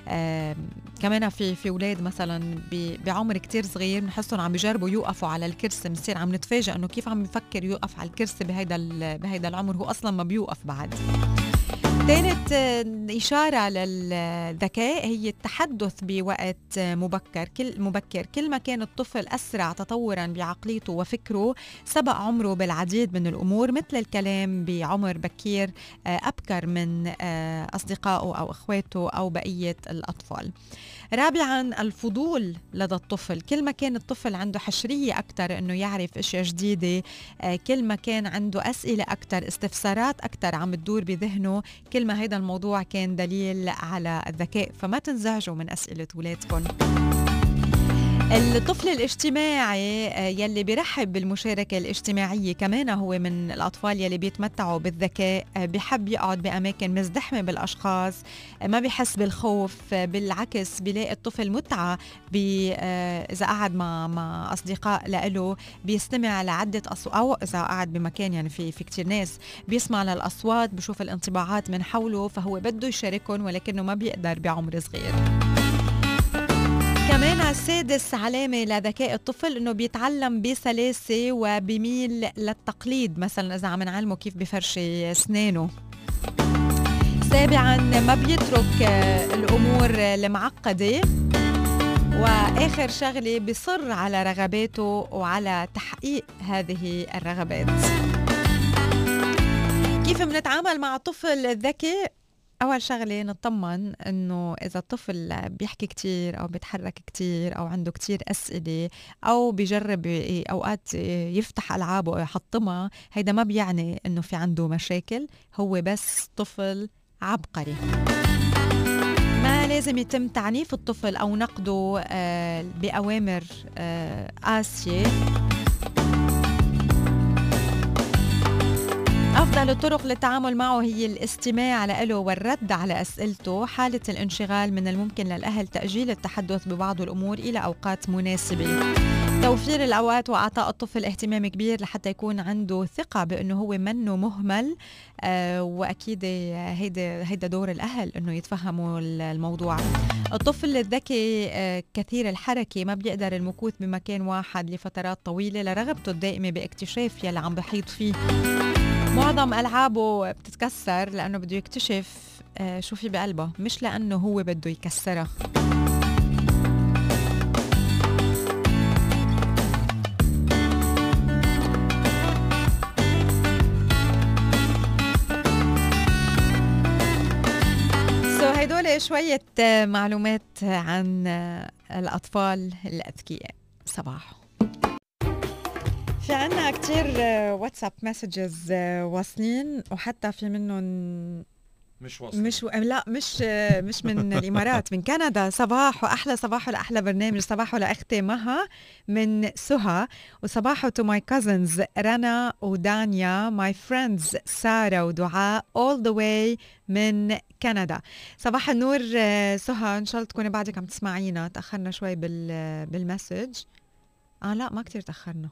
آه 0.08 0.56
كمان 1.00 1.28
في 1.28 1.54
في 1.54 1.68
أولاد 1.68 2.02
مثلا 2.02 2.58
بعمر 3.06 3.38
كتير 3.38 3.64
صغير 3.64 4.00
بنحسهم 4.00 4.40
عم 4.40 4.52
بيجربوا 4.52 4.88
يوقفوا 4.88 5.28
على 5.28 5.46
الكرسي 5.46 5.88
بنصير 5.88 6.18
عم 6.18 6.34
نتفاجئ 6.34 6.74
إنه 6.74 6.88
كيف 6.88 7.08
عم 7.08 7.24
يفكر 7.24 7.64
يوقف 7.64 8.00
على 8.00 8.08
الكرسي 8.08 8.44
بهيدا 8.44 8.76
بهيدا 9.16 9.48
العمر 9.48 9.76
هو 9.76 9.84
أصلا 9.84 10.10
ما 10.10 10.22
بيوقف 10.22 10.58
بعد. 10.64 10.94
كانت 12.08 12.52
إشارة 13.10 13.68
للذكاء 13.68 15.06
هي 15.06 15.28
التحدث 15.28 15.94
بوقت 16.02 16.78
مبكر. 16.78 17.48
كل 17.48 17.80
مبكر. 17.80 18.26
كل 18.34 18.50
ما 18.50 18.58
كان 18.58 18.82
الطفل 18.82 19.28
أسرع 19.28 19.72
تطورا 19.72 20.26
بعقليته 20.26 20.92
وفكره 20.92 21.54
سبق 21.84 22.12
عمره 22.12 22.54
بالعديد 22.54 23.14
من 23.14 23.26
الأمور 23.26 23.72
مثل 23.72 23.96
الكلام 23.96 24.64
بعمر 24.64 25.18
بكير 25.18 25.70
آه، 26.06 26.20
أبكر 26.22 26.66
من 26.66 27.12
آه، 27.20 27.66
أصدقائه 27.74 28.38
أو 28.38 28.50
إخواته 28.50 29.08
أو 29.08 29.30
بقية 29.30 29.76
الأطفال. 29.90 30.52
رابعا 31.12 31.60
الفضول 31.60 32.56
لدى 32.74 32.94
الطفل. 32.94 33.40
كل 33.40 33.64
ما 33.64 33.70
كان 33.70 33.96
الطفل 33.96 34.34
عنده 34.34 34.58
حشرية 34.58 35.18
أكثر 35.18 35.58
أنه 35.58 35.74
يعرف 35.74 36.18
أشياء 36.18 36.42
جديدة 36.42 37.02
آه، 37.40 37.58
كل 37.66 37.84
ما 37.84 37.94
كان 37.94 38.26
عنده 38.26 38.70
أسئلة 38.70 39.02
أكثر 39.08 39.48
استفسارات 39.48 40.20
أكثر 40.20 40.54
عم 40.54 40.74
تدور 40.74 41.04
بذهنه 41.04 41.62
كل 41.92 42.06
ما 42.06 42.14
هذا 42.14 42.36
الموضوع 42.36 42.82
كان 42.82 43.16
دليل 43.16 43.68
على 43.68 44.22
الذكاء. 44.26 44.70
فما 44.78 44.98
تنزعجوا 44.98 45.54
من 45.54 45.70
أسئلة 45.70 46.08
ولادكم 46.14 46.64
الطفل 48.32 48.88
الاجتماعي 48.88 50.08
آه، 50.08 50.28
يلي 50.28 50.64
بيرحب 50.64 51.12
بالمشاركة 51.12 51.78
الاجتماعية 51.78 52.52
كمان 52.52 52.88
هو 52.88 53.18
من 53.18 53.50
الأطفال 53.50 54.00
يلي 54.00 54.18
بيتمتعوا 54.18 54.78
بالذكاء 54.78 55.46
آه، 55.56 55.66
بحب 55.66 56.08
يقعد 56.08 56.42
بأماكن 56.42 56.94
مزدحمة 56.94 57.40
بالأشخاص 57.40 58.14
آه، 58.62 58.66
ما 58.66 58.80
بيحس 58.80 59.16
بالخوف 59.16 59.94
بالعكس 59.94 60.80
بيلاقي 60.80 61.12
الطفل 61.12 61.50
متعة 61.50 61.98
إذا 62.34 63.46
قعد 63.46 63.74
مع 63.74 64.06
مع 64.06 64.52
أصدقاء 64.52 65.08
لإله 65.08 65.56
بيستمع 65.84 66.42
لعدة 66.42 66.82
أصوات 66.86 67.14
أو 67.14 67.34
إذا 67.34 67.62
قعد 67.62 67.92
بمكان 67.92 68.32
يعني 68.32 68.48
في 68.48 68.72
في 68.72 68.84
كتير 68.84 69.06
ناس 69.06 69.38
بيسمع 69.68 70.02
للأصوات 70.02 70.74
بشوف 70.74 71.02
الانطباعات 71.02 71.70
من 71.70 71.82
حوله 71.82 72.28
فهو 72.28 72.60
بده 72.60 72.88
يشاركهم 72.88 73.44
ولكنه 73.44 73.82
ما 73.82 73.94
بيقدر 73.94 74.38
بعمر 74.38 74.80
صغير. 74.80 75.14
كمان 77.08 77.54
سادس 77.54 78.14
علامة 78.14 78.64
لذكاء 78.64 79.14
الطفل 79.14 79.56
إنه 79.56 79.72
بيتعلم 79.72 80.42
بسلاسة 80.42 81.32
وبميل 81.32 82.26
للتقليد 82.36 83.18
مثلا 83.18 83.54
إذا 83.54 83.68
عم 83.68 83.82
نعلمه 83.82 84.16
كيف 84.16 84.36
بفرشي 84.36 85.10
أسنانه. 85.10 85.70
سابعا 87.30 87.76
ما 87.76 88.14
بيترك 88.14 88.82
الأمور 89.34 89.90
المعقدة. 89.90 91.00
وآخر 92.14 92.88
شغلة 92.88 93.38
بصر 93.38 93.92
على 93.92 94.22
رغباته 94.22 95.08
وعلى 95.12 95.68
تحقيق 95.74 96.24
هذه 96.48 97.06
الرغبات. 97.14 97.66
كيف 100.06 100.22
بنتعامل 100.22 100.80
مع 100.80 100.96
طفل 100.96 101.56
ذكي؟ 101.56 102.06
أول 102.62 102.82
شغلة 102.82 103.22
نطمن 103.22 103.94
إنه 103.94 104.54
إذا 104.54 104.78
الطفل 104.78 105.48
بيحكي 105.48 105.86
كتير 105.86 106.40
أو 106.40 106.46
بيتحرك 106.46 107.02
كتير 107.06 107.58
أو 107.58 107.66
عنده 107.66 107.90
كتير 107.92 108.22
أسئلة 108.28 108.88
أو 109.24 109.52
بيجرب 109.52 110.06
أوقات 110.50 110.94
يفتح 110.94 111.72
ألعاب 111.72 112.08
ويحطمها 112.08 112.90
هيدا 113.12 113.32
ما 113.32 113.42
بيعني 113.42 114.00
إنه 114.06 114.20
في 114.20 114.36
عنده 114.36 114.68
مشاكل 114.68 115.26
هو 115.56 115.82
بس 115.84 116.30
طفل 116.36 116.88
عبقري. 117.22 117.74
ما 119.42 119.66
لازم 119.66 119.98
يتم 119.98 120.28
تعنيف 120.28 120.74
الطفل 120.74 121.16
أو 121.16 121.36
نقده 121.36 122.04
آه، 122.06 122.64
بأوامر 122.80 123.44
آه، 123.78 124.32
قاسية. 124.42 125.06
أفضل 129.48 129.70
الطرق 129.70 130.06
للتعامل 130.06 130.56
معه 130.56 130.82
هي 130.82 131.06
الاستماع 131.06 131.84
له 131.84 132.14
والرد 132.14 132.72
على 132.72 133.00
أسئلته 133.00 133.66
حالة 133.66 134.00
الانشغال 134.08 134.72
من 134.72 134.88
الممكن 134.88 135.26
للأهل 135.26 135.66
تأجيل 135.66 136.10
التحدث 136.10 136.68
ببعض 136.68 137.00
الأمور 137.00 137.38
إلى 137.38 137.58
أوقات 137.58 138.08
مناسبة. 138.10 138.66
توفير 139.42 139.84
الأوقات 139.84 140.30
وإعطاء 140.30 140.68
الطفل 140.68 141.04
اهتمام 141.04 141.46
كبير 141.46 141.82
لحتى 141.82 142.10
يكون 142.10 142.40
عنده 142.40 142.84
ثقة 142.84 143.24
بأنه 143.24 143.60
هو 143.60 143.78
منه 143.78 144.16
مهمل. 144.16 144.76
آه 145.20 145.62
وأكيد 145.62 146.24
هيدا 146.24 147.22
هيدا 147.30 147.46
دور 147.46 147.70
الأهل 147.70 148.12
أنه 148.16 148.32
يتفهموا 148.32 149.00
الموضوع. 149.02 149.76
الطفل 150.32 150.76
الذكي 150.76 151.48
آه 151.50 151.82
كثير 151.94 152.28
الحركة 152.28 152.84
ما 152.84 152.94
بيقدر 152.94 153.36
المكوث 153.36 153.74
بمكان 153.80 154.20
واحد 154.20 154.70
لفترات 154.70 155.18
طويلة 155.24 155.62
لرغبته 155.62 156.10
الدائمة 156.10 156.50
باكتشاف 156.50 157.24
يلي 157.24 157.38
عم 157.38 157.54
بحيط 157.54 157.88
فيه. 157.88 158.12
معظم 159.18 159.54
ألعابه 159.54 160.32
بتتكسر 160.32 161.10
لأنه 161.10 161.38
بده 161.38 161.56
يكتشف 161.56 162.40
آه، 162.58 162.80
شو 162.80 162.96
في 162.96 163.08
بقلبه 163.08 163.50
مش 163.58 163.82
لأنه 163.82 164.16
هو 164.16 164.42
بده 164.42 164.70
يكسرها. 164.70 165.28
شوية 178.98 179.40
آه، 179.60 179.84
معلومات 179.86 180.42
عن 180.62 181.26
آه، 181.26 181.70
الأطفال 181.90 182.72
الأذكياء. 182.84 183.54
صباح. 183.86 184.32
في 186.28 186.34
عنا 186.34 186.70
كتير 186.70 187.04
واتساب 187.54 187.92
messages 188.02 188.72
واصلين 189.02 189.82
وحتى 189.90 190.32
في 190.32 190.48
منهم 190.48 190.84
مش 192.00 192.20
واصل 192.20 192.42
مش 192.42 192.64
لا 192.64 193.04
مش 193.08 193.42
مش 193.82 194.04
من 194.04 194.32
الإمارات 194.38 194.92
من 194.92 195.02
كندا. 195.02 195.50
صباحو 195.50 196.04
أحلى 196.04 196.36
صباح 196.36 196.68
لاحلى 196.68 197.02
برنامج. 197.02 197.38
صباح 197.38 197.74
لاختي 197.74 198.22
مها 198.22 198.68
من 199.08 199.50
سهى 199.54 200.06
وصباح 200.42 200.88
to 200.88 201.02
my 201.02 201.20
cousins 201.20 201.82
رنا 201.98 202.52
ودانيا 202.60 203.50
my 203.50 203.74
friends 203.74 204.36
سارة 204.44 205.04
ودعاء 205.04 205.64
all 205.78 206.02
the 206.04 206.12
way 206.14 206.58
من 206.88 207.38
كندا. 207.62 208.00
صباح 208.38 208.70
النور 208.70 208.98
سهى 209.56 209.98
إن 209.98 210.06
شاء 210.06 210.16
الله 210.20 210.28
تكوني 210.28 210.48
بعدك 210.48 210.78
عم 210.78 210.86
تسمعينا. 210.86 211.48
تأخرنا 211.48 211.90
شوي 211.90 212.14
بال 212.14 212.86
بال 212.86 213.03
message 213.03 213.62
آه 214.42 214.54
لا 214.54 214.72
ما 214.72 214.82
كتير 214.82 215.00
تأخرنا. 215.00 215.48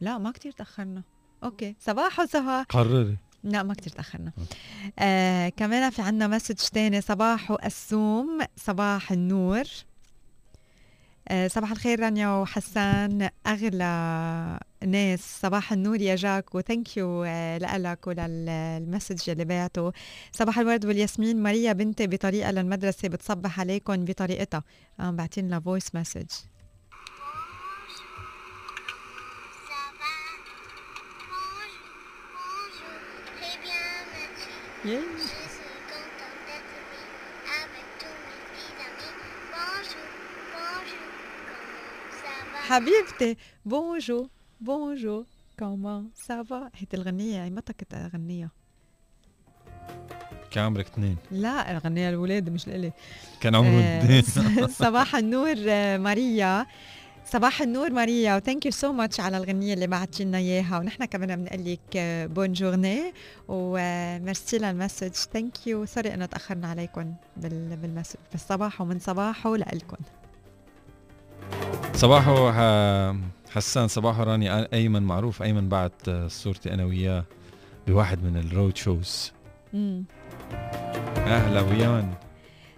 لا 0.00 0.18
ما 0.18 0.30
كتير 0.30 0.52
تأخرنا. 0.52 1.02
okay. 1.44 1.76
صباحو 1.80 2.20
سهى 2.20 2.64
قرري. 2.68 3.16
لا 3.44 3.62
ما 3.62 3.74
كتير 3.74 3.92
تأخرنا. 3.92 4.32
آه 4.98 5.48
كمان 5.48 5.90
في 5.90 6.02
عنا 6.02 6.26
message 6.26 6.54
تاني. 6.54 7.00
صباحو 7.00 7.50
قسوم 7.50 8.38
صباح 8.56 9.12
النور. 9.12 9.64
آه 11.28 11.48
صباح 11.48 11.70
الخير 11.70 12.00
رانيا 12.00 12.28
وحسان. 12.28 13.28
أغلى 13.46 14.60
ناس. 14.86 15.40
صباح 15.40 15.72
النور 15.72 16.00
يا 16.00 16.14
جاك 16.14 16.54
و 16.54 16.61
thank 16.61 16.96
you 16.96 17.24
آه 17.24 17.58
لك 17.58 18.06
ولل 18.06 18.43
message 18.43 19.30
اللي 19.30 19.44
بعته. 19.44 19.92
صباح 20.32 20.58
الورد 20.58 20.86
والياسمين. 20.86 21.42
ماريا 21.42 21.72
بنتي 21.72 22.06
بطريقة 22.06 22.50
للمدرسة 22.50 23.08
بتصبح 23.08 23.60
عليكم 23.60 24.04
بطريقتها. 24.04 24.64
عم 24.98 25.06
آه 25.06 25.10
بعتين 25.10 25.48
لها 25.48 25.60
voice 25.60 25.94
message 25.94 26.26
حبيبتي 42.68 43.36
Bonjour 43.64 44.28
bonjour. 44.60 45.24
Comment 45.58 46.10
ça 46.14 46.36
va. 46.36 46.70
هيدي 46.74 46.96
الغنية 46.96 47.44
هي 47.44 47.50
متى 47.50 47.72
كنت 47.72 47.94
أغنيها؟ 47.94 48.50
كان 50.50 50.64
عمرك 50.64 50.86
اثنين؟ 50.86 51.16
لا 51.30 51.76
أغنيها 51.76 52.10
الولاد 52.10 52.48
مش 52.48 52.68
لإلي. 52.68 52.92
كان 53.40 53.54
عمره 53.54 53.80
آه، 53.82 54.18
اثنين. 54.18 54.68
صباح 54.68 55.16
النور 55.16 55.56
آه، 55.68 55.98
ماريا. 55.98 56.66
صباح 57.32 57.62
النور 57.62 57.90
ماريا. 57.90 58.36
و 58.36 58.41
thank 58.41 58.66
you 58.66 58.72
so 58.72 58.92
much 58.92 59.20
على 59.20 59.36
الغنية 59.36 59.74
اللي 59.74 59.86
بعتي 59.86 60.24
لنا 60.24 60.38
إياها. 60.38 60.78
ونحن 60.78 61.04
كمان 61.04 61.44
بنقول 61.44 61.64
لك 61.72 61.96
bonne 62.30 62.52
journée 62.52 63.12
و 63.48 63.66
merci 63.66 64.58
لل 64.58 64.70
message 64.70 65.12
thank 65.12 65.66
you 65.66 65.84
sorry 65.84 66.14
إنه 66.14 66.26
تأخرنا 66.26 66.68
عليكم 66.68 67.14
بال- 67.36 67.76
بال 67.76 67.85
message 67.85 68.16
بالصباح 68.32 68.80
ومن 68.80 68.98
صباحه 68.98 69.56
لإلكم. 69.56 69.96
صباحو 71.94 72.52
حسان 73.50 73.88
صباحو 73.88 74.22
رانيا 74.22 74.72
أيمن 74.72 75.02
معروف. 75.02 75.42
أيمن 75.42 75.68
بعت 75.68 76.10
صورتي 76.26 76.74
أنا 76.74 76.84
وياه 76.84 77.24
بواحد 77.86 78.24
من 78.24 78.36
ال 78.36 78.44
road 78.44 78.76
shows. 78.76 79.32
أهلا 81.16 81.60
ويان 81.60 82.14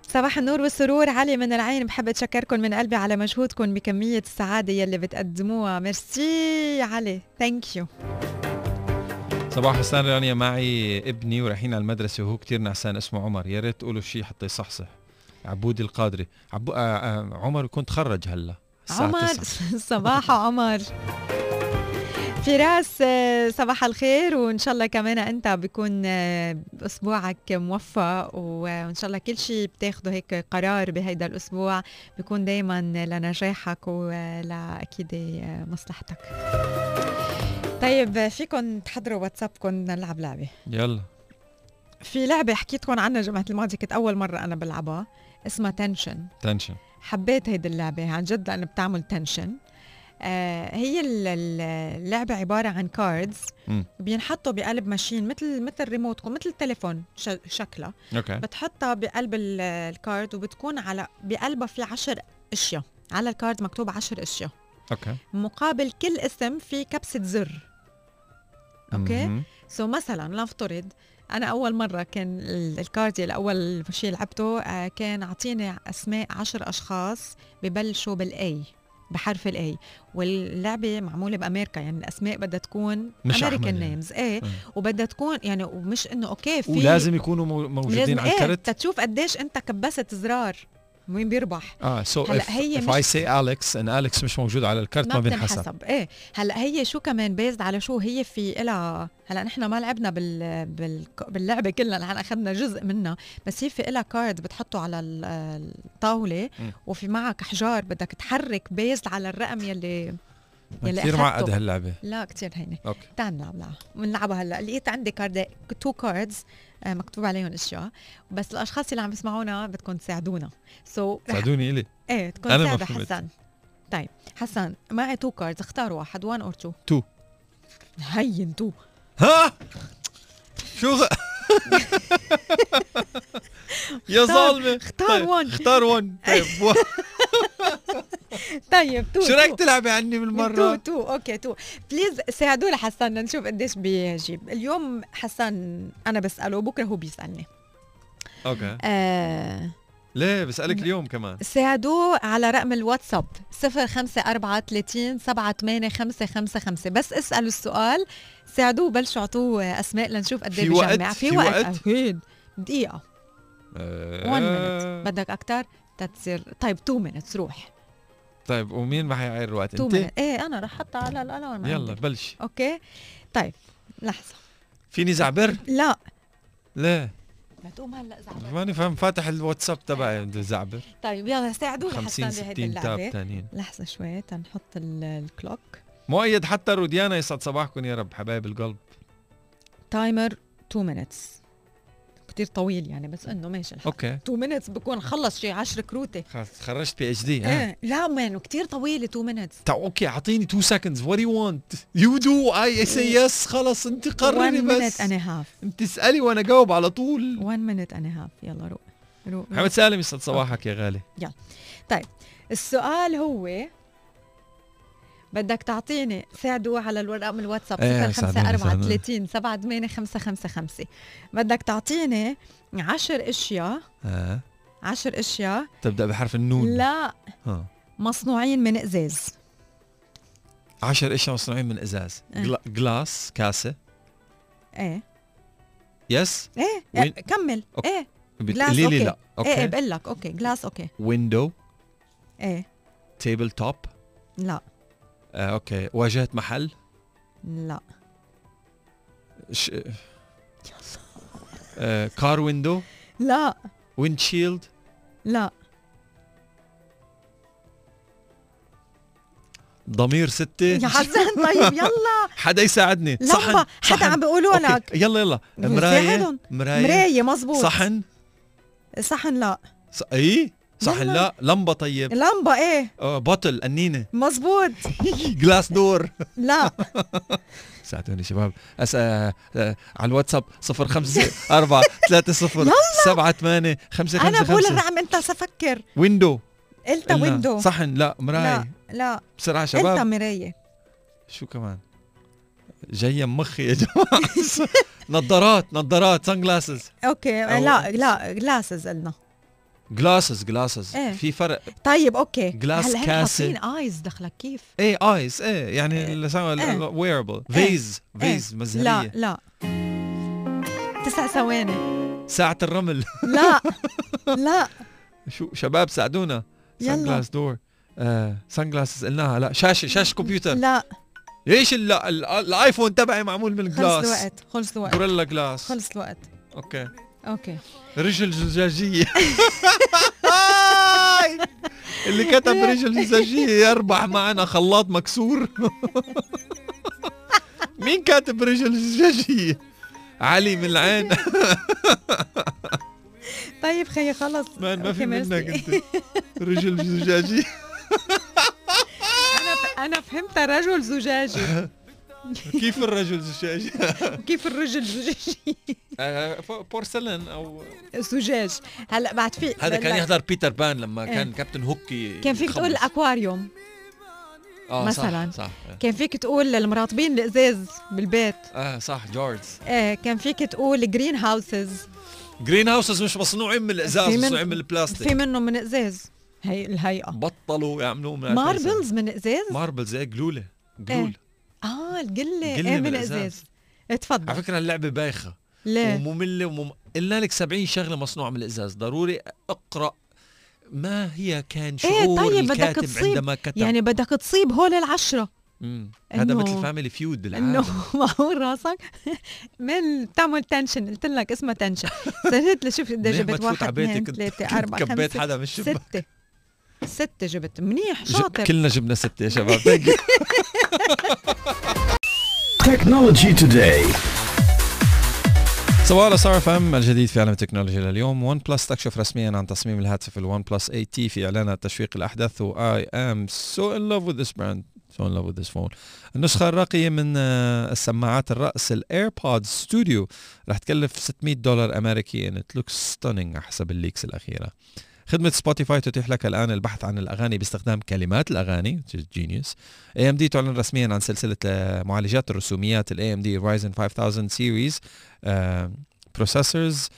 صباح 0.09 0.38
النور 0.38 0.61
والسرور. 0.61 1.11
علي 1.11 1.36
من 1.36 1.52
العين 1.52 1.86
بحب 1.86 2.09
أتشكركم 2.09 2.61
من 2.61 2.74
قلبي 2.74 2.96
على 2.96 3.16
مجهودكم 3.16 3.74
بكمية 3.74 4.18
السعادة 4.18 4.72
يلي 4.72 4.98
بتقدموها. 4.98 5.78
ميرسي 5.78 6.82
علي. 6.82 7.20
Thank 7.38 7.76
you 7.76 7.86
صباح 9.50 9.76
حسان 9.76 10.06
رانيا 10.06 10.34
معي 10.34 10.98
ابني 10.98 11.42
ورايحين 11.42 11.74
على 11.74 11.80
المدرسة 11.80 12.22
وهو 12.24 12.38
كتير 12.38 12.61
نعسان 12.61 12.96
اسمه 12.96 13.24
عمر. 13.24 13.46
يا 13.46 13.61
ريت 13.61 13.80
تقولوا 13.80 14.00
شيء 14.00 14.22
حتى 14.22 14.46
يصحصح. 14.46 14.86
عبودي 15.44 15.82
القادري. 15.82 16.26
عبو... 16.52 16.72
آه 16.72 16.76
آه 16.96 17.30
عمر 17.42 17.64
يكون 17.64 17.84
تخرج 17.84 18.28
هلا. 18.28 18.54
عمر 18.90 19.26
9. 19.26 19.78
صباح 19.90 20.30
عمر. 20.30 20.78
فراس 22.49 23.03
آه، 23.03 23.49
صباح 23.49 23.84
الخير 23.84 24.36
وإن 24.36 24.59
شاء 24.59 24.74
الله 24.74 24.86
كمان 24.86 25.18
أنت 25.18 25.49
بيكون 25.49 26.03
آه، 26.07 26.57
أسبوعك 26.82 27.36
موفق 27.51 28.34
وإن 28.34 28.94
شاء 28.94 29.07
الله 29.07 29.18
كل 29.18 29.38
شيء 29.38 29.66
بتاخده 29.66 30.11
هيك 30.11 30.46
قرار 30.51 30.90
بهيدا 30.90 31.26
الأسبوع 31.26 31.82
بيكون 32.16 32.44
دائما 32.44 32.80
لنجاحك 32.82 33.88
ولأكيد 33.88 35.14
آه، 35.14 35.64
مصلحتك. 35.64 36.16
طيب 37.82 38.28
فيكم 38.28 38.80
تحضروا 38.80 39.22
واتسابكم 39.22 39.68
نلعب 39.74 40.20
لعبة. 40.20 40.49
يلا. 40.66 41.01
في 42.01 42.26
لعبة 42.26 42.55
حكيتكم 42.55 43.01
عنها 43.01 43.22
جمعه 43.22 43.44
الماضي 43.51 43.76
كنت 43.76 43.92
أول 43.92 44.16
مرة 44.16 44.38
أنا 44.38 44.57
بلعبها 44.57 45.07
اسمها 45.46 45.70
tension. 45.70 46.26
tension. 46.40 46.74
حبيت 47.01 47.49
هيدي 47.49 47.68
اللعبة 47.68 48.11
عن 48.12 48.24
جد 48.24 48.49
لأنه 48.49 48.66
بتعمل 48.66 49.03
tension. 49.03 49.53
آه 50.22 50.76
هي 50.76 51.00
ال- 51.00 51.26
ال- 51.26 51.60
اللعبة 52.02 52.34
عبارة 52.34 52.68
عن 52.68 52.88
cards. 52.88 53.38
بينحطوا 54.00 54.52
بقلب 54.52 54.86
machine 54.86 55.28
مثل 55.28 55.62
مثل 55.62 55.88
ريموت 55.88 56.26
مثل 56.26 56.40
التليفون 56.50 57.04
شكلها 57.48 57.94
okay. 58.16 58.34
بتحطها 58.36 58.94
بقلب 58.94 59.34
ال- 59.34 59.60
ال 59.61 59.75
card 59.75 60.34
وبتكون 60.34 60.78
على 60.78 61.06
بقلبها 61.24 61.66
في 61.66 61.82
عشر 61.82 62.18
أشياء. 62.52 62.82
على 63.12 63.30
ال 63.30 63.37
card 63.37 63.62
مكتوب 63.62 63.90
عشر 63.90 64.22
أشياء. 64.22 64.50
okay. 64.92 65.16
مقابل 65.34 65.92
كل 66.02 66.18
اسم 66.18 66.58
في 66.58 66.84
كبسة 66.84 67.22
زر. 67.22 67.68
okay. 68.94 69.42
so 69.68 69.86
مثلا 69.86 70.28
لنفترض 70.34 70.92
أنا 71.30 71.46
أول 71.46 71.74
مرة 71.74 72.02
كان 72.02 72.40
ال- 72.40 72.78
ال 72.80 72.88
card 72.88 73.20
اللي 73.20 73.34
اول 73.34 73.84
شيء 73.90 74.10
لعبته 74.12 74.60
آه، 74.60 74.88
كان 74.88 75.22
أعطيني 75.22 75.74
أسماء 75.86 76.26
عشر 76.30 76.68
أشخاص 76.68 77.36
ببلشوا 77.62 78.14
بال 78.14 78.46
A 78.46 78.62
بحرف 79.11 79.46
ال 79.49 79.62
A 79.62 79.76
واللعبة 80.14 81.00
معمولة 81.00 81.36
بأمريكا 81.36 81.80
يعني 81.80 81.98
الأسماء 81.98 82.36
بدها 82.36 82.59
تكون 82.59 83.11
مش 83.24 83.44
American 83.44 83.78
names 83.80 84.12
إيه 84.12 84.20
إيه. 84.34 84.40
وبدها 84.76 85.06
تكون 85.06 85.38
يعني 85.42 85.64
ومش 85.64 86.06
إنه 86.06 86.28
okay 86.28 86.62
في 86.62 86.70
ولازم 86.72 87.14
يكونوا 87.14 87.46
مو- 87.46 87.68
موجودين 87.68 88.18
على 88.18 88.30
إيه 88.30 88.38
الكرت 88.38 88.70
تشوف 88.70 89.00
قديش 89.00 89.36
أنت 89.36 89.59
كبست 89.59 90.14
زرار 90.14 90.56
مين 91.09 91.28
بيربح؟ 91.28 91.76
آه 91.82 92.02
so 92.03 92.22
هلا 92.24 92.42
if, 92.42 92.50
هي 92.50 92.80
if 92.80 92.88
I 92.88 93.09
say 93.12 93.24
Alex 93.26 93.80
and 93.80 93.88
Alex 93.88 94.24
مش 94.24 94.38
موجود 94.38 94.64
على 94.64 94.80
ال 94.80 94.86
card 94.86 95.09
ما, 95.09 95.14
ما 95.14 95.20
بينحسب 95.20 95.82
إيه 95.82 96.09
هلا 96.34 96.59
هي 96.62 96.84
شو 96.84 97.00
كمان 97.00 97.34
based 97.34 97.62
على 97.62 97.80
شو 97.80 97.98
هي 97.98 98.24
في 98.24 98.61
إلها؟ 98.62 99.09
هلا 99.26 99.42
نحن 99.42 99.64
ما 99.64 99.80
لعبنا 99.80 100.11
بال... 100.11 100.66
بال... 100.66 101.04
باللعبة 101.28 101.70
كلها 101.70 101.98
نحن 101.98 102.16
أخذنا 102.16 102.52
جزء 102.52 102.84
منها 102.84 103.16
بس 103.46 103.64
هي 103.64 103.70
في 103.70 103.88
إلها 103.88 104.02
card 104.03 104.40
بتحطه 104.40 104.80
على 104.80 105.00
ال- 105.00 105.24
الطاولة 105.84 106.50
مم. 106.59 106.72
وفي 106.86 107.09
معك 107.09 107.40
احجار 107.42 107.84
بدك 107.84 108.12
تحرك 108.18 108.68
based 108.70 109.09
على 109.09 109.28
الرقم 109.28 109.61
يلي 109.61 110.14
يلي 110.82 111.00
كثير 111.00 111.10
أخدته. 111.14 111.22
معقد 111.22 111.50
هاللعبة. 111.50 111.94
لا 112.02 112.24
كتير 112.24 112.50
هينة. 112.54 112.78
okay. 112.86 113.09
تعال 113.16 113.36
نلعب 113.36 113.72
بنلعبها 113.94 114.42
هلأ. 114.42 114.60
لقيت 114.60 114.88
عندي 114.88 115.10
card 115.11 115.46
two 115.80 115.92
cards 115.92 116.44
مكتوب 116.86 117.24
عليهم 117.24 117.52
أشياء. 117.52 117.90
بس 118.30 118.52
الأشخاص 118.52 118.90
اللي 118.90 119.02
عم 119.02 119.12
يسمعونا 119.12 119.66
بدكم 119.66 119.96
تساعدونا. 119.96 120.50
so 120.84 121.18
so, 121.18 121.32
ساعدوني 121.32 121.70
إلي. 121.70 121.84
إيه 122.10 122.30
تكون 122.30 122.58
فهمت. 122.76 122.82
حسن 122.82 123.28
طيب 123.90 124.08
حسن 124.36 124.74
معي 124.90 125.16
two 125.16 125.30
cards 125.30 125.61
اختار 125.60 125.92
واحد 125.92 126.24
1 126.24 126.40
or 126.42 126.55
2 126.60 126.74
Two. 126.90 127.02
هين 128.00 128.54
two 128.55 128.70
ها؟ 129.18 129.52
شو 130.80 130.94
غ... 130.94 131.06
يا 134.08 134.24
ظالمة. 134.24 134.76
اختار 134.76 135.08
طيب، 135.08 135.28
one. 135.28 135.52
اختار 135.54 135.84
one 135.84 136.16
طيب 136.26 136.44
و- 136.62 136.72
طيب 138.72 139.07
two 139.14 139.20
شو 139.20 139.33
رأيك 139.35 139.59
تلعبي 139.59 139.91
عني 139.91 140.18
two 140.18 140.24
بالمرة؟ 140.24 140.76
two 140.76 141.03
okay 141.03 141.38
two. 141.38 141.55
please 141.90 142.20
ساعدونا 142.31 142.76
حسن 142.76 143.14
نشوف 143.14 143.47
قديش 143.47 143.74
بيجيب 143.74 144.49
اليوم 144.49 145.03
حسن 145.12 145.89
أنا 146.07 146.20
بسأله 146.20 146.61
بكره 146.61 146.85
هو 146.85 146.97
بيسألني. 146.97 147.47
okay. 148.46 148.76
آه. 148.83 149.70
ليه؟ 150.14 150.45
بسألك 150.45 150.79
اليوم 150.83 151.07
كمان. 151.07 151.37
ساعدوه 151.43 152.20
على 152.22 152.51
رقم 152.51 152.72
الواتساب 152.72 153.24
0534 153.51 155.18
78555 155.18 156.93
بس 156.93 157.12
اسألوا 157.12 157.49
السؤال. 157.49 158.05
ساعدوه 158.57 158.91
بلشوا 158.91 159.20
اعطوه 159.22 159.81
أسماء 159.81 160.09
لنشوف 160.09 160.45
قد 160.45 160.53
في 160.53 160.62
إيه 160.62 160.70
وقت؟ 160.70 160.93
بجمع 160.93 161.12
في 161.12 161.37
وقت؟ 161.37 161.64
أكيد 161.64 162.18
دقيقة. 162.59 163.03
1 163.76 163.83
آه. 163.83 164.41
minute 164.40 165.07
بدك 165.07 165.31
أكثر 165.31 165.64
تتصير 165.99 166.42
طيب 166.61 166.76
2 166.76 167.03
minutes 167.03 167.36
روح. 167.36 167.70
طيب 168.46 168.70
ومين 168.72 169.07
ما 169.07 169.14
حيعير 169.16 169.49
الوقت؟ 169.49 169.74
2 169.74 169.94
انت؟ 170.05 170.18
إيه 170.18 170.46
أنا 170.46 170.61
رح 170.61 170.72
احطها 170.74 171.01
على 171.03 171.22
ال 171.22 171.30
alarm 171.30 171.66
يلا 171.66 171.88
عندي. 171.90 172.01
بلش. 172.01 172.36
okay؟ 172.42 172.78
طيب 173.34 173.55
لحظة. 174.03 174.34
فيني 174.90 175.12
زعبر؟ 175.12 175.57
لا. 175.66 175.99
ليه 176.76 177.11
ما 177.64 177.70
تقوم 177.70 177.94
هلا 177.94 178.20
زعبر. 178.20 178.51
ماني 178.55 178.74
فاهم 178.74 178.94
فاتح 178.94 179.26
الواتساب 179.26 179.84
تبعي 179.84 180.24
بده 180.24 180.40
زعبر. 180.40 180.80
طيب 181.03 181.26
يلا 181.28 181.53
ساعدونا 181.53 181.94
50 181.94 182.24
حسن 182.26 182.42
بهيدي 182.42 182.62
60 182.70 182.74
تاب 182.82 182.84
اللعبة 182.94 183.11
تانيين. 183.12 183.46
لحظة 183.53 183.84
شوي 183.84 184.20
تنحط 184.22 184.76
ال- 184.76 185.05
الكلوك 185.05 185.61
مؤيد 186.09 186.44
حتى 186.44 186.72
روديانا 186.74 187.16
يسعد 187.16 187.42
صباحكم 187.42 187.84
يا 187.84 187.94
رب 187.94 188.14
حبايب 188.14 188.46
القلب. 188.46 188.76
تايمر 189.90 190.34
2 190.70 190.86
مينتس 190.86 191.42
كتير 192.39 192.47
طويل 192.47 192.91
يعني 192.91 193.09
بس 193.09 193.26
إنه 193.26 193.49
ماشي 193.49 193.74
الحال. 193.74 193.86
أوكي. 193.86 194.14
2 194.14 194.41
مينتس 194.41 194.70
بكون 194.70 195.01
خلص 195.01 195.41
شي 195.41 195.51
10 195.51 195.82
كروتة. 195.82 196.24
خلص 196.32 196.61
خرجت 196.61 196.99
بي 196.99 197.11
اتش 197.11 197.24
دي 197.24 197.49
إيه 197.49 197.78
لا 197.82 198.09
مان 198.09 198.39
كتير 198.39 198.64
طويلة 198.64 199.05
2 199.05 199.26
مينتس 199.26 199.57
okay 199.70 200.07
أعطيني 200.07 200.45
2 200.45 200.62
seconds. 200.62 200.99
What 200.99 201.16
do 201.16 201.22
you 201.22 201.30
want? 201.30 201.78
You 202.03 202.18
do 202.20 202.53
I 202.55 202.86
say 202.86 203.14
yes 203.14 203.49
خلص 203.49 203.86
أنت 203.86 204.07
1 204.07 204.16
قرري 204.16 204.51
minute 204.51 204.82
بس. 204.82 205.01
and 205.01 205.12
half 205.12 205.46
أنت 205.62 205.82
اسالي 205.82 206.20
وأنا 206.20 206.43
جاوب 206.43 206.72
على 206.72 206.91
طول. 206.91 207.39
1 207.43 207.59
minute 207.59 207.92
and 207.92 208.07
half 208.07 208.30
يلا 208.43 208.68
روق. 208.68 208.80
روق. 209.28 209.47
محمد 209.51 209.70
سالم 209.70 210.01
يسعد 210.01 210.20
صباحك 210.20 210.66
يا 210.66 210.74
غالي. 210.74 211.01
السؤال 212.51 213.14
هو 213.14 213.68
بدك 215.33 215.62
تعطيني 215.62 216.26
ساعدوا 216.43 216.81
على 216.81 217.01
الرقم 217.01 217.39
الواتساب 217.39 217.81
إيه، 217.81 218.07
0534 218.09 219.26
78555 219.26 220.87
بدك 221.33 221.62
تعطيني 221.62 222.37
10 222.74 223.29
أشياء. 223.31 223.81
آه 224.05 224.41
10 224.83 225.18
أشياء. 225.20 225.66
تبدأ 225.83 226.07
بحرف 226.07 226.35
النون. 226.35 226.76
لا 226.76 227.14
ها. 227.47 227.64
مصنوعين 227.99 228.59
من 228.59 228.76
إزاز. 228.76 229.35
10 230.83 231.14
أشياء 231.14 231.35
مصنوعين 231.35 231.68
من 231.68 231.79
إزاز. 231.79 232.22
إيه. 232.37 232.43
gla- 232.42 232.61
glass 232.66 233.32
كاسة. 233.35 233.74
إيه. 234.79 235.03
yes 236.11 236.51
إيه, 236.59 236.64
win- 236.94 237.03
إيه 237.16 237.22
كمل. 237.22 237.62
okay. 237.76 237.88
إيه. 237.89 238.07
بتقولي 238.41 238.87
لي. 238.87 238.99
لا. 239.05 239.16
إيه 239.39 239.47
إيه 239.47 239.53
okay 239.62 239.66
بقول 239.66 239.91
لك 239.91 240.09
okay 240.09 240.28
glass 240.28 240.64
okay 240.64 240.88
window 240.99 241.51
إيه. 242.41 242.66
table 243.18 243.51
top 243.51 243.74
لا. 244.39 244.61
آه، 245.35 245.51
okay. 245.51 245.88
واجهه 245.93 246.29
محل؟ 246.33 246.70
لا. 247.45 247.81
ش... 249.53 249.70
آه، 251.79 252.07
car 252.18 252.40
window 252.40 252.80
لا. 253.20 253.57
windshield 253.96 254.64
لا. 255.24 255.51
ضمير 259.91 260.29
ستة؟ 260.29 260.66
يا 260.66 260.89
حسن 260.89 261.45
طيب 261.45 261.72
يلا. 261.72 262.29
حدا 262.37 262.62
يساعدني. 262.62 263.18
صحن. 263.22 263.51
لمبة 263.51 263.66
حدا. 263.83 264.05
عم 264.07 264.20
بيقولوا 264.20 264.57
لك. 264.57 264.91
يلا 264.95 265.20
يلا. 265.20 265.41
مراية. 265.59 266.39
مراية. 266.51 266.83
مراية 266.83 267.22
مزبوط 267.22 267.62
صحن. 267.62 268.03
صحن 269.01 269.35
لا. 269.35 269.61
ص... 269.93 270.03
اي 270.12 270.53
يلا. 270.83 271.05
لا 271.12 271.35
لمبة 271.41 271.72
طيب. 271.72 272.12
لمبة 272.12 272.55
إيه؟ 272.55 272.91
آه 273.01 273.18
bottle 273.18 273.61
قنينة 273.62 274.07
مزبوط 274.12 274.70
glass 275.26 275.72
door 275.72 276.09
لا. 276.37 276.70
ساعدوني 277.85 278.22
شباب. 278.22 278.53
أس... 278.81 278.95
آه... 278.95 279.35
آه... 279.57 279.76
على 279.97 280.09
الواتساب 280.09 280.45
صفر 280.61 280.89
خمسة 280.89 281.31
أربعة 281.51 281.83
ثلاثة 282.09 282.33
صفر 282.33 282.61
يلا. 282.61 282.72
سبعة 283.05 283.33
ثمانية 283.33 283.79
خمسة 283.91 284.20
أنا 284.29 284.39
خمسة 284.39 284.53
بقول 284.53 284.66
الرقم 284.66 284.99
أنت 284.99 285.16
سفكر. 285.16 285.83
ويندو 285.97 286.39
قلت. 286.89 287.12
ويندو 287.12 287.61
صحن 287.61 287.95
لا 287.95 287.95
لا 287.95 288.16
مراية. 288.18 288.68
لا 288.93 289.20
بسرعة 289.39 289.62
قلت 289.62 289.70
شباب 289.72 290.07
مراية. 290.07 290.53
شو 291.29 291.47
كمان؟ 291.47 291.79
جاية 292.91 293.24
مخي 293.24 293.68
يا 293.68 293.74
جماعة. 293.74 294.20
نظارات 295.11 295.66
نظارات 295.72 296.26
سان 296.26 296.41
جلاسز 296.41 296.83
أوكي 297.05 297.47
أو- 297.47 297.51
لا 297.51 297.91
لا 297.91 298.33
جلاسز 298.33 298.89
قلنا. 298.89 299.12
جلاسز 299.91 300.45
جلاسز 300.45 300.97
إيه. 300.97 301.12
في 301.12 301.32
فرق. 301.32 301.62
طيب 301.84 302.16
أوكي. 302.16 302.51
جلاس 302.51 302.86
هلا 302.86 303.07
كاسة. 303.07 303.45
حاطين 303.55 303.64
ايز 303.76 303.97
دخلك 304.01 304.32
كيف؟ 304.39 304.61
إيه 304.80 304.97
ايس 305.14 305.41
إيه 305.41 305.76
يعني 305.76 306.07
إيه. 306.07 306.89
ويربل 306.89 307.43
فيز 307.53 308.03
فيز 308.20 308.53
لا 308.53 308.59
مزهرية. 308.59 309.12
لا 309.14 309.41
تسع 311.07 311.26
ثواني. 311.26 311.74
ساعة 312.28 312.59
الرمل. 312.62 313.05
لا. 313.22 313.61
لا. 314.47 314.68
شو 315.28 315.49
شباب 315.53 315.91
ساعدونا. 315.91 316.43
سان. 316.80 317.05
جلاس 317.05 317.30
دور 317.30 317.57
آه 317.99 318.36
سان 318.49 318.70
جلاسز 318.70 319.05
قلناها. 319.05 319.39
لا 319.39 319.53
شاشة 319.53 319.86
شاشة 319.86 320.14
كمبيوتر. 320.14 320.55
لا. 320.55 320.86
ليش 321.47 321.74
ال- 321.74 321.93
ال- 321.93 322.24
الايفون 322.24 322.95
تبعي 322.95 323.22
معمول 323.24 323.53
من 323.57 323.68
خلص 323.72 323.78
جلاس 323.78 324.05
الوقت 324.05 324.45
خلص 324.53 324.76
الوقت. 324.76 324.95
غوريلا 324.95 325.24
جلاس 325.24 325.64
خلص 325.64 325.91
الوقت. 325.91 326.18
أوكي. 326.57 326.89
أوكي. 327.26 327.56
رجل 327.98 328.32
زجاجية 328.32 329.04
اللي 332.06 332.24
كتب 332.24 332.56
رجل 332.56 333.06
زجاجية 333.06 333.66
يربح 333.68 334.04
معنا 334.04 334.44
خلاط 334.44 334.88
مكسور. 334.88 335.48
مين 337.78 338.02
كاتب 338.02 338.42
رجل 338.42 338.76
زجاجية 338.76 339.58
علي 340.20 340.56
من 340.56 340.64
العين. 340.64 341.08
طيب 343.62 343.88
خيي 343.88 344.14
خلص 344.14 344.46
مان 344.60 344.82
ما 344.82 344.92
في. 344.92 345.06
منك 345.06 345.32
أنت. 345.32 345.82
رجل 346.40 346.84
زجاجية 347.00 347.42
أنا. 349.78 349.86
أنا 349.86 350.00
فهمت 350.00 350.38
رجل 350.38 350.82
زجاجي. 350.82 351.68
كيف 352.52 352.78
الرجل 352.78 353.20
زجاجي 353.20 353.70
كيف 354.26 354.46
الرجل 354.46 354.84
زجاجي 354.84 355.38
آه، 356.00 356.38
بورسلين 356.72 357.28
أو 357.28 357.62
زجاج. 357.98 358.50
هلا 358.90 359.14
بعد 359.14 359.34
في 359.34 359.54
هذا 359.60 359.76
كان 359.76 359.96
يحضر 359.96 360.20
بيتر 360.28 360.50
بان 360.50 360.76
لما 360.76 361.04
إيه. 361.04 361.14
كان 361.14 361.32
Captain 361.32 361.62
Hook 361.62 362.20
كان 362.20 362.34
فيك 362.34 362.50
تقول. 362.52 362.66
الاكواريوم 362.70 363.48
آه 364.70 364.84
مثلاً. 364.84 365.30
صح 365.30 365.36
صح 365.44 365.50
كان 365.80 365.92
فيك 365.92 366.16
تقول 366.16 366.54
المراطبين 366.54 367.12
الإزاز 367.18 367.56
بالبيت. 367.92 368.34
آه 368.54 368.78
صح 368.78 369.06
جورج 369.12 369.38
إيه 369.66 369.94
كان 369.94 370.16
فيك 370.16 370.38
تقول 370.38 370.90
greenhouses 370.90 371.70
greenhouses 372.40 373.03
مش 373.02 373.16
مصنوعين 373.16 373.62
من 373.62 373.70
الإزاز 373.70 374.10
في 374.10 374.16
من- 374.16 374.24
مصنوعين 374.24 374.46
من 374.46 374.52
في 374.52 374.56
البلاستيك 374.58 375.12
منهم 375.12 375.42
من 375.42 375.56
إزاز. 375.56 376.02
هي 376.42 376.66
الهيئة. 376.66 377.10
بطلوا 377.10 377.82
يعملوا 377.82 378.16
من 378.16 378.24
2000 378.24 378.34
سنة. 378.34 378.44
marbles 378.44 378.92
من 378.92 379.08
إزاز؟ 379.08 379.52
marbles 379.53 379.94
إيه 379.94 380.04
جلولة. 380.04 380.44
جلول. 380.80 381.16
آه 381.64 382.00
القله 382.00 382.54
قلة 382.56 382.56
إيه 382.56 382.62
من 382.76 382.82
من 382.82 382.86
الإزاز. 382.86 383.12
ازاز 383.12 383.44
على 383.90 383.96
اتفضل 383.96 384.34
فكرة 384.34 384.59
اللعبة 384.59 384.88
بايخة. 384.88 385.34
ليه؟ 385.64 385.94
ومملة 385.94 386.46
ومم... 386.46 386.70
قلنا 386.96 387.20
لك 387.20 387.32
70 387.32 387.66
شغلة 387.66 387.96
مصنوعة 387.96 388.30
من 388.30 388.36
الأزاز. 388.36 388.74
ضروري 388.74 389.18
أقرأ 389.50 389.92
ما 390.72 391.11
هي 391.14 391.44
كان 391.48 391.76
إيه، 391.84 391.90
شعور 392.04 392.28
طيب 392.28 392.44
بدك 392.44 392.50
الكاتب 392.52 392.84
تصيب. 392.84 393.04
عندما 393.04 393.34
كتب. 393.34 393.56
يعني 393.59 393.80
بدك 393.80 394.06
تصيب 394.09 394.52
هول 394.52 394.74
العشرة. 394.74 395.28
مم. 395.61 395.90
هذا 396.12 396.34
مثل 396.34 396.62
Family 396.62 396.90
Feud 396.90 397.26
إنه 397.26 397.38
بالعاده 397.38 397.66
معقول 398.00 398.40
راسك؟ 398.40 398.78
من 399.59 400.04
بتعمل 400.04 400.44
tension 400.44 400.88
قلت 400.88 401.06
لك 401.06 401.32
اسمها 401.32 401.54
tension 401.55 401.88
سجلت 402.30 402.64
لشوف 402.64 402.92
قد 402.92 403.02
جبت 403.02 403.40
واحد 403.44 403.78
اثنين 403.78 404.04
ثلاثة 404.04 404.59
أربعة 404.59 404.84
كبيت 404.84 405.18
حدا 405.18 405.36
من 405.36 405.42
الشباك 405.42 405.76
ستة. 405.90 406.02
ستة 406.86 407.26
جبت. 407.26 407.61
منيح 407.61 408.04
شاطر. 408.06 408.44
كلنا 408.44 408.68
جبنا 408.68 408.94
ستة 408.94 409.22
يا 409.24 409.28
شباب. 409.28 409.61
Technology 412.62 413.32
Today. 413.42 413.96
صباحو 415.84 416.14
ستار 416.14 416.36
اف 416.36 416.48
ام 416.48 416.74
الجديد 416.74 417.08
في 417.08 417.20
عالم 417.20 417.30
التكنولوجيا 417.30 417.80
لليوم. 417.80 418.22
OnePlus 418.22 418.66
تكشف 418.66 418.98
رسميا 418.98 419.32
عن 419.34 419.46
تصميم 419.46 419.78
الهاتف 419.78 420.18
ال 420.18 420.42
OnePlus 420.42 420.66
8 420.66 420.84
T 420.84 421.09
في 421.08 421.24
اعلانات 421.24 421.62
تشويق 421.62 421.88
الاحدث 421.96 422.40
و 422.40 422.54
I 422.54 422.82
am 422.82 423.28
so 423.32 423.62
in 423.76 423.88
love 423.88 424.04
with 424.10 424.16
this 424.18 424.32
brand. 424.32 424.62
So 424.96 425.04
in 425.04 425.14
love 425.14 425.26
with 425.30 425.36
this 425.42 425.48
phone. 425.48 425.76
النسخة 426.16 426.48
الراقية 426.48 426.88
من 426.88 427.14
آه، 427.16 427.72
السماعات 427.72 428.30
الرأس 428.30 428.72
ال 428.72 428.82
AirPods 428.82 429.46
Studio 429.46 430.09
رح 430.48 430.58
تكلف 430.58 430.98
600 430.98 431.34
دولار 431.34 431.78
امريكي 431.78 432.30
and 432.30 432.34
it 432.34 432.60
looks 432.60 432.74
stunning. 432.94 433.38
حسب 433.38 433.70
ال 433.70 433.76
leaks 433.76 434.05
الأخيرة. 434.04 434.48
خدمة 435.09 435.30
Spotify 435.30 435.80
تتيح 435.80 436.09
لك 436.09 436.26
الآن 436.26 436.50
البحث 436.50 436.84
عن 436.84 436.98
الأغاني 436.98 437.38
باستخدام 437.38 437.80
كلمات 437.80 438.30
الأغاني 438.30 438.82
which 438.82 438.98
is 438.98 439.02
genius. 439.18 439.54
AMD 439.98 440.28
تعلن 440.28 440.56
رسميا 440.56 440.88
عن 440.94 441.00
سلسلة 441.00 441.36
آه، 441.46 441.82
معالجات 441.82 442.30
الرسوميات 442.30 442.92
ال 442.92 442.98
AMD 442.98 443.42
Ryzen 443.42 443.76
5000 443.76 444.32
Series 444.32 444.78
processors 446.14 446.88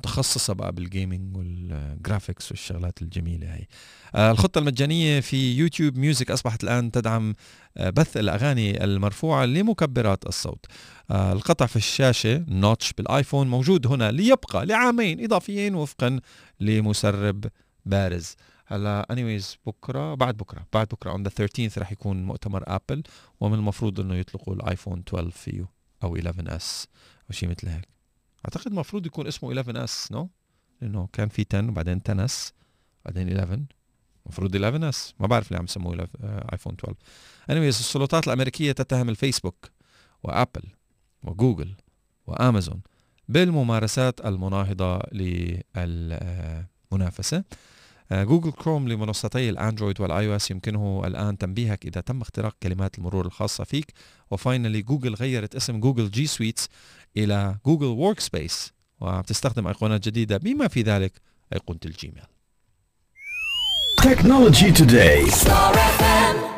متخصصة 0.00 0.52
بقى 0.54 0.72
بال 0.72 0.88
gaming 0.88 1.36
وال 1.36 1.59
graphics 1.59 2.50
والشغلات 2.50 3.02
الجميلة 3.02 3.54
هي 3.54 3.66
آه، 4.14 4.30
الخطة 4.30 4.58
المجانية 4.58 5.20
في 5.20 5.56
YouTube 5.56 5.98
Music 5.98 6.30
أصبحت 6.30 6.64
الآن 6.64 6.90
تدعم 6.90 7.34
آه، 7.76 7.90
بث 7.90 8.16
الأغاني 8.16 8.84
المرفوعة 8.84 9.44
لمكبرات 9.44 10.26
الصوت. 10.26 10.66
آه، 11.10 11.32
القطع 11.32 11.66
في 11.66 11.76
الشاشة 11.76 12.44
notch 12.48 12.92
بال 12.92 13.05
iPhone 13.05 13.46
موجود 13.50 13.86
هنا 13.86 14.10
ليبقى 14.10 14.66
لعامين 14.66 15.24
إضافيين 15.24 15.74
وفقا 15.74 16.20
لمسرب 16.60 17.44
بارز. 17.86 18.36
هلا 18.66 19.06
anyways 19.12 19.56
بكرة 19.66 20.14
بعد 20.14 20.36
بكرة 20.36 20.66
بعد 20.72 20.86
بكرة 20.86 21.16
on 21.16 21.20
the 21.20 21.30
13th 21.30 21.78
رح 21.78 21.92
يكون 21.92 22.22
مؤتمر 22.22 22.64
Apple 22.66 23.02
ومن 23.40 23.54
المفروض 23.58 24.00
إنه 24.00 24.14
يطلقوا 24.14 24.54
ال 24.54 24.61
iPhone 24.61 25.02
12 25.08 25.30
فيه 25.30 25.68
أو 26.02 26.16
11 26.16 26.56
S 26.56 26.86
أو 27.30 27.34
شيء 27.34 27.48
مثل 27.48 27.68
هيك. 27.68 27.99
أعتقد 28.44 28.66
المفروض 28.66 29.06
يكون 29.06 29.26
اسمه 29.26 29.48
11 29.48 29.84
S 29.84 30.12
no؟ 30.12 30.28
لأنه 30.80 31.08
كان 31.12 31.28
في 31.28 31.46
10 31.54 31.68
وبعدين 31.68 32.00
10 32.06 32.24
S 32.24 32.52
بعدين 33.04 33.38
11 33.38 33.62
المفروض 34.26 34.56
11 34.56 34.88
S. 34.88 35.14
ما 35.20 35.26
بعرف 35.26 35.50
ليه 35.50 35.58
عم 35.58 35.64
يسموه 35.64 35.92
11 35.92 36.10
آه، 36.22 36.46
iPhone 36.52 36.72
12 36.74 36.96
anyways 37.50 37.78
السلطات 37.78 38.26
الأمريكية 38.26 38.72
تتهم 38.72 39.08
الفيسبوك 39.08 39.70
و 40.22 40.29
Apple 40.29 40.62
وجوجل 41.22 41.74
وأمازون 42.26 42.80
بالممارسات 43.28 44.26
المناهضة 44.26 44.98
للمنافسة. 45.12 47.44
Google 48.12 48.52
Chrome 48.52 48.88
لمنصتي 48.88 49.50
ال 49.50 49.56
Android 49.56 50.00
وال 50.00 50.26
iOS 50.26 50.50
يمكنه 50.50 51.02
الآن 51.06 51.38
تنبيهك 51.38 51.86
إذا 51.86 52.00
تم 52.00 52.20
اختراق 52.20 52.56
كلمات 52.62 52.98
المرور 52.98 53.26
الخاصة 53.26 53.64
فيك. 53.64 53.92
و 54.30 54.36
finally 54.36 54.82
Google 54.82 55.14
غيرت 55.14 55.54
اسم 55.54 55.80
Google 55.80 56.10
G 56.10 56.26
Suites 56.26 56.68
إلى 57.16 57.56
Google 57.66 57.86
Workspace 57.86 58.72
وبتستخدم 59.00 59.66
ايقونات 59.66 60.08
جديدة 60.08 60.36
بما 60.36 60.68
في 60.68 60.82
ذلك 60.82 61.12
أيقونة 61.52 61.80
ال 61.84 61.89
Gmail. 61.89 62.22
Technology 64.00 64.72
Today. 64.78 65.46
طبعا 65.46 66.49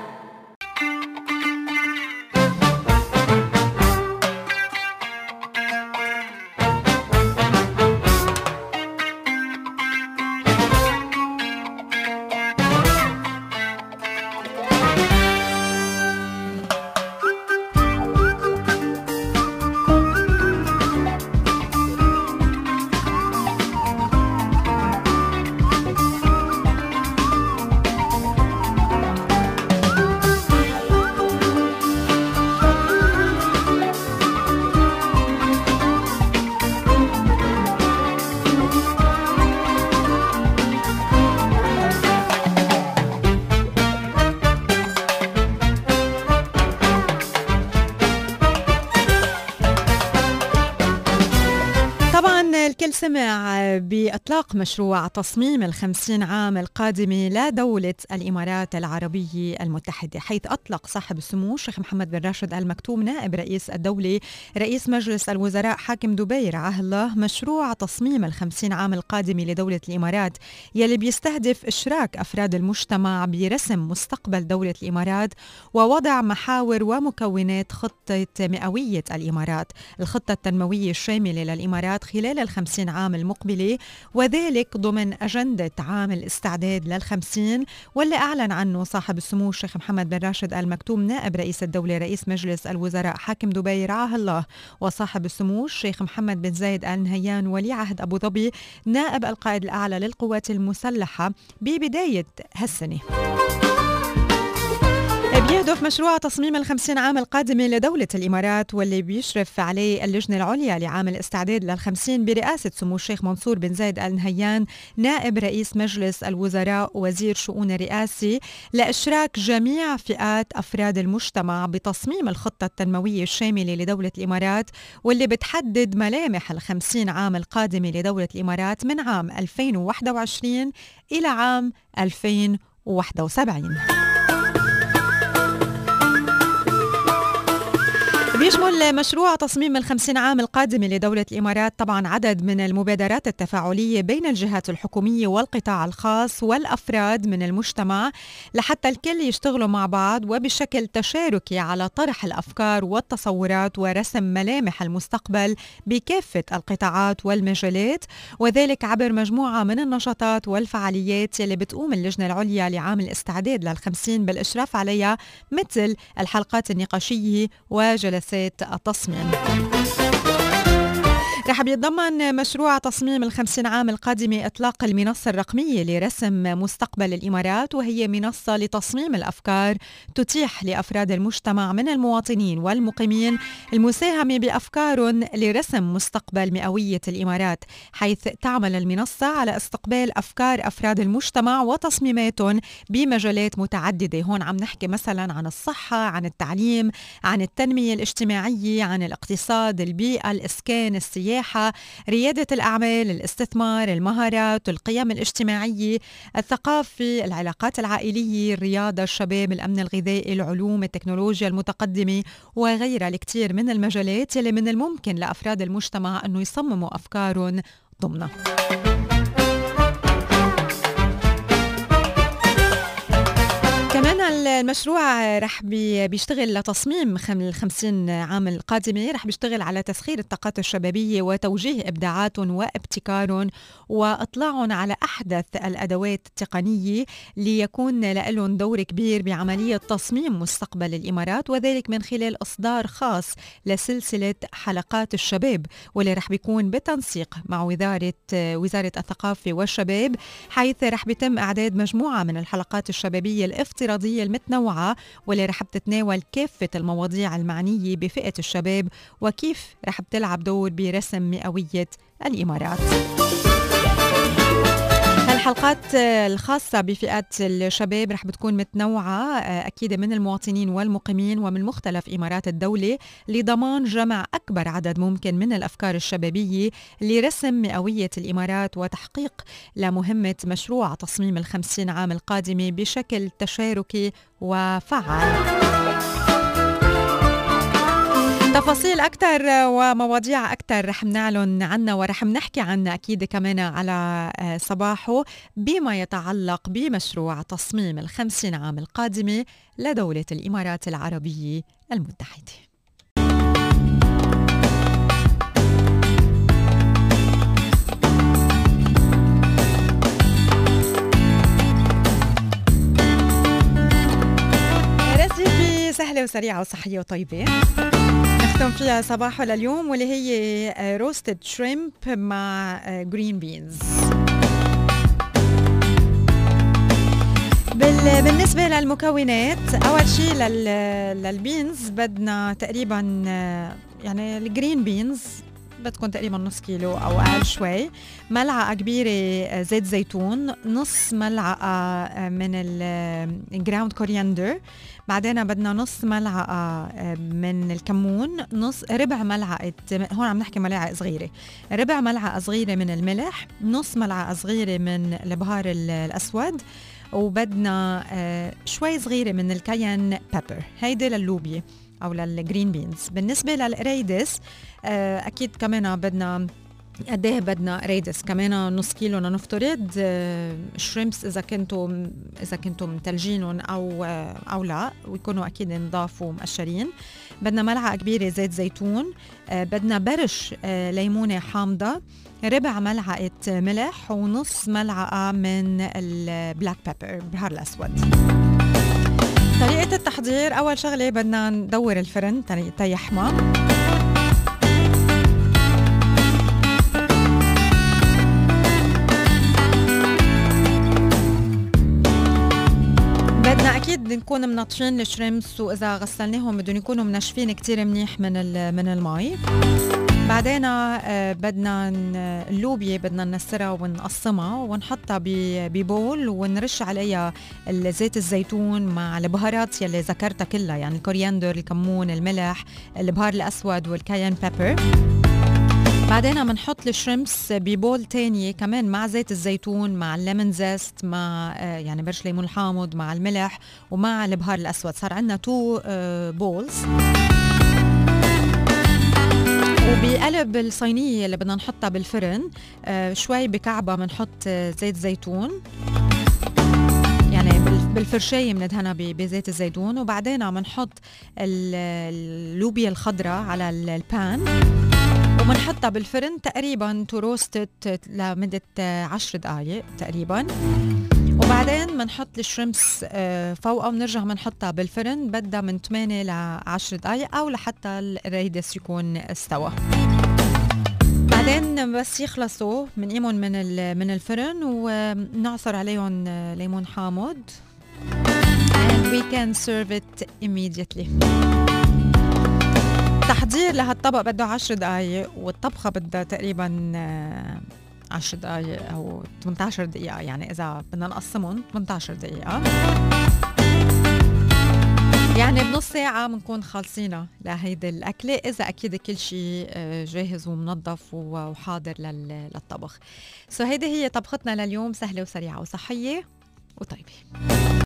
مشروع 54.57 55.07
تصميم 55.07 55.63
الخمسين 55.63 56.23
عام 56.23 56.57
القادمة 56.57 57.29
لدولة 57.29 57.95
الإمارات 58.13 58.75
العربية 58.75 59.57
المتحدة 59.61 60.21
حيث 60.21 60.47
أطلق 60.47 60.87
صاحب 60.87 61.19
السمو 61.19 61.55
الشيخ 61.55 61.79
محمد 61.79 62.11
بن 62.11 62.21
راشد 62.29 62.55
آل 62.55 62.69
مكتوم 62.69 63.03
نائب 63.03 63.35
رئيس 63.35 63.71
الدولة 63.71 64.21
رئيس 64.59 64.89
مجلس 64.89 65.29
الوزراء 65.29 65.77
حاكم 65.77 66.15
دبي 66.17 66.51
رعاه 66.51 66.81
الله 66.81 67.19
مشروع 67.19 67.73
تصميم 67.73 68.25
الخمسين 68.25 68.73
عام 68.73 68.95
القادمة 68.95 69.45
لدولة 69.45 69.81
الإمارات 69.89 70.39
يلي 70.75 70.97
بيستهدف 70.97 71.65
إشراك 71.65 72.17
أفراد 72.17 72.55
المجتمع 72.55 73.25
برسم 73.25 73.89
مستقبل 73.89 74.47
دولة 74.47 74.75
الإمارات 74.83 75.35
ووضع 75.75 76.23
محاور 76.23 76.85
ومكونات 76.85 77.73
خطة 77.73 78.27
مئوية 78.41 79.05
الإمارات. 79.13 79.73
الخطة 80.01 80.33
التنموية 80.33 80.91
الشاملة 80.91 81.43
للإمارات 81.45 82.05
خلال 82.05 82.39
الخمسين 82.39 82.89
عام 82.89 83.15
المقبلة 83.15 83.79
وذلك 84.15 84.42
ضمن 84.77 85.23
أجندة 85.23 85.71
عام 85.79 86.13
الاستعداد 86.13 86.89
للخمسين 86.89 87.65
واللي 87.95 88.17
أعلن 88.17 88.53
عنه 88.53 88.85
صاحب 88.85 89.19
السمو 89.19 89.49
الشيخ 89.49 89.77
محمد 89.77 90.09
بن 90.09 90.19
راشد 90.29 90.55
آل 90.55 90.69
مكتوم 90.69 91.03
نائب 91.03 91.37
رئيس 91.37 91.63
الدولة 91.63 91.99
رئيس 91.99 92.29
مجلس 92.29 92.67
الوزراء 92.67 93.17
حاكم 93.17 93.51
دبي 93.51 93.87
رعاه 93.87 94.17
الله 94.17 94.45
وصاحب 94.81 95.25
السمو 95.25 95.65
الشيخ 95.65 96.03
محمد 96.03 96.43
بن 96.43 96.53
زايد 96.53 96.85
آل 96.85 97.03
نهيان 97.03 97.47
ولي 97.47 97.73
عهد 97.73 98.01
أبو 98.01 98.19
ظبي 98.19 98.51
نائب 98.87 99.25
القائد 99.25 99.65
الأعلى 99.65 99.99
للقوات 99.99 100.51
المسلحة 100.51 101.33
ببداية 101.61 102.27
هالسنة. 102.57 102.99
بيهدف 105.63 105.83
مشروع 105.83 106.19
تصميم 106.19 106.57
الخمسين 106.57 106.99
عام 106.99 107.19
القادمة 107.19 107.67
لدولة 107.67 108.09
الإمارات 108.15 108.75
واللي 108.75 109.03
بيشرف 109.03 109.61
عليه 109.61 110.05
اللجنة 110.05 110.37
العليا 110.37 110.79
لعام 110.79 111.09
الاستعداد 111.09 111.65
للخمسين 111.65 112.25
برئاسة 112.25 112.71
سمو 112.75 112.97
الشيخ 112.97 113.25
منصور 113.25 113.59
بن 113.59 113.75
زايد 113.75 113.99
آل 113.99 114.17
نهيان 114.17 114.67
نائب 114.97 115.39
رئيس 115.39 115.77
مجلس 115.77 116.23
الوزراء 116.23 116.91
وزير 116.95 117.35
شؤون 117.35 117.71
الرئاسة 117.71 118.41
لإشراك 118.73 119.39
جميع 119.39 119.97
فئات 119.97 120.53
أفراد 120.53 120.99
المجتمع 120.99 121.67
بتصميم 121.67 122.29
الخطة 122.29 122.65
التنموية 122.65 123.23
الشاملة 123.23 123.75
لدولة 123.75 124.13
الإمارات 124.19 124.71
واللي 125.05 125.27
بتحدد 125.27 125.97
ملامح 125.97 126.51
الخمسين 126.51 127.09
عام 127.09 127.37
القادمة 127.37 127.91
لدولة 127.91 128.29
الإمارات 128.35 128.87
من 128.87 129.01
عام 129.01 129.31
2021 129.31 130.73
إلى 131.13 131.29
عام 131.29 131.73
2071 131.99 134.02
بيشمل 138.43 138.95
مشروع 138.95 139.35
تصميم 139.35 139.77
الخمسين 139.77 140.17
عام 140.17 140.41
القادمة 140.41 140.87
لدولة 140.87 141.27
الإمارات 141.33 141.75
طبعا 141.79 142.09
عدد 142.09 142.43
من 142.45 142.61
المبادرات 142.61 143.29
التفاعلية 143.29 144.01
بين 144.01 144.27
الجهات 144.27 144.71
الحكومية 144.71 145.27
والقطاع 145.27 145.85
الخاص 145.85 146.43
والأفراد 146.43 147.27
من 147.27 147.43
المجتمع 147.43 148.11
لحتى 148.55 148.89
الكل 148.89 149.21
يشتغلوا 149.21 149.67
مع 149.67 149.87
بعض 149.87 150.31
وبشكل 150.31 150.87
تشاركي 150.87 151.59
على 151.59 151.89
طرح 151.89 152.25
الأفكار 152.25 152.85
والتصورات 152.85 153.79
ورسم 153.79 154.23
ملامح 154.23 154.83
المستقبل 154.83 155.57
بكافة 155.87 156.45
القطاعات 156.53 157.27
والمجالات 157.27 158.05
وذلك 158.39 158.85
عبر 158.85 159.13
مجموعة 159.13 159.65
من 159.65 159.81
النشاطات 159.81 160.49
والفعاليات 160.49 161.41
يلي 161.41 161.57
بتقوم 161.57 161.93
اللجنة 161.93 162.27
العليا 162.27 162.69
لعام 162.69 163.01
الاستعداد 163.01 163.65
للخمسين 163.65 164.25
بالإشراف 164.25 164.77
عليها 164.77 165.19
مثل 165.53 165.97
الحلقات 166.19 166.71
النقاشية 166.71 167.47
وجلسات 167.71 168.32
التصميم 168.35 169.31
رح 171.53 171.63
بيتضمن 171.63 172.35
مشروع 172.35 172.79
تصميم 172.79 173.23
الخمسين 173.23 173.67
عام 173.67 173.91
القادمة 173.91 174.47
إطلاق 174.47 174.85
المنصة 174.85 175.29
الرقمية 175.31 175.85
لرسم 175.85 176.43
مستقبل 176.43 177.15
الإمارات 177.15 177.75
وهي 177.75 178.09
منصة 178.09 178.57
لتصميم 178.57 179.15
الأفكار 179.15 179.77
تتيح 180.15 180.65
لأفراد 180.65 181.13
المجتمع 181.13 181.73
من 181.73 181.89
المواطنين 181.89 182.59
والمقيمين 182.59 183.39
المساهمة 183.73 184.39
بأفكار 184.39 185.11
لرسم 185.35 185.95
مستقبل 185.95 186.53
مئوية 186.53 187.01
الإمارات 187.09 187.65
حيث 187.93 188.29
تعمل 188.41 188.75
المنصة 188.75 189.27
على 189.27 189.57
استقبال 189.57 190.19
أفكار 190.19 190.67
أفراد 190.67 191.01
المجتمع 191.01 191.63
وتصميماتهم 191.63 192.61
بمجالات 192.91 193.59
متعددة. 193.59 194.23
هون 194.23 194.43
عم 194.43 194.57
نحكي 194.57 194.87
مثلا 194.87 195.33
عن 195.33 195.47
الصحة 195.47 195.97
عن 195.97 196.25
التعليم 196.25 196.91
عن 197.25 197.43
التنمية 197.43 197.95
الاجتماعية 197.95 198.85
عن 198.85 199.03
الاقتصاد 199.03 199.81
البيئة 199.81 200.31
الإسكان 200.31 200.97
السياحة. 200.97 201.42
ريادة 202.09 202.47
الأعمال 202.53 203.11
الاستثمار 203.11 203.89
المهارات 203.89 204.69
القيم 204.69 205.11
الاجتماعية 205.11 205.99
الثقافة 206.37 207.25
العلاقات 207.25 207.79
العائلية 207.79 208.55
الرياضة 208.55 209.03
الشباب 209.03 209.53
الأمن 209.53 209.81
الغذائي 209.81 210.33
العلوم 210.33 210.83
التكنولوجيا 210.83 211.49
المتقدمة 211.49 212.23
وغيرها. 212.57 213.09
الكثير 213.09 213.53
من 213.53 213.71
المجالات 213.71 214.37
يلي 214.37 214.53
من 214.53 214.69
الممكن 214.69 215.15
لأفراد 215.15 215.63
المجتمع 215.63 216.23
أنه 216.25 216.41
يصمموا 216.41 216.97
أفكارهم 216.97 217.63
ضمنها. 218.03 218.92
المشروع 224.33 225.39
رح 225.39 225.63
بي- 225.63 226.09
بيشتغل 226.09 226.55
لتصميم 226.55 227.19
خم- 227.19 227.41
الخمسين 227.41 228.11
عام 228.11 228.49
القادمة 228.49 229.11
رح 229.11 229.27
بيشتغل 229.27 229.63
على 229.63 229.83
تسخير 229.83 230.19
الطاقات 230.19 230.59
الشبابية 230.59 231.23
وتوجيه 231.23 231.89
إبداعاتهم 231.89 232.51
وابتكارهم 232.51 233.47
وإطلاعهم 233.89 234.73
على 234.73 234.97
أحدث 235.03 235.45
الأدوات 235.65 236.27
التقنية 236.27 237.05
ليكون 237.37 238.13
لهم 238.13 238.57
دور 238.57 238.83
كبير 238.83 239.23
بعملية 239.23 239.77
تصميم 239.77 240.39
مستقبل 240.41 240.95
الإمارات 240.95 241.51
وذلك 241.51 241.91
من 241.91 242.03
خلال 242.03 242.43
إصدار 242.43 242.87
خاص 242.87 243.33
لسلسلة 243.67 244.35
حلقات 244.53 245.15
الشباب 245.15 245.67
واللي 245.95 246.13
رح 246.15 246.29
بيكون 246.29 246.71
بتنسيق 246.71 247.35
مع 247.47 247.63
وزارة 247.63 248.15
وزارة 248.35 248.93
الثقافة 248.97 249.53
والشباب 249.53 250.15
حيث 250.51 250.85
رح 250.85 251.05
بيتم 251.07 251.39
إعداد 251.39 251.77
مجموعة 251.77 252.23
من 252.23 252.37
الحلقات 252.37 252.89
الشبابية 252.89 253.45
الافتراضية 253.45 254.22
المتنوعة 254.23 254.97
واللي 255.27 255.47
رح 255.47 255.63
بتتناول 255.63 256.23
كافة 256.33 256.69
المواضيع 256.75 257.37
المعنية 257.37 257.97
بفئة 257.97 258.33
الشباب 258.39 258.89
وكيف 259.21 259.75
رح 259.89 260.01
بتلعب 260.01 260.45
دور 260.45 260.71
برسم 260.71 261.23
مئوية 261.23 261.89
الإمارات. 262.27 262.79
الحلقات 265.43 265.95
الخاصة 265.95 266.81
بفئات 266.81 267.35
الشباب 267.41 268.13
رح 268.13 268.27
بتكون 268.27 268.55
متنوعة 268.55 269.39
أكيد 269.39 269.95
من 269.95 270.13
المواطنين 270.13 270.69
والمقيمين 270.69 271.39
ومن 271.39 271.65
مختلف 271.65 272.09
إمارات 272.09 272.49
الدولة 272.49 272.99
لضمان 273.29 273.85
جمع 273.85 274.25
أكبر 274.35 274.69
عدد 274.69 274.99
ممكن 274.99 275.35
من 275.35 275.53
الأفكار 275.53 275.95
الشبابية 275.95 276.71
لرسم 277.01 277.55
مئوية 277.55 278.11
الإمارات 278.19 278.77
وتحقيق 278.77 279.33
لمهمة 279.77 280.37
مشروع 280.45 280.95
تصميم 280.95 281.37
الخمسين 281.37 281.91
عام 281.91 282.13
القادمة 282.13 282.71
بشكل 282.71 283.31
تشاركي 283.39 284.13
وفعال. 284.41 285.82
تفاصيل 288.55 289.01
أكثر 289.01 289.43
ومواضيع 289.67 290.53
أكثر 290.53 290.89
رح 290.89 291.05
نعلن 291.05 291.63
عنها 291.63 291.95
ورح 291.95 292.25
نحكي 292.25 292.61
عنها 292.61 292.95
أكيد 292.95 293.25
كمان 293.25 293.59
على 293.59 294.33
صباحه 294.61 295.25
بما 295.57 296.01
يتعلق 296.01 296.69
بمشروع 296.69 297.43
تصميم 297.43 297.99
الخمسين 297.99 298.55
عام 298.55 298.79
القادمة 298.79 299.45
لدولة 299.79 300.25
الإمارات 300.33 300.89
العربية 300.89 301.63
المتحدة. 301.93 302.53
سهلة 315.93 316.23
وسريعة 316.23 316.61
وصحية 316.61 316.99
وطيبة. 316.99 317.45
نختم 318.53 318.71
فيها 318.71 319.03
صباحه 319.03 319.45
لليوم 319.45 319.91
واللي 319.91 320.05
هي 320.05 320.97
روستد 320.97 321.39
شريمب 321.45 321.93
مع 322.07 322.81
جرين 323.03 323.39
بينز 323.39 323.79
بال- 327.75 328.23
بالنسبة 328.23 328.69
للمكونات 328.69 329.75
أول 329.87 330.09
شيء 330.09 330.35
لل... 330.35 330.65
لل 331.23 331.42
beans 331.42 331.89
بدنا 331.89 332.53
تقريبا 332.59 333.23
آه، 333.27 333.73
يعني 334.05 334.39
ال 334.39 334.47
green 334.47 334.85
beans 334.85 335.23
بدكم 335.85 336.07
تقريبا 336.07 336.39
نص 336.39 336.61
كيلو 336.61 336.93
أو 336.93 337.21
أقل 337.21 337.45
شوي. 337.45 337.91
ملعقة 338.31 338.75
كبيرة 338.75 339.47
آه، 339.49 339.63
زيت 339.63 339.85
زيتون 339.85 340.53
نص 340.67 341.13
ملعقة 341.13 341.67
آه، 341.67 342.29
من 342.29 342.51
ال 343.53 343.59
ground 343.59 343.93
coriander 343.93 344.61
بعدين 345.09 345.45
بدنا 345.45 345.73
نص 345.73 346.05
ملعقة 346.05 346.53
آه، 346.53 347.15
من 347.15 347.71
الكمون 347.71 348.31
نص 348.53 348.85
ربع 348.91 349.23
ملعقة 349.23 349.73
هون 350.13 350.27
عم 350.27 350.39
نحكي 350.39 350.61
ملاعق 350.61 350.93
صغيرة. 350.93 351.31
ربع 351.73 352.01
ملعقة 352.01 352.39
صغيرة 352.39 352.75
من 352.75 352.91
الملح 352.91 353.47
نص 353.65 353.97
ملعقة 353.97 354.35
صغيرة 354.35 354.79
من 354.79 355.15
البهار 355.15 355.65
ال- 355.67 355.91
الأسود 355.91 356.63
وبدنا 357.13 358.05
آه، 358.13 358.53
شوي 358.65 358.99
صغيرة 358.99 359.33
من 359.33 359.51
ال 359.51 359.58
cayenne 359.58 360.11
pepper 360.11 360.63
هيدي 360.81 361.09
لللوبيا 361.09 361.63
أو 362.03 362.13
لل 362.13 362.30
green 362.30 362.73
beans 362.73 363.09
بالنسبة 363.13 363.55
للقريدس 363.55 364.41
آه، 364.85 365.27
أكيد 365.27 365.57
كمان 365.57 365.97
بدنا 365.97 366.47
قد 367.11 367.27
إيه 367.27 367.41
بدنا 367.41 367.81
قريدس؟ 367.87 368.23
كمان 368.23 368.77
نص 368.77 368.93
كيلو 368.93 369.19
لنفترض 369.19 369.91
آه، 369.99 370.57
shrimps 370.77 371.25
إذا 371.25 371.41
كنتم 371.41 372.11
إذا 372.43 372.57
كنتم 372.57 372.91
متلجينهم 372.95 373.61
أو 373.61 374.05
آه، 374.05 374.33
أو 374.53 374.65
لا 374.65 374.93
ويكونوا 375.09 375.47
أكيد 375.47 375.73
نضاف 375.73 376.23
ومقشرين 376.23 376.89
بدنا 377.43 377.63
ملعقة 377.63 377.97
كبيرة 377.97 378.29
زيت 378.29 378.53
زيتون 378.53 379.13
آه، 379.51 379.65
بدنا 379.65 379.99
برش 379.99 380.55
ليمونة 380.65 381.39
حامضة 381.39 382.03
ربع 382.45 382.81
ملعقة 382.81 383.31
ملح 383.61 384.11
ونص 384.11 384.69
ملعقة 384.69 385.33
من 385.33 385.81
ال 385.81 385.97
black 385.97 386.77
pepper 386.87 387.15
البهار 387.15 387.51
الأسود. 387.51 387.91
طريقة 389.61 389.97
التحضير 389.97 390.59
أول 390.59 390.79
شغلة 390.79 391.11
بدنا 391.11 391.51
ندور 391.51 391.99
الفرن 391.99 392.45
تي- 392.45 392.71
تيحمى 392.79 393.33
نكون 404.23 404.49
منشفين 404.49 405.01
ال 405.01 405.08
shrimps 405.08 405.61
واذا 405.61 405.97
غسلناهم 405.97 406.57
بدهم 406.57 406.77
يكونوا 406.77 407.05
منشفين 407.05 407.53
كتير 407.53 407.85
منيح 407.85 408.21
من 408.21 408.33
من 408.75 408.89
المي. 408.89 409.37
بعدين 410.29 410.65
آه، 410.65 411.33
بدنا 411.33 411.89
اللوبيا 412.49 412.97
بدنا 412.97 413.25
نكسرها 413.25 413.71
ونقسمها 413.71 414.57
ونحطها 414.57 415.19
ب 415.69 415.81
bowl 415.81 416.29
ونرش 416.29 416.83
عليها 416.83 417.33
زيت 417.71 418.17
الزيتون 418.17 418.83
مع 418.83 419.19
البهارات 419.19 419.83
يلي 419.83 420.01
ذكرتها 420.01 420.45
كلها 420.45 420.77
يعني 420.77 420.97
ال 420.97 421.03
coriander 421.03 421.57
الكمون 421.57 422.11
الملح 422.11 422.65
البهار 422.99 423.35
الأسود 423.35 423.89
وال 423.89 423.99
cayenne 423.99 424.35
pepper 424.35 424.77
بعدين 426.13 426.47
بنحط 426.47 426.87
ال 426.87 426.95
shrimps 426.95 427.53
ب 427.53 427.63
bowl 427.63 428.05
تانية 428.05 428.51
كمان 428.53 428.85
مع 428.89 429.07
زيت 429.07 429.31
الزيتون 429.31 429.91
مع 429.95 430.15
ال 430.15 430.21
lemon 430.21 430.53
zest 430.53 431.05
مع 431.05 431.55
آه، 431.57 431.79
يعني 431.79 432.03
برش 432.03 432.25
ليمون 432.25 432.49
حامض 432.49 432.95
مع 432.97 433.13
الملح 433.13 433.59
ومع 433.91 434.25
البهار 434.25 434.59
الأسود. 434.59 434.95
صار 434.95 435.13
عندنا 435.13 435.37
two 435.37 435.81
bowls 436.33 436.85
وبقلب 439.89 440.57
الصينية 440.57 441.27
اللي 441.27 441.37
بدنا 441.37 441.55
نحطها 441.55 441.89
بالفرن 441.89 442.51
آه، 442.85 443.13
شوي 443.13 443.49
بكعبة 443.49 443.95
بنحط 443.95 444.29
آه، 444.47 444.71
زيت 444.71 444.97
زيتون. 444.97 445.51
يعني 447.31 447.51
بال- 447.59 447.93
بالفرشاية 447.95 448.55
بندهنها 448.55 448.93
بزيت 448.93 449.49
الزيتون. 449.49 449.99
وبعدين 449.99 450.43
عم 450.43 450.59
نحط 450.59 450.99
ال- 451.39 451.75
اللوبيا 452.55 452.89
الخضراء 452.89 453.43
على 453.43 453.71
ال- 453.71 453.91
ال 453.91 454.02
pan. 454.02 454.45
وبنحطها 455.43 455.89
بالفرن 455.91 456.41
تقريبا 456.41 457.05
to 457.09 457.19
roast 457.19 457.55
it 457.55 457.69
لمدة 458.11 458.63
آه، 458.79 459.05
عشر 459.05 459.39
دقايق 459.39 459.85
تقريبا. 459.99 460.47
وبعدين 461.33 461.87
بنحط 461.99 462.39
الشريمبس 462.39 463.05
آه، 463.09 463.55
فوقها 463.55 463.89
وبنرجع 463.89 464.21
بنحطها 464.21 464.71
بالفرن 464.71 465.31
بدها 465.31 465.61
من 465.61 465.79
8 465.79 466.23
ل 466.23 466.31
10 466.67 466.97
دقائق 466.97 467.37
أو 467.37 467.49
لحتى 467.49 467.89
الريدس 467.89 468.77
يكون 468.77 469.17
استوى. 469.17 469.73
بعدين 471.13 471.93
بس 471.93 472.21
يخلصوا 472.21 472.87
بنقيمهم 472.97 473.35
من 473.35 473.53
من 473.99 474.11
الفرن 474.11 474.63
ونعصر 474.63 475.77
عليهم 475.77 476.25
ليمون 476.55 476.87
حامض. 476.87 477.37
And 478.75 479.07
we 479.13 479.23
can 479.35 479.55
serve 479.55 479.91
it 479.91 480.29
immediately. 480.43 481.07
تحضير 483.33 483.73
لهالطبق 483.75 484.21
بده 484.21 484.45
10 484.45 484.75
دقايق 484.75 485.31
والطبخة 485.37 485.91
بدها 485.91 486.23
تقريبا 486.23 486.93
آه، 486.97 487.61
10 488.11 488.39
دقايق 488.39 488.93
أو 488.93 489.23
18 489.45 489.85
دقيقة 489.85 490.21
يعني 490.21 490.51
إذا 490.51 490.85
بدنا 490.93 491.07
نقسمهم 491.09 491.63
18 491.73 492.15
دقيقة. 492.15 492.63
يعني 495.37 495.61
بنص 495.65 495.89
ساعة 495.89 496.27
بنكون 496.29 496.63
خالصينها 496.63 497.27
لهيدي 497.45 497.89
الأكلة 497.89 498.35
إذا 498.35 498.69
أكيد 498.69 498.97
كل 498.97 499.17
شيء 499.19 499.67
آه، 499.71 500.05
جاهز 500.05 500.49
ومنظف 500.49 501.03
وحاضر 501.15 501.95
لل- 501.99 502.51
للطبخ. 502.55 502.99
سو 503.49 503.65
هيدي 503.65 503.87
هي 503.87 504.09
طبختنا 504.09 504.67
لليوم 504.67 504.93
سهلة 504.93 505.23
وسريعة 505.23 505.61
وصحية 505.61 506.25
وطيبة. 506.81 507.13